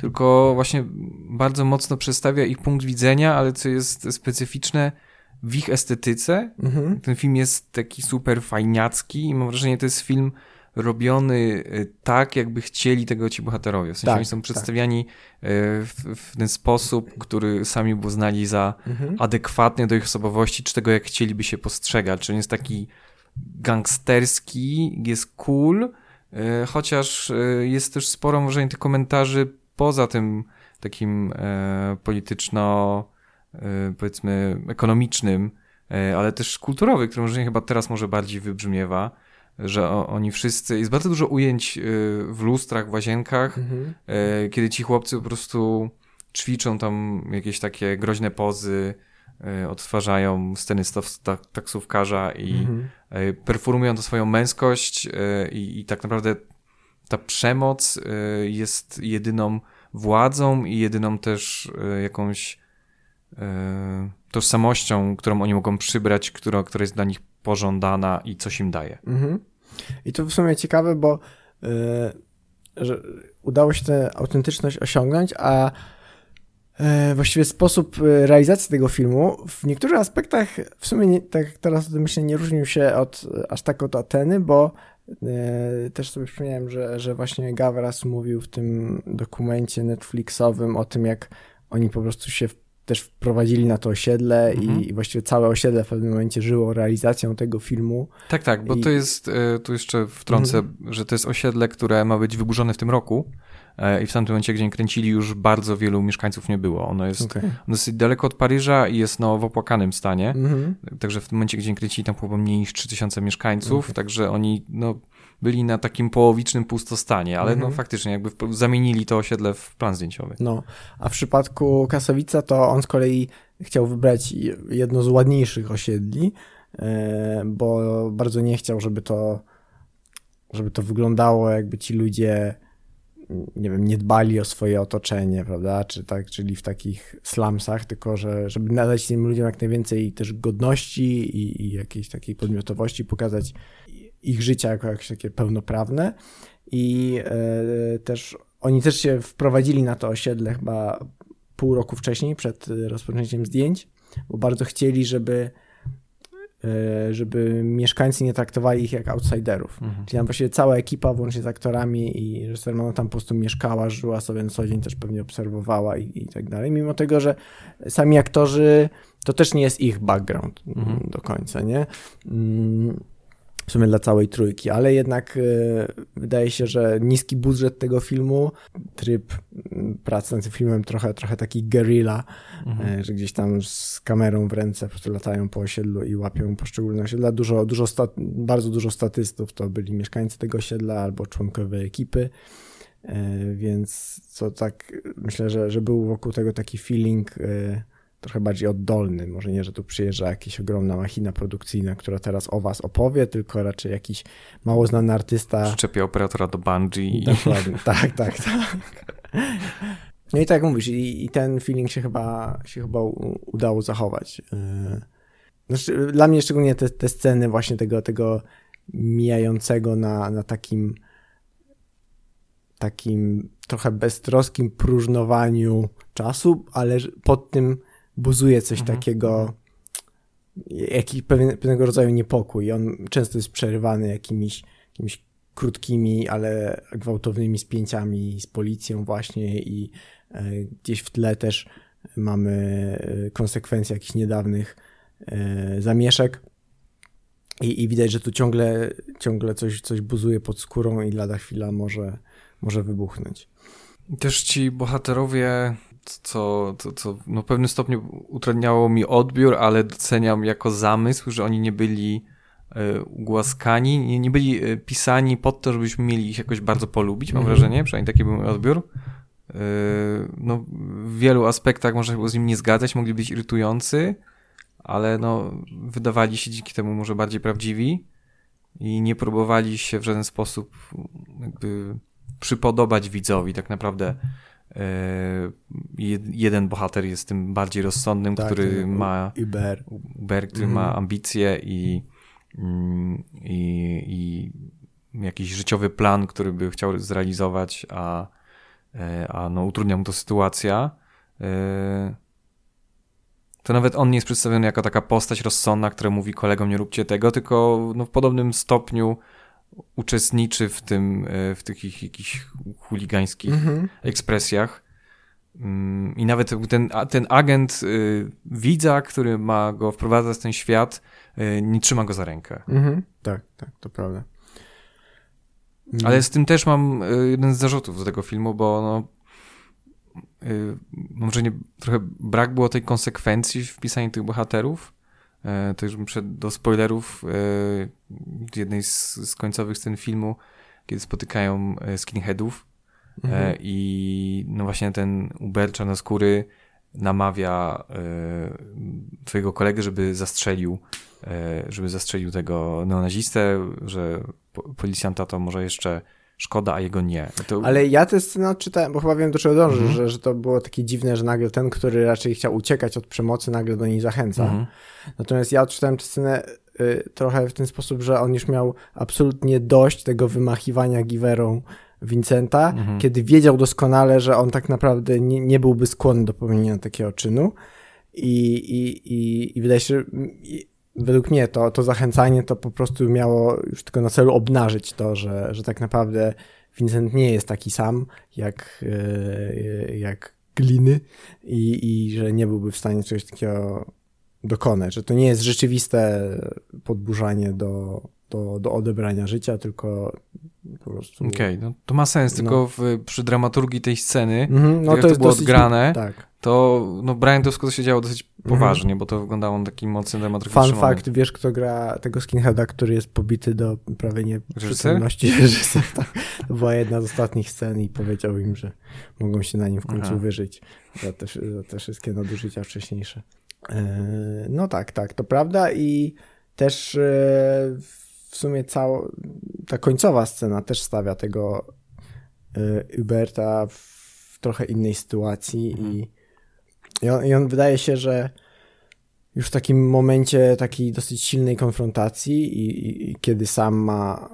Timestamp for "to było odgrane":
405.14-405.92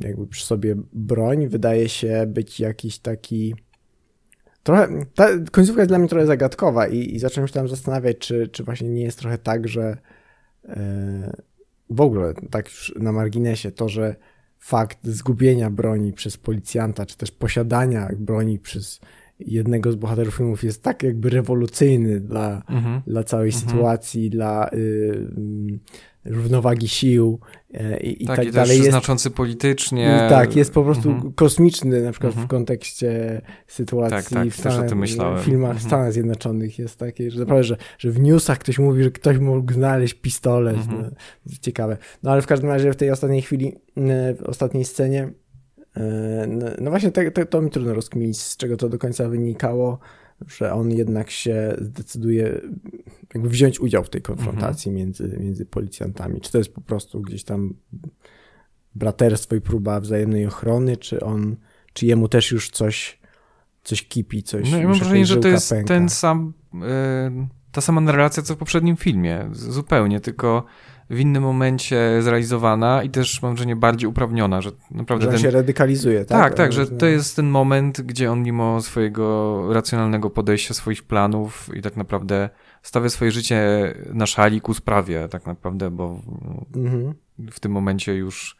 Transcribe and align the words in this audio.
jakby 0.00 0.26
przy 0.26 0.46
sobie 0.46 0.76
broń, 0.92 1.48
wydaje 1.48 1.88
się 1.88 2.24
być 2.26 2.60
jakiś 2.60 2.98
taki 2.98 3.54
trochę, 4.62 4.88
ta 5.14 5.28
końcówka 5.52 5.82
jest 5.82 5.90
dla 5.90 5.98
mnie 5.98 6.08
trochę 6.08 6.26
zagadkowa 6.26 6.86
i, 6.88 7.14
i 7.14 7.18
zacząłem 7.18 7.48
się 7.48 7.54
tam 7.54 7.68
zastanawiać, 7.68 8.18
czy, 8.18 8.48
czy 8.48 8.64
właśnie 8.64 8.88
nie 8.88 9.02
jest 9.02 9.18
trochę 9.18 9.38
tak, 9.38 9.68
że 9.68 9.96
yy, 10.68 10.74
w 11.90 12.00
ogóle 12.00 12.34
tak 12.50 12.66
już 12.66 12.94
na 12.98 13.12
marginesie 13.12 13.72
to, 13.72 13.88
że 13.88 14.16
fakt 14.58 14.98
zgubienia 15.02 15.70
broni 15.70 16.12
przez 16.12 16.36
policjanta, 16.36 17.06
czy 17.06 17.16
też 17.16 17.30
posiadania 17.30 18.08
broni 18.18 18.58
przez 18.58 19.00
jednego 19.46 19.92
z 19.92 19.96
bohaterów 19.96 20.34
filmów 20.34 20.64
jest 20.64 20.82
tak 20.82 21.02
jakby 21.02 21.30
rewolucyjny 21.30 22.20
dla, 22.20 22.62
mhm. 22.68 23.02
dla 23.06 23.24
całej 23.24 23.50
mhm. 23.50 23.70
sytuacji, 23.70 24.30
dla 24.30 24.68
y, 24.72 24.76
y, 24.76 25.78
równowagi 26.24 26.88
sił 26.88 27.40
e, 27.74 28.00
i, 28.00 28.22
i 28.22 28.26
tak, 28.26 28.36
tak 28.36 28.46
i 28.46 28.52
dalej. 28.52 28.78
Jest 28.78 28.90
znaczący 28.90 29.30
politycznie. 29.30 30.26
Tak, 30.28 30.56
jest 30.56 30.72
po 30.72 30.82
prostu 30.82 31.10
mhm. 31.10 31.32
kosmiczny, 31.32 32.02
na 32.02 32.10
przykład 32.12 32.32
w 32.32 32.36
mhm. 32.36 32.48
kontekście 32.48 33.40
sytuacji 33.66 34.16
tak, 34.16 34.30
tak, 34.30 34.48
w, 34.48 34.56
Stanach, 34.56 34.90
w 35.40 35.44
filmach 35.44 35.70
mhm. 35.70 35.88
Stanach 35.88 36.12
Zjednoczonych 36.12 36.78
jest 36.78 36.98
takie, 36.98 37.30
że 37.30 37.40
naprawdę, 37.40 37.64
że, 37.64 37.76
że 37.98 38.10
w 38.10 38.20
newsach 38.20 38.58
ktoś 38.58 38.78
mówi, 38.78 39.04
że 39.04 39.10
ktoś 39.10 39.38
mógł 39.38 39.72
znaleźć 39.72 40.14
pistolet. 40.14 40.76
No, 40.88 41.10
ciekawe. 41.60 41.96
No 42.22 42.30
ale 42.30 42.42
w 42.42 42.46
każdym 42.46 42.70
razie 42.70 42.92
w 42.92 42.96
tej 42.96 43.10
ostatniej 43.10 43.42
chwili, 43.42 43.76
w 44.36 44.42
ostatniej 44.46 44.84
scenie 44.84 45.32
no, 46.48 46.66
no 46.80 46.90
właśnie 46.90 47.10
to, 47.50 47.62
mi 47.62 47.70
trudno 47.70 47.94
rozkminić, 47.94 48.40
z 48.40 48.56
czego 48.56 48.76
to 48.76 48.88
do 48.88 48.98
końca 48.98 49.28
wynikało, 49.28 49.98
że 50.48 50.72
on 50.72 50.90
jednak 50.90 51.30
się 51.30 51.76
zdecyduje 51.78 52.60
jakby 53.34 53.48
wziąć 53.48 53.80
udział 53.80 54.04
w 54.04 54.10
tej 54.10 54.22
konfrontacji 54.22 54.88
mhm. 54.88 54.96
między, 54.96 55.38
między 55.40 55.66
policjantami. 55.66 56.40
Czy 56.40 56.52
to 56.52 56.58
jest 56.58 56.74
po 56.74 56.80
prostu 56.80 57.20
gdzieś 57.20 57.44
tam 57.44 57.74
braterstwo 58.94 59.56
i 59.56 59.60
próba 59.60 60.00
wzajemnej 60.00 60.46
ochrony, 60.46 60.96
czy 60.96 61.20
on, 61.20 61.56
czy 61.92 62.06
jemu 62.06 62.28
też 62.28 62.50
już 62.50 62.70
coś, 62.70 63.18
coś 63.82 64.08
kipi, 64.08 64.42
coś 64.42 64.70
No 64.70 64.78
ja 64.78 64.88
mam 64.88 64.98
wrażenie, 64.98 65.26
że 65.26 65.36
to 65.36 65.48
jest 65.48 65.70
pęka. 65.70 65.88
ten 65.88 66.08
sam, 66.08 66.52
yy, 66.74 66.80
ta 67.72 67.80
sama 67.80 68.00
narracja, 68.00 68.42
co 68.42 68.54
w 68.54 68.58
poprzednim 68.58 68.96
filmie, 68.96 69.48
zupełnie, 69.52 70.20
tylko 70.20 70.64
w 71.10 71.20
innym 71.20 71.42
momencie 71.42 72.22
zrealizowana 72.22 73.02
i 73.02 73.10
też 73.10 73.42
mam 73.42 73.54
wrażenie 73.54 73.76
bardziej 73.76 74.08
uprawniona, 74.08 74.60
że 74.60 74.70
naprawdę 74.90 75.24
że 75.24 75.30
ten... 75.30 75.40
się 75.40 75.50
radykalizuje, 75.50 76.24
tak? 76.24 76.38
Tak, 76.38 76.54
tak, 76.54 76.72
że 76.72 76.86
to 76.86 77.06
jest 77.06 77.36
ten 77.36 77.46
moment, 77.46 78.00
gdzie 78.00 78.32
on 78.32 78.42
mimo 78.42 78.80
swojego 78.82 79.66
racjonalnego 79.72 80.30
podejścia, 80.30 80.74
swoich 80.74 81.02
planów 81.02 81.70
i 81.74 81.82
tak 81.82 81.96
naprawdę 81.96 82.50
stawia 82.82 83.08
swoje 83.08 83.30
życie 83.30 83.60
na 84.12 84.26
szali 84.26 84.60
ku 84.60 84.74
sprawie 84.74 85.28
tak 85.28 85.46
naprawdę, 85.46 85.90
bo 85.90 86.20
mhm. 86.76 87.14
w 87.50 87.60
tym 87.60 87.72
momencie 87.72 88.14
już, 88.14 88.56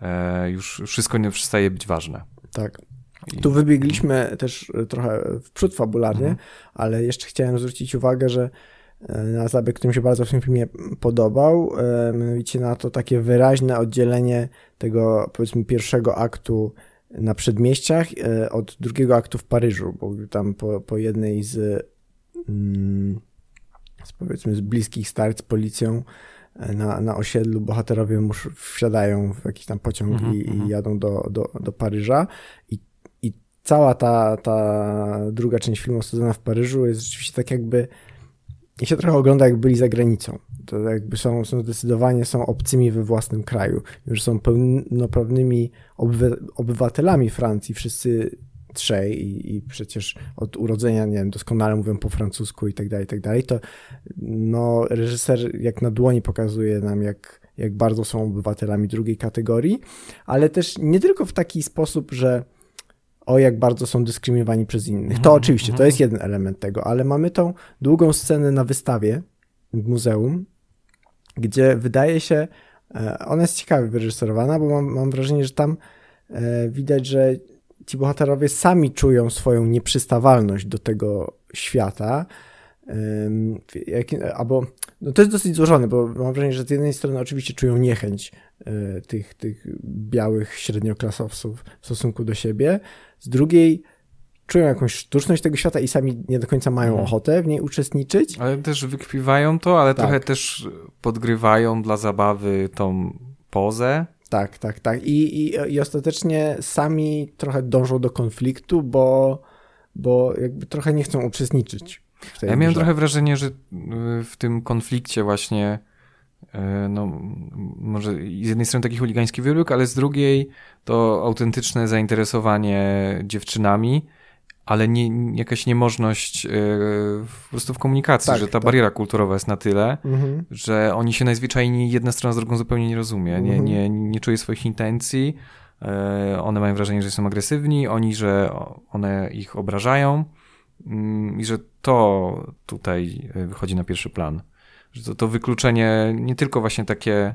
e, 0.00 0.50
już 0.50 0.82
wszystko 0.86 1.18
nie 1.18 1.30
przestaje 1.30 1.70
być 1.70 1.86
ważne. 1.86 2.22
Tak. 2.52 2.78
I... 3.32 3.36
Tu 3.36 3.50
wybiegliśmy 3.52 4.36
też 4.38 4.72
trochę 4.88 5.22
w 5.44 5.50
przód 5.50 5.74
fabularnie, 5.74 6.28
mhm. 6.28 6.46
ale 6.74 7.02
jeszcze 7.02 7.26
chciałem 7.26 7.58
zwrócić 7.58 7.94
uwagę, 7.94 8.28
że 8.28 8.50
na 9.08 9.48
zabieg, 9.48 9.76
który 9.76 9.88
mi 9.88 9.94
się 9.94 10.00
bardzo 10.00 10.24
w 10.24 10.30
tym 10.30 10.40
filmie 10.40 10.66
podobał, 11.00 11.72
e, 11.78 12.12
mianowicie 12.12 12.60
na 12.60 12.76
to 12.76 12.90
takie 12.90 13.20
wyraźne 13.20 13.78
oddzielenie 13.78 14.48
tego, 14.78 15.30
powiedzmy, 15.32 15.64
pierwszego 15.64 16.16
aktu 16.16 16.74
na 17.10 17.34
przedmieściach 17.34 18.06
e, 18.24 18.50
od 18.50 18.76
drugiego 18.80 19.16
aktu 19.16 19.38
w 19.38 19.44
Paryżu, 19.44 19.96
bo 20.00 20.12
tam 20.30 20.54
po, 20.54 20.80
po 20.80 20.98
jednej 20.98 21.42
z, 21.42 21.86
mm, 22.48 23.20
z 24.04 24.12
powiedzmy 24.12 24.54
z 24.54 24.60
bliskich 24.60 25.08
starć 25.08 25.38
z 25.38 25.42
policją 25.42 26.02
na, 26.74 27.00
na 27.00 27.16
osiedlu 27.16 27.60
bohaterowie 27.60 28.20
musz, 28.20 28.48
wsiadają 28.56 29.32
w 29.32 29.44
jakiś 29.44 29.66
tam 29.66 29.78
pociąg 29.78 30.20
mm 30.20 30.32
-hmm, 30.32 30.34
i, 30.34 30.46
i, 30.46 30.50
mhm. 30.50 30.70
jadą 30.70 30.98
do, 30.98 31.28
do, 31.30 31.50
do 31.60 31.72
Paryża 31.72 32.26
i, 32.70 32.78
i 33.22 33.32
cała 33.62 33.94
ta, 33.94 34.36
ta 34.36 35.30
druga 35.32 35.58
część 35.58 35.82
filmu 35.82 35.98
osadzona 35.98 36.32
w 36.32 36.38
Paryżu 36.38 36.86
jest 36.86 37.00
rzeczywiście 37.00 37.32
tak 37.32 37.50
jakby 37.50 37.88
i 38.82 38.86
się 38.86 38.96
trochę 38.96 39.18
ogląda, 39.18 39.44
jak 39.44 39.56
byli 39.56 39.76
za 39.76 39.88
granicą. 39.88 40.38
To 40.66 40.78
jakby 40.78 41.16
są, 41.16 41.44
są 41.44 41.62
zdecydowanie 41.62 42.24
są 42.24 42.46
obcymi 42.46 42.90
we 42.90 43.04
własnym 43.04 43.42
kraju. 43.42 43.82
Już 44.06 44.22
są 44.22 44.40
pełnoprawnymi 44.40 45.70
obywatelami 46.56 47.30
Francji, 47.30 47.74
wszyscy 47.74 48.36
trzej 48.74 49.26
i, 49.26 49.56
i, 49.56 49.62
przecież 49.62 50.14
od 50.36 50.56
urodzenia, 50.56 51.06
nie 51.06 51.14
wiem, 51.14 51.30
doskonale 51.30 51.76
mówią 51.76 51.98
po 51.98 52.08
francusku 52.08 52.68
i 52.68 52.74
tak 52.74 52.88
dalej, 52.88 53.04
i 53.04 53.08
tak 53.08 53.20
dalej, 53.20 53.42
to 53.42 53.60
no, 54.22 54.84
reżyser 54.90 55.60
jak 55.60 55.82
na 55.82 55.90
dłoni 55.90 56.22
pokazuje 56.22 56.80
nam, 56.80 57.02
jak, 57.02 57.40
jak 57.56 57.76
bardzo 57.76 58.04
są 58.04 58.22
obywatelami 58.22 58.88
drugiej 58.88 59.16
kategorii, 59.16 59.80
ale 60.26 60.50
też 60.50 60.78
nie 60.78 61.00
tylko 61.00 61.26
w 61.26 61.32
taki 61.32 61.62
sposób, 61.62 62.12
że 62.12 62.44
o 63.26 63.38
jak 63.38 63.58
bardzo 63.58 63.86
są 63.86 64.04
dyskryminowani 64.04 64.66
przez 64.66 64.88
innych. 64.88 65.16
To 65.16 65.16
mhm, 65.16 65.36
oczywiście, 65.36 65.68
to 65.68 65.72
mhm. 65.72 65.86
jest 65.86 66.00
jeden 66.00 66.22
element 66.22 66.60
tego, 66.60 66.86
ale 66.86 67.04
mamy 67.04 67.30
tą 67.30 67.54
długą 67.80 68.12
scenę 68.12 68.52
na 68.52 68.64
wystawie 68.64 69.22
w 69.72 69.88
muzeum, 69.88 70.46
gdzie 71.36 71.76
wydaje 71.76 72.20
się, 72.20 72.48
e, 72.94 73.18
ona 73.18 73.42
jest 73.42 73.56
ciekawie 73.56 73.88
wyreżyserowana, 73.88 74.58
bo 74.58 74.68
mam, 74.68 74.84
mam 74.84 75.10
wrażenie, 75.10 75.44
że 75.44 75.54
tam 75.54 75.76
e, 76.30 76.68
widać, 76.68 77.06
że 77.06 77.36
ci 77.86 77.96
bohaterowie 77.96 78.48
sami 78.48 78.90
czują 78.90 79.30
swoją 79.30 79.66
nieprzystawalność 79.66 80.66
do 80.66 80.78
tego 80.78 81.36
świata, 81.54 82.26
jak, 83.86 84.06
albo 84.34 84.66
no 85.00 85.12
to 85.12 85.22
jest 85.22 85.32
dosyć 85.32 85.56
złożone, 85.56 85.88
bo 85.88 86.06
mam 86.06 86.32
wrażenie, 86.32 86.52
że 86.52 86.64
z 86.64 86.70
jednej 86.70 86.92
strony 86.92 87.18
oczywiście 87.18 87.54
czują 87.54 87.76
niechęć 87.76 88.32
e, 88.66 89.00
tych, 89.00 89.34
tych 89.34 89.66
białych 89.84 90.54
średnioklasowców 90.54 91.64
w 91.80 91.86
stosunku 91.86 92.24
do 92.24 92.34
siebie, 92.34 92.80
z 93.22 93.28
drugiej 93.28 93.82
czują 94.46 94.64
jakąś 94.64 94.94
sztuczność 94.94 95.42
tego 95.42 95.56
świata 95.56 95.80
i 95.80 95.88
sami 95.88 96.22
nie 96.28 96.38
do 96.38 96.46
końca 96.46 96.70
mają 96.70 96.90
mhm. 96.90 97.06
ochotę 97.06 97.42
w 97.42 97.46
niej 97.46 97.60
uczestniczyć. 97.60 98.38
Ale 98.38 98.58
też 98.58 98.86
wykpiwają 98.86 99.58
to, 99.58 99.80
ale 99.80 99.94
tak. 99.94 100.06
trochę 100.06 100.20
też 100.20 100.68
podgrywają 101.00 101.82
dla 101.82 101.96
zabawy 101.96 102.68
tą 102.74 103.18
pozę. 103.50 104.06
Tak, 104.28 104.58
tak, 104.58 104.80
tak. 104.80 105.02
I, 105.02 105.44
i, 105.44 105.54
i 105.74 105.80
ostatecznie 105.80 106.56
sami 106.60 107.32
trochę 107.36 107.62
dążą 107.62 107.98
do 107.98 108.10
konfliktu, 108.10 108.82
bo, 108.82 109.42
bo 109.94 110.34
jakby 110.40 110.66
trochę 110.66 110.92
nie 110.92 111.02
chcą 111.02 111.22
uczestniczyć. 111.22 112.02
ja 112.42 112.56
miałem 112.56 112.72
grze. 112.72 112.80
trochę 112.80 112.94
wrażenie, 112.94 113.36
że 113.36 113.46
y, 113.46 113.52
w 114.24 114.36
tym 114.38 114.62
konflikcie 114.62 115.22
właśnie 115.22 115.78
no, 116.88 117.20
może 117.76 118.14
z 118.14 118.48
jednej 118.48 118.66
strony 118.66 118.82
taki 118.82 118.96
chuligański 118.96 119.42
wybieg, 119.42 119.72
ale 119.72 119.86
z 119.86 119.94
drugiej 119.94 120.48
to 120.84 121.22
autentyczne 121.24 121.88
zainteresowanie 121.88 123.18
dziewczynami, 123.24 124.06
ale 124.66 124.88
nie, 124.88 125.36
jakaś 125.36 125.66
niemożność 125.66 126.44
yy, 126.44 126.50
po 127.44 127.50
prostu 127.50 127.74
w 127.74 127.78
komunikacji, 127.78 128.30
tak, 128.30 128.40
że 128.40 128.46
ta 128.46 128.52
tak. 128.52 128.64
bariera 128.64 128.90
kulturowa 128.90 129.34
jest 129.34 129.48
na 129.48 129.56
tyle, 129.56 129.98
mhm. 130.04 130.44
że 130.50 130.94
oni 130.94 131.12
się 131.12 131.24
najzwyczajniej 131.24 131.90
jedna 131.90 132.12
strona 132.12 132.32
z 132.32 132.36
drugą 132.36 132.56
zupełnie 132.56 132.88
nie 132.88 132.96
rozumie, 132.96 133.40
nie, 133.40 133.50
mhm. 133.50 133.64
nie, 133.64 133.90
nie 133.90 134.20
czuje 134.20 134.38
swoich 134.38 134.66
intencji, 134.66 135.34
yy, 135.82 136.42
one 136.42 136.60
mają 136.60 136.74
wrażenie, 136.74 137.02
że 137.02 137.10
są 137.10 137.26
agresywni, 137.26 137.88
oni, 137.88 138.14
że 138.14 138.52
one 138.90 139.30
ich 139.32 139.56
obrażają 139.56 140.24
yy, 140.86 140.96
i 141.38 141.44
że 141.44 141.58
to 141.82 142.52
tutaj 142.66 143.28
wychodzi 143.34 143.74
na 143.74 143.84
pierwszy 143.84 144.10
plan. 144.10 144.42
Że 144.92 145.04
to, 145.04 145.14
to 145.14 145.28
wykluczenie 145.28 146.14
nie 146.16 146.34
tylko 146.34 146.60
właśnie 146.60 146.84
takie 146.84 147.34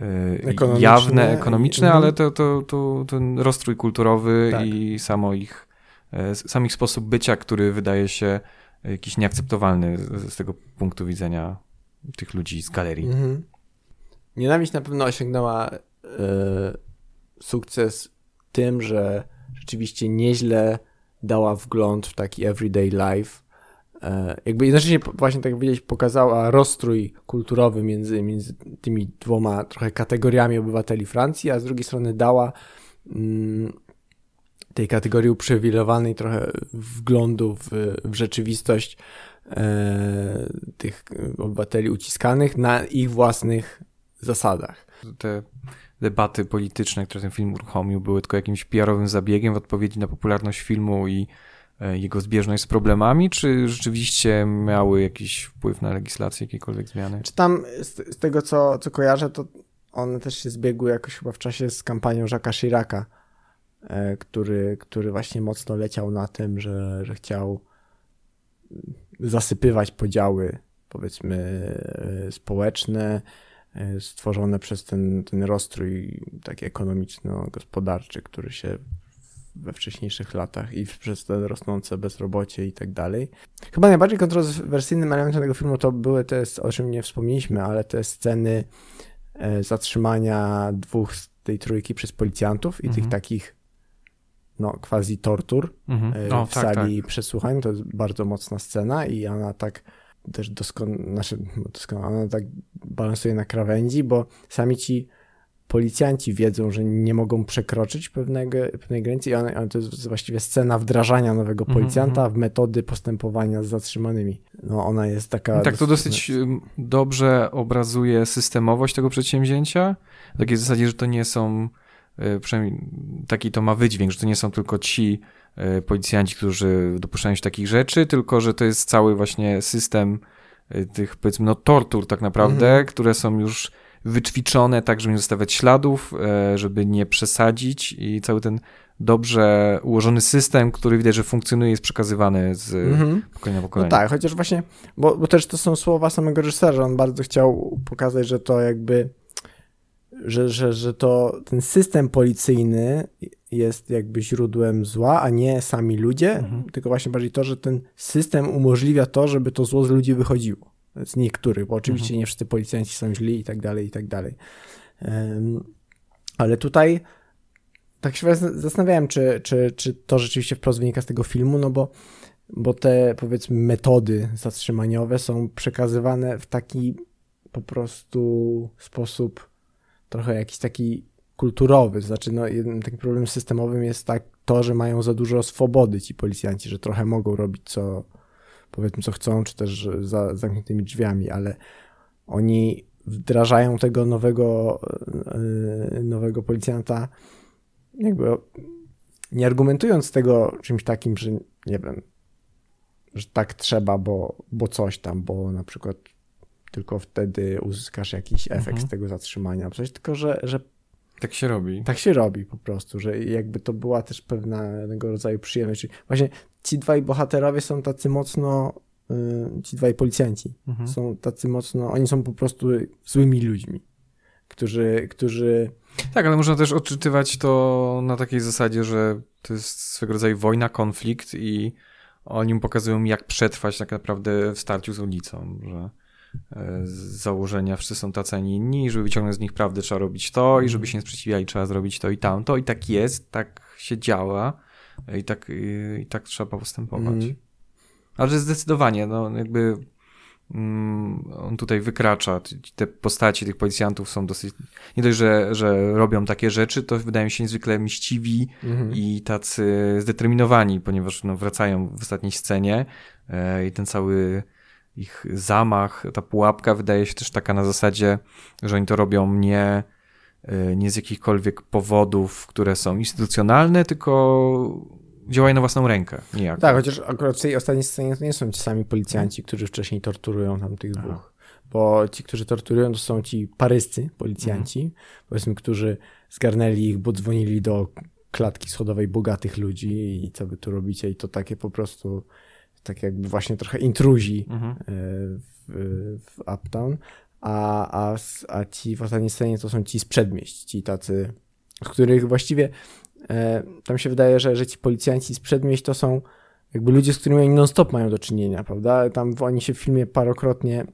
Y, 0.00 0.48
ekonomiczne. 0.48 0.82
jawne, 0.82 1.30
ekonomiczne, 1.30 1.86
mhm. 1.86 2.02
ale 2.02 2.12
to, 2.12 2.30
to, 2.30 2.62
to, 2.62 3.04
ten 3.08 3.38
rozstrój 3.38 3.76
kulturowy 3.76 4.48
tak. 4.52 4.66
i 4.66 4.98
samo 4.98 5.34
ich, 5.34 5.68
e, 6.12 6.34
sam 6.34 6.66
ich 6.66 6.72
sposób 6.72 7.04
bycia, 7.04 7.36
który 7.36 7.72
wydaje 7.72 8.08
się 8.08 8.40
jakiś 8.84 9.16
nieakceptowalny 9.16 9.98
z, 9.98 10.32
z 10.32 10.36
tego 10.36 10.54
punktu 10.78 11.06
widzenia 11.06 11.56
tych 12.16 12.34
ludzi 12.34 12.62
z 12.62 12.70
galerii. 12.70 13.06
Mhm. 13.06 13.42
Nienawiść 14.36 14.72
na 14.72 14.80
pewno 14.80 15.04
osiągnęła 15.04 15.70
e, 15.70 15.78
sukces 17.42 18.08
tym, 18.52 18.82
że 18.82 19.24
rzeczywiście 19.54 20.08
nieźle 20.08 20.78
dała 21.22 21.56
wgląd 21.56 22.06
w 22.06 22.14
taki 22.14 22.46
everyday 22.46 22.90
life 22.90 23.42
E, 24.02 24.40
jakby 24.44 24.66
jednocześnie 24.66 24.98
właśnie 25.14 25.40
tak 25.40 25.52
powiedzieć 25.52 25.80
pokazała 25.80 26.50
rozstrój 26.50 27.12
kulturowy 27.26 27.82
między, 27.82 28.22
między 28.22 28.54
tymi 28.80 29.10
dwoma 29.20 29.64
trochę 29.64 29.90
kategoriami 29.90 30.58
obywateli 30.58 31.06
Francji, 31.06 31.50
a 31.50 31.60
z 31.60 31.64
drugiej 31.64 31.84
strony 31.84 32.14
dała 32.14 32.52
mm, 33.06 33.72
tej 34.74 34.88
kategorii 34.88 35.30
uprzywilejowanej 35.30 36.14
trochę 36.14 36.50
wglądu 36.72 37.56
w, 37.56 37.68
w 38.04 38.14
rzeczywistość 38.14 38.96
e, 39.50 40.48
tych 40.78 41.04
obywateli 41.38 41.90
uciskanych 41.90 42.56
na 42.56 42.84
ich 42.84 43.10
własnych 43.10 43.82
zasadach. 44.20 44.86
Te 45.18 45.42
debaty 46.00 46.44
polityczne, 46.44 47.06
które 47.06 47.22
ten 47.22 47.30
film 47.30 47.54
uruchomił, 47.54 48.00
były 48.00 48.20
tylko 48.22 48.36
jakimś 48.36 48.64
PR-owym 48.64 49.08
zabiegiem 49.08 49.54
w 49.54 49.56
odpowiedzi 49.56 49.98
na 49.98 50.08
popularność 50.08 50.60
filmu 50.60 51.08
i 51.08 51.26
jego 51.92 52.20
zbieżność 52.20 52.62
z 52.62 52.66
problemami, 52.66 53.30
czy 53.30 53.68
rzeczywiście 53.68 54.44
miały 54.46 55.02
jakiś 55.02 55.44
wpływ 55.44 55.82
na 55.82 55.94
legislację, 55.94 56.44
jakiekolwiek 56.44 56.88
zmiany? 56.88 57.20
Czy 57.22 57.32
tam 57.32 57.64
z, 57.80 58.14
z, 58.14 58.18
tego, 58.18 58.42
co, 58.42 58.78
co 58.78 58.90
kojarzę, 58.90 59.30
to 59.30 59.44
one 59.92 60.20
też 60.20 60.38
się 60.38 60.50
zbiegły 60.50 60.90
jakoś 60.90 61.16
chyba 61.16 61.32
w 61.32 61.38
czasie 61.38 61.70
z 61.70 61.82
kampanią 61.82 62.24
Jacques'a 62.24 62.52
Chiraca, 62.60 63.06
e, 63.82 64.16
który, 64.16 64.76
który 64.80 65.10
właśnie 65.10 65.40
mocno 65.40 65.76
leciał 65.76 66.10
na 66.10 66.28
tym, 66.28 66.60
że, 66.60 67.04
że 67.04 67.14
chciał 67.14 67.60
zasypywać 69.20 69.90
podziały, 69.90 70.58
powiedzmy, 70.88 71.36
e, 72.26 72.32
społeczne, 72.32 73.22
stworzone 74.00 74.58
przez 74.58 74.84
ten, 74.84 75.24
ten 75.24 75.42
rozstrój 75.42 76.20
taki 76.44 76.64
ekonomiczno-gospodarczy, 76.64 78.22
który 78.22 78.52
się 78.52 78.78
we 79.54 79.72
wcześniejszych 79.72 80.34
latach 80.34 80.72
i 80.72 80.86
przez 80.86 81.24
te 81.24 81.48
rosnące 81.48 81.98
bezrobocie 81.98 82.66
i 82.66 82.72
tak 82.72 82.92
dalej. 82.92 83.30
Chyba 83.74 83.88
najbardziej 83.88 84.18
kontrowersyjnym 84.18 85.12
elementem 85.12 85.42
tego 85.42 85.54
filmu 85.54 85.78
to 85.78 85.92
były 85.92 86.24
te, 86.24 86.42
o 86.62 86.72
czym 86.72 86.90
nie 86.90 87.02
wspomnieliśmy, 87.02 87.62
ale 87.62 87.84
te 87.84 88.04
sceny 88.04 88.64
e, 89.34 89.62
zatrzymania 89.62 90.70
dwóch 90.72 91.16
z 91.16 91.30
tej 91.42 91.58
trójki 91.58 91.94
przez 91.94 92.12
policjantów 92.12 92.84
i 92.84 92.86
mhm. 92.86 93.02
tych 93.02 93.10
takich 93.10 93.56
no, 94.58 94.78
quasi 94.80 95.18
tortur 95.18 95.74
mhm. 95.88 96.12
E, 96.16 96.46
w 96.46 96.50
tak, 96.54 96.74
sali 96.74 97.00
tak. 97.02 97.08
przesłuchań. 97.08 97.60
To 97.60 97.68
jest 97.68 97.96
bardzo 97.96 98.24
mocna 98.24 98.58
scena 98.58 99.06
i 99.06 99.26
ona 99.26 99.54
tak 99.54 99.82
też 100.32 100.50
doskonale, 100.50 101.12
znaczy, 101.12 101.38
doskonale, 101.72 102.16
ona 102.16 102.28
tak 102.28 102.44
balansuje 102.84 103.34
na 103.34 103.44
krawędzi, 103.44 104.04
bo 104.04 104.26
sami 104.48 104.76
ci 104.76 105.08
policjanci 105.72 106.34
wiedzą, 106.34 106.70
że 106.70 106.84
nie 106.84 107.14
mogą 107.14 107.44
przekroczyć 107.44 108.08
pewnego, 108.08 108.58
pewnej 108.80 109.02
granicy 109.02 109.30
i 109.30 109.34
one, 109.34 109.68
to 109.68 109.78
jest 109.78 110.08
właściwie 110.08 110.40
scena 110.40 110.78
wdrażania 110.78 111.34
nowego 111.34 111.64
mhm, 111.64 111.78
policjanta 111.78 112.22
-hmm. 112.22 112.32
w 112.32 112.36
metody 112.36 112.82
postępowania 112.82 113.62
z 113.62 113.66
zatrzymanymi. 113.66 114.40
No 114.62 114.86
ona 114.86 115.06
jest 115.06 115.30
taka... 115.30 115.60
tak, 115.60 115.76
to 115.76 115.86
dosyć 115.86 116.32
dobrze 116.78 117.50
obrazuje 117.50 118.26
systemowość 118.26 118.94
tego 118.94 119.10
przedsięwzięcia. 119.10 119.96
W 120.34 120.38
takiej 120.38 120.56
zasadzie, 120.56 120.86
że 120.86 120.92
to 120.92 121.06
nie 121.06 121.24
są, 121.24 121.68
y, 122.36 122.40
przynajmniej 122.40 122.84
taki 123.28 123.50
to 123.50 123.62
ma 123.62 123.74
wydźwięk, 123.74 124.12
że 124.12 124.18
to 124.18 124.26
nie 124.26 124.36
są 124.36 124.50
tylko 124.50 124.78
ci 124.78 125.20
y, 125.78 125.82
policjanci, 125.82 126.36
którzy 126.36 126.96
dopuszczają 126.98 127.34
się 127.34 127.42
takich 127.42 127.66
rzeczy, 127.66 128.06
tylko 128.06 128.40
że 128.40 128.54
to 128.54 128.64
jest 128.64 128.88
cały 128.88 129.14
właśnie 129.14 129.62
system 129.62 130.18
y, 130.74 130.86
tych 130.86 131.16
powiedzmy 131.16 131.46
no 131.46 131.54
tortur 131.54 132.06
tak 132.06 132.20
naprawdę, 132.20 132.66
-hmm. 132.66 132.84
które 132.84 133.14
są 133.14 133.38
już 133.38 133.72
wyćwiczone 134.04 134.82
tak, 134.82 135.00
żeby 135.00 135.12
nie 135.12 135.18
zostawiać 135.18 135.52
śladów, 135.52 136.14
e, 136.20 136.58
żeby 136.58 136.86
nie 136.86 137.06
przesadzić 137.06 137.92
i 137.98 138.20
cały 138.20 138.40
ten 138.40 138.60
dobrze 139.00 139.78
ułożony 139.82 140.20
system, 140.20 140.72
który 140.72 140.98
widać, 140.98 141.14
że 141.14 141.22
funkcjonuje, 141.22 141.70
jest 141.70 141.82
przekazywany 141.82 142.54
z 142.54 142.74
mhm. 142.74 143.22
pokolenia 143.32 143.60
na 143.60 143.68
pokolenie. 143.68 143.90
No 143.90 143.96
tak, 143.96 144.10
chociaż 144.10 144.34
właśnie, 144.34 144.62
bo, 144.96 145.16
bo 145.16 145.26
też 145.26 145.46
to 145.46 145.58
są 145.58 145.76
słowa 145.76 146.10
samego 146.10 146.42
reżysera, 146.42 146.84
on 146.84 146.96
bardzo 146.96 147.22
chciał 147.22 147.78
pokazać, 147.84 148.28
że 148.28 148.40
to 148.40 148.60
jakby 148.60 149.08
że, 150.24 150.48
że, 150.48 150.72
że 150.72 150.94
to 150.94 151.40
ten 151.44 151.60
system 151.60 152.08
policyjny 152.08 153.08
jest 153.50 153.90
jakby 153.90 154.22
źródłem 154.22 154.84
zła, 154.84 155.22
a 155.22 155.30
nie 155.30 155.62
sami 155.62 155.96
ludzie, 155.96 156.36
mhm. 156.36 156.64
tylko 156.72 156.88
właśnie 156.88 157.12
bardziej 157.12 157.30
to, 157.30 157.44
że 157.44 157.56
ten 157.56 157.80
system 157.96 158.50
umożliwia 158.50 159.06
to, 159.06 159.28
żeby 159.28 159.52
to 159.52 159.64
zło 159.64 159.84
z 159.84 159.90
ludzi 159.90 160.14
wychodziło 160.14 160.71
z 161.04 161.16
niektórych, 161.16 161.66
bo 161.66 161.76
oczywiście 161.76 162.06
mhm. 162.06 162.18
nie 162.18 162.26
wszyscy 162.26 162.46
policjanci 162.46 162.94
są 162.94 163.14
źli 163.14 163.40
i 163.40 163.44
tak 163.44 163.60
dalej, 163.60 163.86
i 163.86 163.90
tak 163.90 164.06
dalej. 164.06 164.34
Ale 166.38 166.56
tutaj 166.56 167.00
tak 168.00 168.16
się 168.16 168.34
zastanawiałem, 168.34 169.08
czy, 169.08 169.40
czy, 169.44 169.70
czy 169.76 169.94
to 169.94 170.18
rzeczywiście 170.18 170.56
wprost 170.56 170.78
wynika 170.78 171.02
z 171.02 171.06
tego 171.06 171.22
filmu, 171.22 171.58
no 171.58 171.70
bo, 171.70 171.90
bo 172.48 172.74
te 172.74 173.14
powiedzmy 173.14 173.56
metody 173.56 174.28
zatrzymaniowe 174.34 175.18
są 175.18 175.48
przekazywane 175.48 176.38
w 176.38 176.46
taki 176.46 176.96
po 177.52 177.60
prostu 177.60 178.70
sposób 178.78 179.50
trochę 180.08 180.34
jakiś 180.34 180.58
taki 180.58 181.04
kulturowy. 181.36 182.00
Znaczy, 182.00 182.32
no, 182.32 182.46
jednym 182.46 182.82
takim 182.82 182.98
problemem 182.98 183.26
systemowym 183.26 183.84
jest 183.84 184.06
tak 184.06 184.24
to, 184.44 184.62
że 184.62 184.74
mają 184.74 185.02
za 185.02 185.14
dużo 185.14 185.42
swobody 185.42 186.00
ci 186.00 186.14
policjanci, 186.14 186.68
że 186.68 186.78
trochę 186.78 187.04
mogą 187.04 187.36
robić 187.36 187.62
co, 187.64 188.04
powiedzmy 188.72 189.02
co 189.02 189.12
chcą, 189.12 189.44
czy 189.44 189.56
też 189.56 189.88
za 190.00 190.36
zamkniętymi 190.36 190.82
drzwiami, 190.82 191.30
ale 191.30 191.56
oni 192.26 192.84
wdrażają 193.06 193.78
tego 193.78 194.06
nowego, 194.06 194.80
e, 195.94 196.02
nowego 196.02 196.42
policjanta 196.42 197.08
jakby 197.98 198.36
nie 199.32 199.46
argumentując 199.46 200.10
tego 200.10 200.56
czymś 200.62 200.84
takim, 200.84 201.16
że 201.16 201.30
nie 201.66 201.78
wiem, 201.78 202.02
że 203.14 203.26
tak 203.32 203.54
trzeba, 203.54 203.98
bo, 203.98 204.36
bo 204.52 204.68
coś 204.68 204.98
tam, 204.98 205.22
bo 205.22 205.52
na 205.52 205.64
przykład 205.64 205.96
tylko 206.70 206.98
wtedy 206.98 207.60
uzyskasz 207.60 208.12
jakiś 208.12 208.46
efekt 208.46 208.68
mhm. 208.68 208.86
z 208.86 208.90
tego 208.90 209.08
zatrzymania, 209.08 209.70
coś, 209.70 209.92
tylko 209.92 210.14
że, 210.14 210.40
że 210.42 210.60
tak 211.20 211.34
się 211.34 211.48
robi. 211.48 211.84
Tak 211.84 211.98
się 211.98 212.12
robi 212.12 212.44
po 212.44 212.56
prostu, 212.56 213.00
że 213.00 213.18
jakby 213.18 213.60
to 213.60 213.72
była 213.72 214.02
też 214.02 214.22
pewnego 214.22 215.10
rodzaju 215.10 215.38
przyjemność. 215.38 215.88
Właśnie 216.08 216.28
ci 216.62 216.78
dwaj 216.78 217.02
bohaterowie 217.02 217.60
są 217.60 217.82
tacy 217.82 218.08
mocno, 218.08 218.72
y, 219.10 219.62
ci 219.62 219.76
dwaj 219.76 219.94
policjanci 219.94 220.54
mhm. 220.68 220.88
są 220.88 221.16
tacy 221.16 221.48
mocno, 221.48 221.90
oni 221.92 222.08
są 222.08 222.22
po 222.22 222.32
prostu 222.32 222.68
złymi 223.06 223.40
ludźmi, 223.40 223.82
którzy, 224.48 225.08
którzy... 225.10 225.70
Tak, 226.14 226.26
ale 226.26 226.36
można 226.36 226.56
też 226.56 226.72
odczytywać 226.72 227.38
to 227.38 228.00
na 228.02 228.16
takiej 228.16 228.40
zasadzie, 228.40 228.84
że 228.84 229.20
to 229.42 229.54
jest 229.54 229.80
swego 229.80 230.12
rodzaju 230.12 230.38
wojna, 230.38 230.68
konflikt 230.68 231.34
i 231.34 231.72
oni 232.24 232.60
pokazują, 232.60 233.04
jak 233.04 233.26
przetrwać 233.26 233.78
tak 233.78 233.90
naprawdę 233.90 234.52
w 234.52 234.58
starciu 234.58 234.92
z 234.92 234.98
ulicą, 234.98 235.58
że 235.62 235.90
z 236.84 237.22
założenia 237.22 237.76
wszyscy 237.76 237.94
są 237.94 238.12
tacy, 238.12 238.36
a 238.36 238.38
nie 238.38 238.56
inni, 238.56 238.90
żeby 238.90 239.02
wyciągnąć 239.02 239.36
z 239.36 239.38
nich 239.38 239.52
prawdę 239.52 239.82
trzeba 239.82 239.98
robić 239.98 240.30
to 240.30 240.60
i 240.60 240.68
żeby 240.68 240.82
mhm. 240.82 240.92
się 240.92 240.98
nie 240.98 241.02
sprzeciwiali 241.02 241.46
trzeba 241.46 241.66
zrobić 241.66 241.98
to 241.98 242.10
i 242.10 242.18
tamto 242.18 242.56
i 242.56 242.64
tak 242.64 242.88
jest, 242.88 243.30
tak 243.30 243.76
się 243.76 243.98
działa 243.98 244.60
i 245.18 245.24
tak, 245.24 245.46
i 246.00 246.06
tak 246.06 246.22
trzeba 246.22 246.58
postępować. 246.58 247.24
Mm. 247.24 247.34
Ale 248.16 248.38
zdecydowanie, 248.38 249.06
no 249.06 249.36
jakby 249.36 249.76
mm, 250.54 251.32
on 251.36 251.56
tutaj 251.56 251.80
wykracza, 251.80 252.40
te 252.76 252.86
postaci 252.86 253.46
tych 253.46 253.56
policjantów 253.56 254.08
są 254.08 254.26
dosyć, 254.26 254.54
nie 254.96 255.02
dość, 255.02 255.18
że, 255.18 255.54
że 255.54 255.92
robią 255.92 256.24
takie 256.24 256.50
rzeczy, 256.50 256.82
to 256.82 256.98
wydają 256.98 257.28
się 257.28 257.44
niezwykle 257.44 257.78
mściwi 257.78 258.48
mm. 258.64 258.92
i 258.94 259.22
tacy 259.22 259.96
zdeterminowani, 259.98 260.80
ponieważ 260.80 261.24
no, 261.24 261.36
wracają 261.36 261.88
w 261.88 262.02
ostatniej 262.02 262.32
scenie 262.32 262.86
e, 263.28 263.66
i 263.66 263.72
ten 263.72 263.86
cały 263.86 264.42
ich 264.96 265.26
zamach, 265.30 266.04
ta 266.14 266.22
pułapka 266.22 266.74
wydaje 266.74 267.06
się 267.06 267.14
też 267.14 267.30
taka 267.30 267.54
na 267.54 267.64
zasadzie, 267.64 268.18
że 268.62 268.76
oni 268.76 268.86
to 268.86 268.96
robią 268.96 269.34
nie, 269.34 269.82
nie 270.76 270.90
z 270.90 270.96
jakichkolwiek 270.96 271.62
powodów, 271.62 272.46
które 272.46 272.76
są 272.76 272.98
instytucjonalne, 272.98 273.84
tylko 273.84 274.92
działają 275.28 275.54
na 275.54 275.60
własną 275.60 275.88
rękę. 275.88 276.20
Niejako. 276.34 276.60
Tak, 276.60 276.76
chociaż 276.76 277.00
akurat 277.06 277.36
w 277.36 277.40
tej 277.40 277.56
ostatniej 277.56 277.84
scenie 277.84 278.16
to 278.16 278.24
nie 278.24 278.32
są 278.32 278.50
ci 278.50 278.60
sami 278.60 278.84
policjanci, 278.84 279.42
którzy 279.42 279.66
wcześniej 279.66 280.00
torturują 280.00 280.60
tam 280.60 280.76
tych 280.76 280.92
dwóch. 280.92 281.12
Aha. 281.12 281.32
Bo 281.70 282.08
ci, 282.08 282.22
którzy 282.22 282.46
torturują, 282.46 282.92
to 282.92 282.98
są 282.98 283.22
ci 283.22 283.48
paryscy 283.56 284.10
policjanci, 284.18 284.80
mhm. 284.80 285.00
powiedzmy, 285.28 285.54
którzy 285.54 285.96
zgarnęli 286.30 286.88
ich, 286.88 286.98
bo 286.98 287.12
dzwonili 287.12 287.62
do 287.62 287.88
klatki 288.30 288.70
schodowej 288.70 289.08
bogatych 289.08 289.58
ludzi 289.58 290.24
i 290.24 290.30
co 290.32 290.46
wy 290.46 290.56
tu 290.56 290.70
robicie 290.70 291.10
i 291.10 291.16
to 291.16 291.28
takie 291.28 291.56
po 291.56 291.70
prostu 291.70 292.24
tak 292.82 293.02
jakby 293.02 293.28
właśnie 293.28 293.56
trochę 293.56 293.78
intruzi 293.78 294.46
mhm. 294.50 294.72
E, 294.72 294.84
w, 295.68 296.18
w 296.20 296.40
Uptown, 296.54 296.96
a, 297.42 297.88
a, 298.12 298.16
a 298.48 298.64
ci 298.64 298.96
w 298.96 299.02
ostatniej 299.02 299.30
scenie 299.30 299.58
to 299.58 299.68
są 299.68 299.82
ci 299.82 300.00
z 300.00 300.04
przedmieść, 300.04 300.64
ci 300.64 300.82
tacy, 300.82 301.32
z 301.84 301.88
których 301.88 302.28
właściwie 302.28 302.68
e, 303.30 303.62
tam 303.84 303.98
się 303.98 304.10
wydaje, 304.10 304.40
że, 304.40 304.56
że 304.56 304.66
ci 304.66 304.78
policjanci 304.78 305.34
z 305.34 305.40
przedmieść 305.40 305.82
to 305.82 305.94
są 305.94 306.20
jakby 306.74 306.92
ludzie, 306.92 307.12
z 307.12 307.18
którymi 307.18 307.40
oni 307.40 307.54
non-stop 307.54 307.92
mają 307.92 308.10
do 308.10 308.18
czynienia, 308.18 308.64
prawda? 308.64 309.10
Tam 309.10 309.34
oni 309.40 309.60
się 309.60 309.74
w 309.74 309.78
filmie 309.78 310.06
parokrotnie 310.06 310.86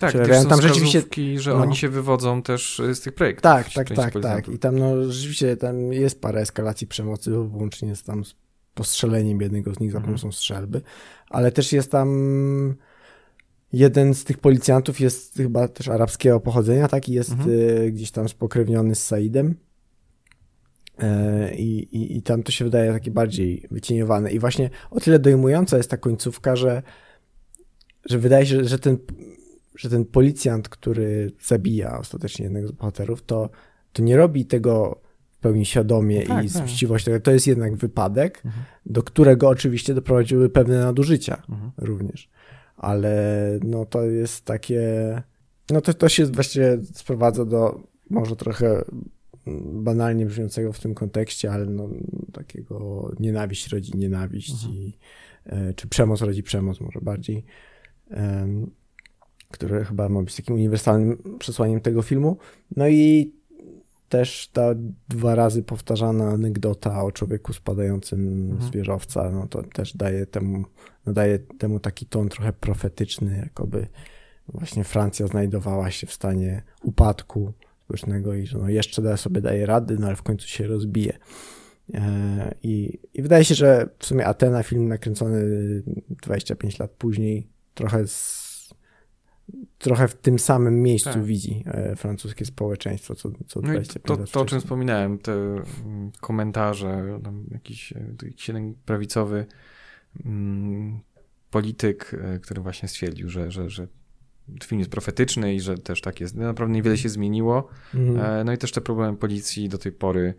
tak, 0.00 0.12
też 0.12 0.46
tam 0.48 0.62
rzeczywiście, 0.62 1.02
że 1.36 1.50
no. 1.50 1.56
oni 1.56 1.76
się 1.76 1.88
wywodzą 1.88 2.42
też 2.42 2.82
z 2.94 3.00
tych 3.00 3.14
projektów. 3.14 3.42
Tak, 3.42 3.72
tak, 3.72 3.88
tak, 3.90 4.14
tak. 4.22 4.48
I 4.48 4.58
tam 4.58 4.78
no 4.78 5.10
rzeczywiście 5.10 5.56
tam 5.56 5.92
jest 5.92 6.20
parę 6.20 6.40
eskalacji 6.40 6.86
przemocy, 6.86 7.30
włącznie 7.30 7.96
z 7.96 8.02
tam 8.02 8.24
z 8.24 8.34
postrzeleniem 8.74 9.40
jednego 9.40 9.74
z 9.74 9.80
nich 9.80 9.92
za 9.92 9.98
mhm. 9.98 10.14
pomocą 10.14 10.32
strzelby, 10.32 10.82
ale 11.30 11.52
też 11.52 11.72
jest 11.72 11.90
tam 11.90 12.08
jeden 13.72 14.14
z 14.14 14.24
tych 14.24 14.38
policjantów 14.38 15.00
jest 15.00 15.36
chyba 15.36 15.68
też 15.68 15.88
arabskiego 15.88 16.40
pochodzenia, 16.40 16.88
tak, 16.88 17.08
i 17.08 17.12
jest 17.12 17.32
mhm. 17.32 17.50
y, 17.50 17.92
gdzieś 17.92 18.10
tam 18.10 18.28
spokrewniony 18.28 18.94
z 18.94 19.04
Saidem. 19.04 19.54
E, 20.98 21.54
I, 21.54 21.96
i, 21.96 22.16
I 22.16 22.22
tam 22.22 22.42
to 22.42 22.52
się 22.52 22.64
wydaje 22.64 22.92
takie 22.92 23.10
bardziej 23.10 23.66
wycieniowane. 23.70 24.32
I 24.32 24.38
właśnie 24.38 24.70
o 24.90 25.00
tyle 25.00 25.18
dojmująca 25.18 25.76
jest 25.76 25.90
ta 25.90 25.96
końcówka, 25.96 26.56
że, 26.56 26.82
że 28.04 28.18
wydaje 28.18 28.46
się, 28.46 28.64
że 28.64 28.78
ten, 28.78 28.98
że 29.76 29.90
ten 29.90 30.04
policjant, 30.04 30.68
który 30.68 31.32
zabija 31.40 31.98
ostatecznie 31.98 32.44
jednego 32.44 32.68
z 32.68 32.72
bohaterów, 32.72 33.22
to, 33.22 33.50
to 33.92 34.02
nie 34.02 34.16
robi 34.16 34.46
tego 34.46 35.00
pełni 35.40 35.66
świadomie 35.66 36.18
no 36.28 36.34
tak, 36.34 36.44
i 36.44 36.48
z 36.48 36.52
tak. 37.04 37.22
To 37.22 37.32
jest 37.32 37.46
jednak 37.46 37.76
wypadek, 37.76 38.42
mhm. 38.44 38.64
do 38.86 39.02
którego 39.02 39.48
oczywiście 39.48 39.94
doprowadziły 39.94 40.48
pewne 40.48 40.78
nadużycia 40.78 41.42
mhm. 41.48 41.70
również. 41.78 42.30
Ale 42.82 43.14
no 43.64 43.86
to 43.86 44.02
jest 44.02 44.44
takie. 44.44 44.82
No 45.70 45.80
to, 45.80 45.94
to 45.94 46.08
się 46.08 46.26
właściwie 46.26 46.78
sprowadza 46.94 47.44
do 47.44 47.80
może 48.10 48.36
trochę 48.36 48.84
banalnie 49.72 50.26
brzmiącego 50.26 50.72
w 50.72 50.80
tym 50.80 50.94
kontekście, 50.94 51.52
ale 51.52 51.66
no, 51.66 51.88
takiego 52.32 53.10
nienawiść 53.20 53.68
rodzi 53.68 53.92
nienawiść 53.96 54.52
mhm. 54.52 54.74
i, 54.74 54.98
e, 55.46 55.74
czy 55.74 55.88
przemoc 55.88 56.20
rodzi 56.20 56.42
przemoc 56.42 56.80
może 56.80 57.00
bardziej, 57.00 57.44
które 59.50 59.84
chyba 59.84 60.08
ma 60.08 60.22
być 60.22 60.36
takim 60.36 60.54
uniwersalnym 60.54 61.38
przesłaniem 61.38 61.80
tego 61.80 62.02
filmu. 62.02 62.36
No 62.76 62.88
i 62.88 63.32
też 64.08 64.50
ta 64.52 64.74
dwa 65.08 65.34
razy 65.34 65.62
powtarzana 65.62 66.28
anegdota 66.28 67.04
o 67.04 67.12
człowieku 67.12 67.52
spadającym 67.52 68.50
mhm. 68.50 68.70
z 68.70 68.74
wieżowca, 68.74 69.30
no 69.30 69.46
to 69.46 69.62
też 69.62 69.96
daje 69.96 70.26
temu, 70.26 70.64
nadaje 71.06 71.38
temu 71.38 71.80
taki 71.80 72.06
ton 72.06 72.28
trochę 72.28 72.52
profetyczny, 72.52 73.42
jakoby 73.44 73.86
właśnie 74.48 74.84
Francja 74.84 75.26
znajdowała 75.26 75.90
się 75.90 76.06
w 76.06 76.12
stanie 76.12 76.62
upadku 76.82 77.52
społecznego 77.84 78.34
i 78.34 78.46
że 78.46 78.58
no 78.58 78.68
jeszcze 78.68 79.02
da 79.02 79.16
sobie 79.16 79.40
daje 79.40 79.66
rady, 79.66 79.96
no 79.98 80.06
ale 80.06 80.16
w 80.16 80.22
końcu 80.22 80.48
się 80.48 80.66
rozbije. 80.66 81.18
E, 81.94 82.54
I, 82.62 82.98
I 83.14 83.22
wydaje 83.22 83.44
się, 83.44 83.54
że 83.54 83.88
w 83.98 84.06
sumie 84.06 84.26
Atena, 84.26 84.62
film 84.62 84.88
nakręcony 84.88 85.42
25 86.22 86.78
lat 86.78 86.90
później, 86.90 87.48
trochę 87.74 88.06
z 88.06 88.42
trochę 89.78 90.08
w 90.08 90.14
tym 90.14 90.38
samym 90.38 90.82
miejscu 90.82 91.12
tak. 91.12 91.24
widzi 91.24 91.64
e, 91.66 91.96
francuskie 91.96 92.44
społeczeństwo, 92.44 93.14
co, 93.14 93.30
co 93.46 93.60
no 93.60 93.68
25 93.68 94.04
to, 94.04 94.16
lat 94.16 94.30
to, 94.30 94.40
o 94.40 94.44
czym 94.44 94.60
wspominałem, 94.60 95.18
te 95.18 95.32
mm, 95.32 96.10
komentarze, 96.20 97.20
tam 97.24 97.44
jakiś, 97.50 97.92
e, 97.92 98.14
jakiś 98.22 98.48
jeden 98.48 98.74
prawicowy 98.74 99.46
polityk, 101.50 102.14
e, 102.14 102.38
który 102.38 102.60
właśnie 102.60 102.88
stwierdził, 102.88 103.28
że, 103.28 103.50
że, 103.50 103.70
że 103.70 103.88
film 104.64 104.78
jest 104.78 104.90
profetyczny 104.90 105.54
i 105.54 105.60
że 105.60 105.78
też 105.78 106.00
tak 106.00 106.20
jest. 106.20 106.34
Naprawdę 106.34 106.74
niewiele 106.74 106.98
się 106.98 107.08
zmieniło. 107.08 107.68
Mhm. 107.94 108.46
No 108.46 108.52
i 108.52 108.58
też 108.58 108.72
te 108.72 108.80
problemy 108.80 109.18
policji 109.18 109.68
do 109.68 109.78
tej 109.78 109.92
pory 109.92 110.34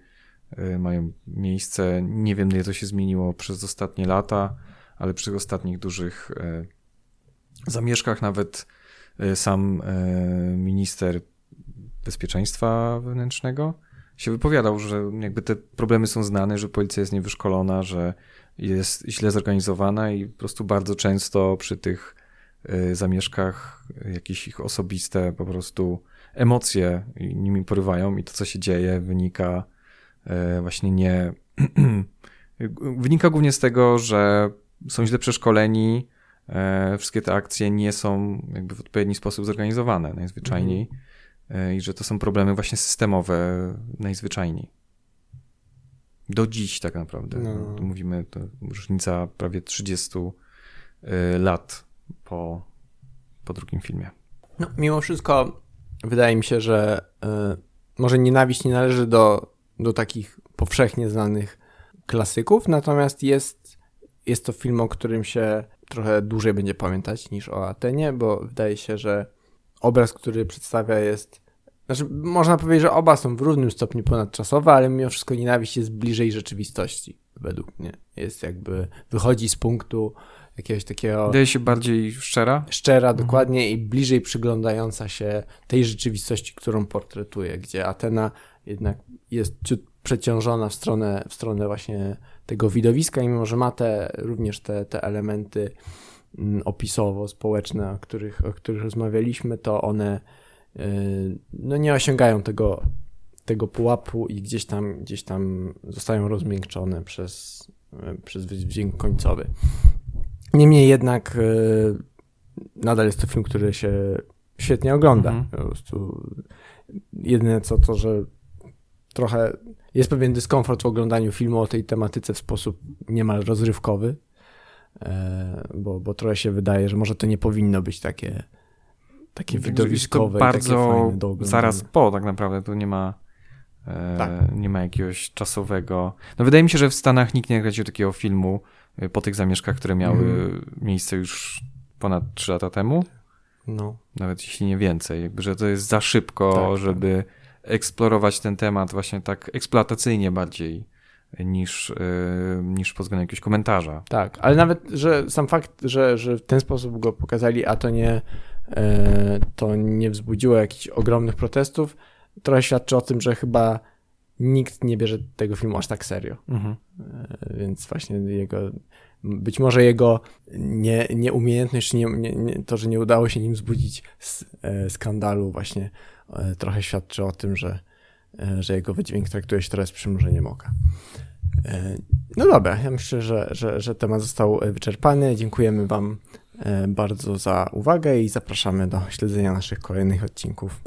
mają 0.79 1.11
miejsce. 1.27 2.01
Nie 2.01 2.35
wiem, 2.35 2.49
ile 2.49 2.63
to 2.63 2.73
się 2.73 2.85
zmieniło 2.85 3.33
przez 3.33 3.63
ostatnie 3.63 4.05
lata, 4.05 4.55
ale 4.97 5.13
przy 5.13 5.35
ostatnich 5.35 5.79
dużych 5.79 6.31
zamieszkach 7.67 8.21
nawet 8.21 8.65
E, 9.19 9.35
sam 9.35 9.81
e, 9.81 9.93
minister 10.57 11.21
bezpieczeństwa 12.05 12.99
wewnętrznego 12.99 13.73
się 14.17 14.31
wypowiadał, 14.31 14.79
że 14.79 15.11
jakby 15.19 15.41
te 15.41 15.55
problemy 15.55 16.07
są 16.07 16.23
znane, 16.23 16.57
że 16.57 16.69
policja 16.69 17.01
jest 17.01 17.13
niewyszkolona, 17.13 17.83
że 17.83 18.13
jest 18.57 19.05
źle 19.07 19.31
zorganizowana 19.31 20.11
i 20.11 20.25
po 20.25 20.39
prostu 20.39 20.63
bardzo 20.63 20.95
często 20.95 21.57
przy 21.57 21.77
tych 21.77 22.15
e, 22.63 22.95
zamieszkach 22.95 23.83
jakieś 24.13 24.47
ich 24.47 24.59
osobiste 24.59 25.33
po 25.33 25.45
prostu 25.45 26.03
emocje 26.33 27.05
nimi 27.19 27.65
porywają 27.65 28.17
i 28.17 28.23
to, 28.23 28.33
co 28.33 28.45
się 28.45 28.59
dzieje, 28.59 28.99
wynika 28.99 29.63
właśnie 30.61 30.91
nie. 30.91 31.33
wynika 32.97 33.29
głównie 33.29 33.51
z 33.51 33.59
tego, 33.59 33.99
że 33.99 34.49
są 34.89 35.05
źle 35.05 35.19
przeszkoleni, 35.19 36.07
E, 36.49 36.97
wszystkie 36.97 37.21
te 37.21 37.33
akcje 37.33 37.71
nie 37.71 37.91
są 37.91 38.41
jakby 38.53 38.75
w 38.75 38.79
odpowiedni 38.79 39.15
sposób 39.15 39.45
zorganizowane 39.45 40.13
najzwyczajniej 40.13 40.89
mhm. 41.49 41.75
i 41.75 41.81
że 41.81 41.93
to 41.93 42.03
są 42.03 42.19
problemy 42.19 42.55
właśnie 42.55 42.77
systemowe 42.77 43.37
najzwyczajniej. 43.99 44.69
Do 46.29 46.47
dziś 46.47 46.79
tak 46.79 46.95
naprawdę. 46.95 47.39
No. 47.39 47.75
Tu 47.75 47.83
mówimy, 47.83 48.25
to 48.29 48.39
różnica 48.61 49.27
prawie 49.37 49.61
30 49.61 50.19
e, 51.03 51.37
lat 51.37 51.85
po, 52.23 52.65
po 53.45 53.53
drugim 53.53 53.81
filmie. 53.81 54.09
No, 54.59 54.67
mimo 54.77 55.01
wszystko 55.01 55.61
wydaje 56.03 56.35
mi 56.35 56.43
się, 56.43 56.61
że 56.61 57.05
y, 57.25 57.57
może 57.97 58.19
nienawiść 58.19 58.63
nie 58.63 58.71
należy 58.71 59.07
do, 59.07 59.53
do 59.79 59.93
takich 59.93 60.39
powszechnie 60.55 61.09
znanych 61.09 61.59
klasyków, 62.05 62.67
natomiast 62.67 63.23
jest, 63.23 63.77
jest 64.25 64.45
to 64.45 64.51
film, 64.51 64.81
o 64.81 64.87
którym 64.87 65.23
się 65.23 65.63
trochę 65.89 66.21
dłużej 66.21 66.53
będzie 66.53 66.73
pamiętać 66.73 67.31
niż 67.31 67.49
o 67.49 67.67
Atenie, 67.67 68.13
bo 68.13 68.39
wydaje 68.39 68.77
się, 68.77 68.97
że 68.97 69.25
obraz, 69.81 70.13
który 70.13 70.45
przedstawia 70.45 70.99
jest. 70.99 71.42
Znaczy, 71.85 72.05
można 72.09 72.57
powiedzieć, 72.57 72.81
że 72.81 72.91
oba 72.91 73.15
są 73.15 73.35
w 73.35 73.41
równym 73.41 73.71
stopniu 73.71 74.03
ponadczasowe, 74.03 74.73
ale 74.73 74.89
mimo 74.89 75.09
wszystko 75.09 75.35
nienawiść 75.35 75.77
jest 75.77 75.91
bliżej 75.91 76.31
rzeczywistości, 76.31 77.17
według 77.35 77.79
mnie. 77.79 77.91
Jest 78.15 78.43
jakby, 78.43 78.87
wychodzi 79.11 79.49
z 79.49 79.55
punktu 79.55 80.13
jakiegoś 80.57 80.83
takiego. 80.83 81.27
Wydaje 81.27 81.45
się 81.45 81.59
bardziej 81.59 82.11
szczera? 82.11 82.65
Szczera, 82.69 83.09
mhm. 83.09 83.27
dokładnie, 83.27 83.71
i 83.71 83.77
bliżej 83.77 84.21
przyglądająca 84.21 85.07
się 85.07 85.43
tej 85.67 85.85
rzeczywistości, 85.85 86.53
którą 86.55 86.85
portretuje, 86.85 87.57
gdzie 87.57 87.85
Atena 87.85 88.31
jednak 88.65 88.97
jest 89.31 89.55
ciut 89.65 89.93
przeciążona 90.03 90.69
w 90.69 90.73
stronę, 90.73 91.25
w 91.29 91.33
stronę 91.33 91.67
właśnie 91.67 92.17
tego 92.45 92.69
widowiska 92.69 93.21
i 93.21 93.27
mimo, 93.27 93.45
że 93.45 93.55
ma 93.55 93.71
te, 93.71 94.11
również 94.17 94.59
te, 94.59 94.85
te 94.85 95.03
elementy 95.03 95.71
mm, 96.37 96.61
opisowo-społeczne, 96.65 97.91
o 97.91 97.99
których, 97.99 98.45
o 98.45 98.53
których 98.53 98.83
rozmawialiśmy, 98.83 99.57
to 99.57 99.81
one 99.81 100.21
no, 101.53 101.77
nie 101.77 101.93
osiągają 101.93 102.41
tego, 102.41 102.83
tego 103.45 103.67
pułapu 103.67 104.27
i 104.27 104.41
gdzieś 104.41 104.65
tam, 104.65 104.99
gdzieś 104.99 105.23
tam 105.23 105.73
zostają 105.83 106.27
rozmiękczone 106.27 107.01
przez, 107.01 107.63
y, 107.93 108.21
przez 108.25 108.45
wydźwięk 108.45 108.97
końcowy. 108.97 109.47
Niemniej 110.53 110.89
jednak 110.89 111.35
y, 111.35 111.95
nadal 112.75 113.05
jest 113.05 113.21
to 113.21 113.27
film, 113.27 113.43
który 113.43 113.73
się 113.73 113.91
świetnie 114.57 114.95
ogląda. 114.95 115.29
Mhm. 115.29 115.49
Po 115.49 115.67
prostu 115.67 116.29
jedyne 117.13 117.61
co 117.61 117.77
to, 117.77 117.93
że 117.93 118.23
trochę 119.13 119.57
jest 119.93 120.09
pewien 120.09 120.33
dyskomfort 120.33 120.83
w 120.83 120.85
oglądaniu 120.85 121.31
filmu 121.31 121.59
o 121.59 121.67
tej 121.67 121.83
tematyce 121.83 122.33
w 122.33 122.37
sposób 122.37 122.79
niemal 123.09 123.41
rozrywkowy, 123.41 124.15
bo, 125.75 125.99
bo 125.99 126.13
trochę 126.13 126.35
się 126.35 126.51
wydaje, 126.51 126.89
że 126.89 126.97
może 126.97 127.15
to 127.15 127.27
nie 127.27 127.37
powinno 127.37 127.81
być 127.81 127.99
takie, 127.99 128.43
takie 129.33 129.59
widowiskowe 129.59 130.39
bardzo 130.39 131.11
zaraz 131.41 131.83
po 131.83 132.11
tak 132.11 132.23
naprawdę, 132.23 132.61
tu 132.61 132.73
nie 132.73 132.87
ma 132.87 133.13
e, 133.87 134.17
tak. 134.17 134.31
nie 134.55 134.69
ma 134.69 134.81
jakiegoś 134.81 135.31
czasowego... 135.33 136.15
No 136.39 136.45
wydaje 136.45 136.63
mi 136.63 136.69
się, 136.69 136.77
że 136.77 136.89
w 136.89 136.93
Stanach 136.93 137.33
nikt 137.33 137.49
nie 137.49 137.61
kręcił 137.61 137.83
takiego 137.83 138.11
filmu 138.11 138.61
e, 138.97 139.09
po 139.09 139.21
tych 139.21 139.35
zamieszkach, 139.35 139.75
które 139.75 139.95
miały 139.95 140.23
mm. 140.23 140.71
miejsce 140.81 141.15
już 141.15 141.61
ponad 141.99 142.23
3 142.35 142.51
lata 142.51 142.69
temu. 142.69 143.03
No. 143.67 143.95
Nawet 144.15 144.41
jeśli 144.41 144.65
nie 144.65 144.77
więcej. 144.77 145.23
Jakby, 145.23 145.41
że 145.41 145.55
to 145.55 145.67
jest 145.67 145.87
za 145.87 146.01
szybko, 146.01 146.53
tak, 146.53 146.63
tak. 146.63 146.77
żeby... 146.77 147.23
Tak 147.27 147.43
eksplorować 147.63 148.39
ten 148.39 148.55
temat 148.55 148.91
właśnie 148.91 149.21
tak 149.21 149.49
eksploatacyjnie 149.53 150.31
bardziej 150.31 150.83
niż, 151.39 151.93
yy, 151.99 152.63
niż 152.63 152.93
pod 152.93 153.05
względem 153.05 153.23
jakiegoś 153.23 153.39
komentarza. 153.39 154.03
Tak, 154.09 154.37
ale 154.41 154.55
nawet, 154.55 154.89
że 154.89 155.29
sam 155.29 155.47
fakt, 155.47 155.71
że, 155.81 156.17
że 156.17 156.37
w 156.37 156.45
ten 156.45 156.59
sposób 156.59 156.99
go 156.99 157.13
pokazali, 157.13 157.65
a 157.65 157.75
to 157.75 157.89
nie, 157.89 158.21
to 159.55 159.75
nie 159.75 160.09
wzbudziło 160.09 160.57
jakichś 160.57 160.87
ogromnych 160.87 161.35
protestów, 161.35 161.97
trochę 162.43 162.63
świadczy 162.63 162.97
o 162.97 163.01
tym, 163.01 163.21
że 163.21 163.35
chyba 163.35 163.79
nikt 164.39 164.83
nie 164.83 164.97
bierze 164.97 165.17
tego 165.35 165.55
filmu 165.55 165.77
aż 165.77 165.87
tak 165.87 166.05
serio. 166.05 166.37
Mhm. 166.49 166.75
Yy, 166.99 167.57
więc 167.57 167.87
właśnie 167.87 168.15
jego, 168.15 168.57
być 169.23 169.59
może 169.59 169.83
jego 169.83 170.21
nie, 170.57 171.07
nieumiejętność, 171.15 171.93
nie, 171.93 172.05
nie, 172.05 172.63
to, 172.63 172.77
że 172.77 172.89
nie 172.89 172.99
udało 172.99 173.29
się 173.29 173.39
nim 173.39 173.53
wzbudzić 173.53 174.03
skandalu 174.89 175.51
właśnie 175.51 175.89
E, 176.29 176.55
trochę 176.55 176.83
świadczy 176.83 177.23
o 177.25 177.31
tym, 177.31 177.55
że, 177.55 177.79
e, 178.39 178.63
że 178.63 178.75
jego 178.75 178.93
wydźwięk 178.93 179.29
traktuje 179.29 179.61
się 179.61 179.69
teraz 179.69 179.91
przymurzeniem 179.91 180.47
oka. 180.47 180.71
E, 181.65 181.95
no 182.37 182.45
dobra, 182.45 182.77
ja 182.83 182.91
myślę, 182.91 183.21
że, 183.21 183.47
że, 183.51 183.81
że 183.81 183.95
temat 183.95 184.21
został 184.21 184.59
wyczerpany. 184.63 185.35
Dziękujemy 185.35 185.87
Wam 185.87 186.17
bardzo 186.87 187.37
za 187.37 187.69
uwagę 187.71 188.19
i 188.19 188.29
zapraszamy 188.29 188.87
do 188.87 189.01
śledzenia 189.09 189.53
naszych 189.53 189.79
kolejnych 189.79 190.23
odcinków. 190.23 190.81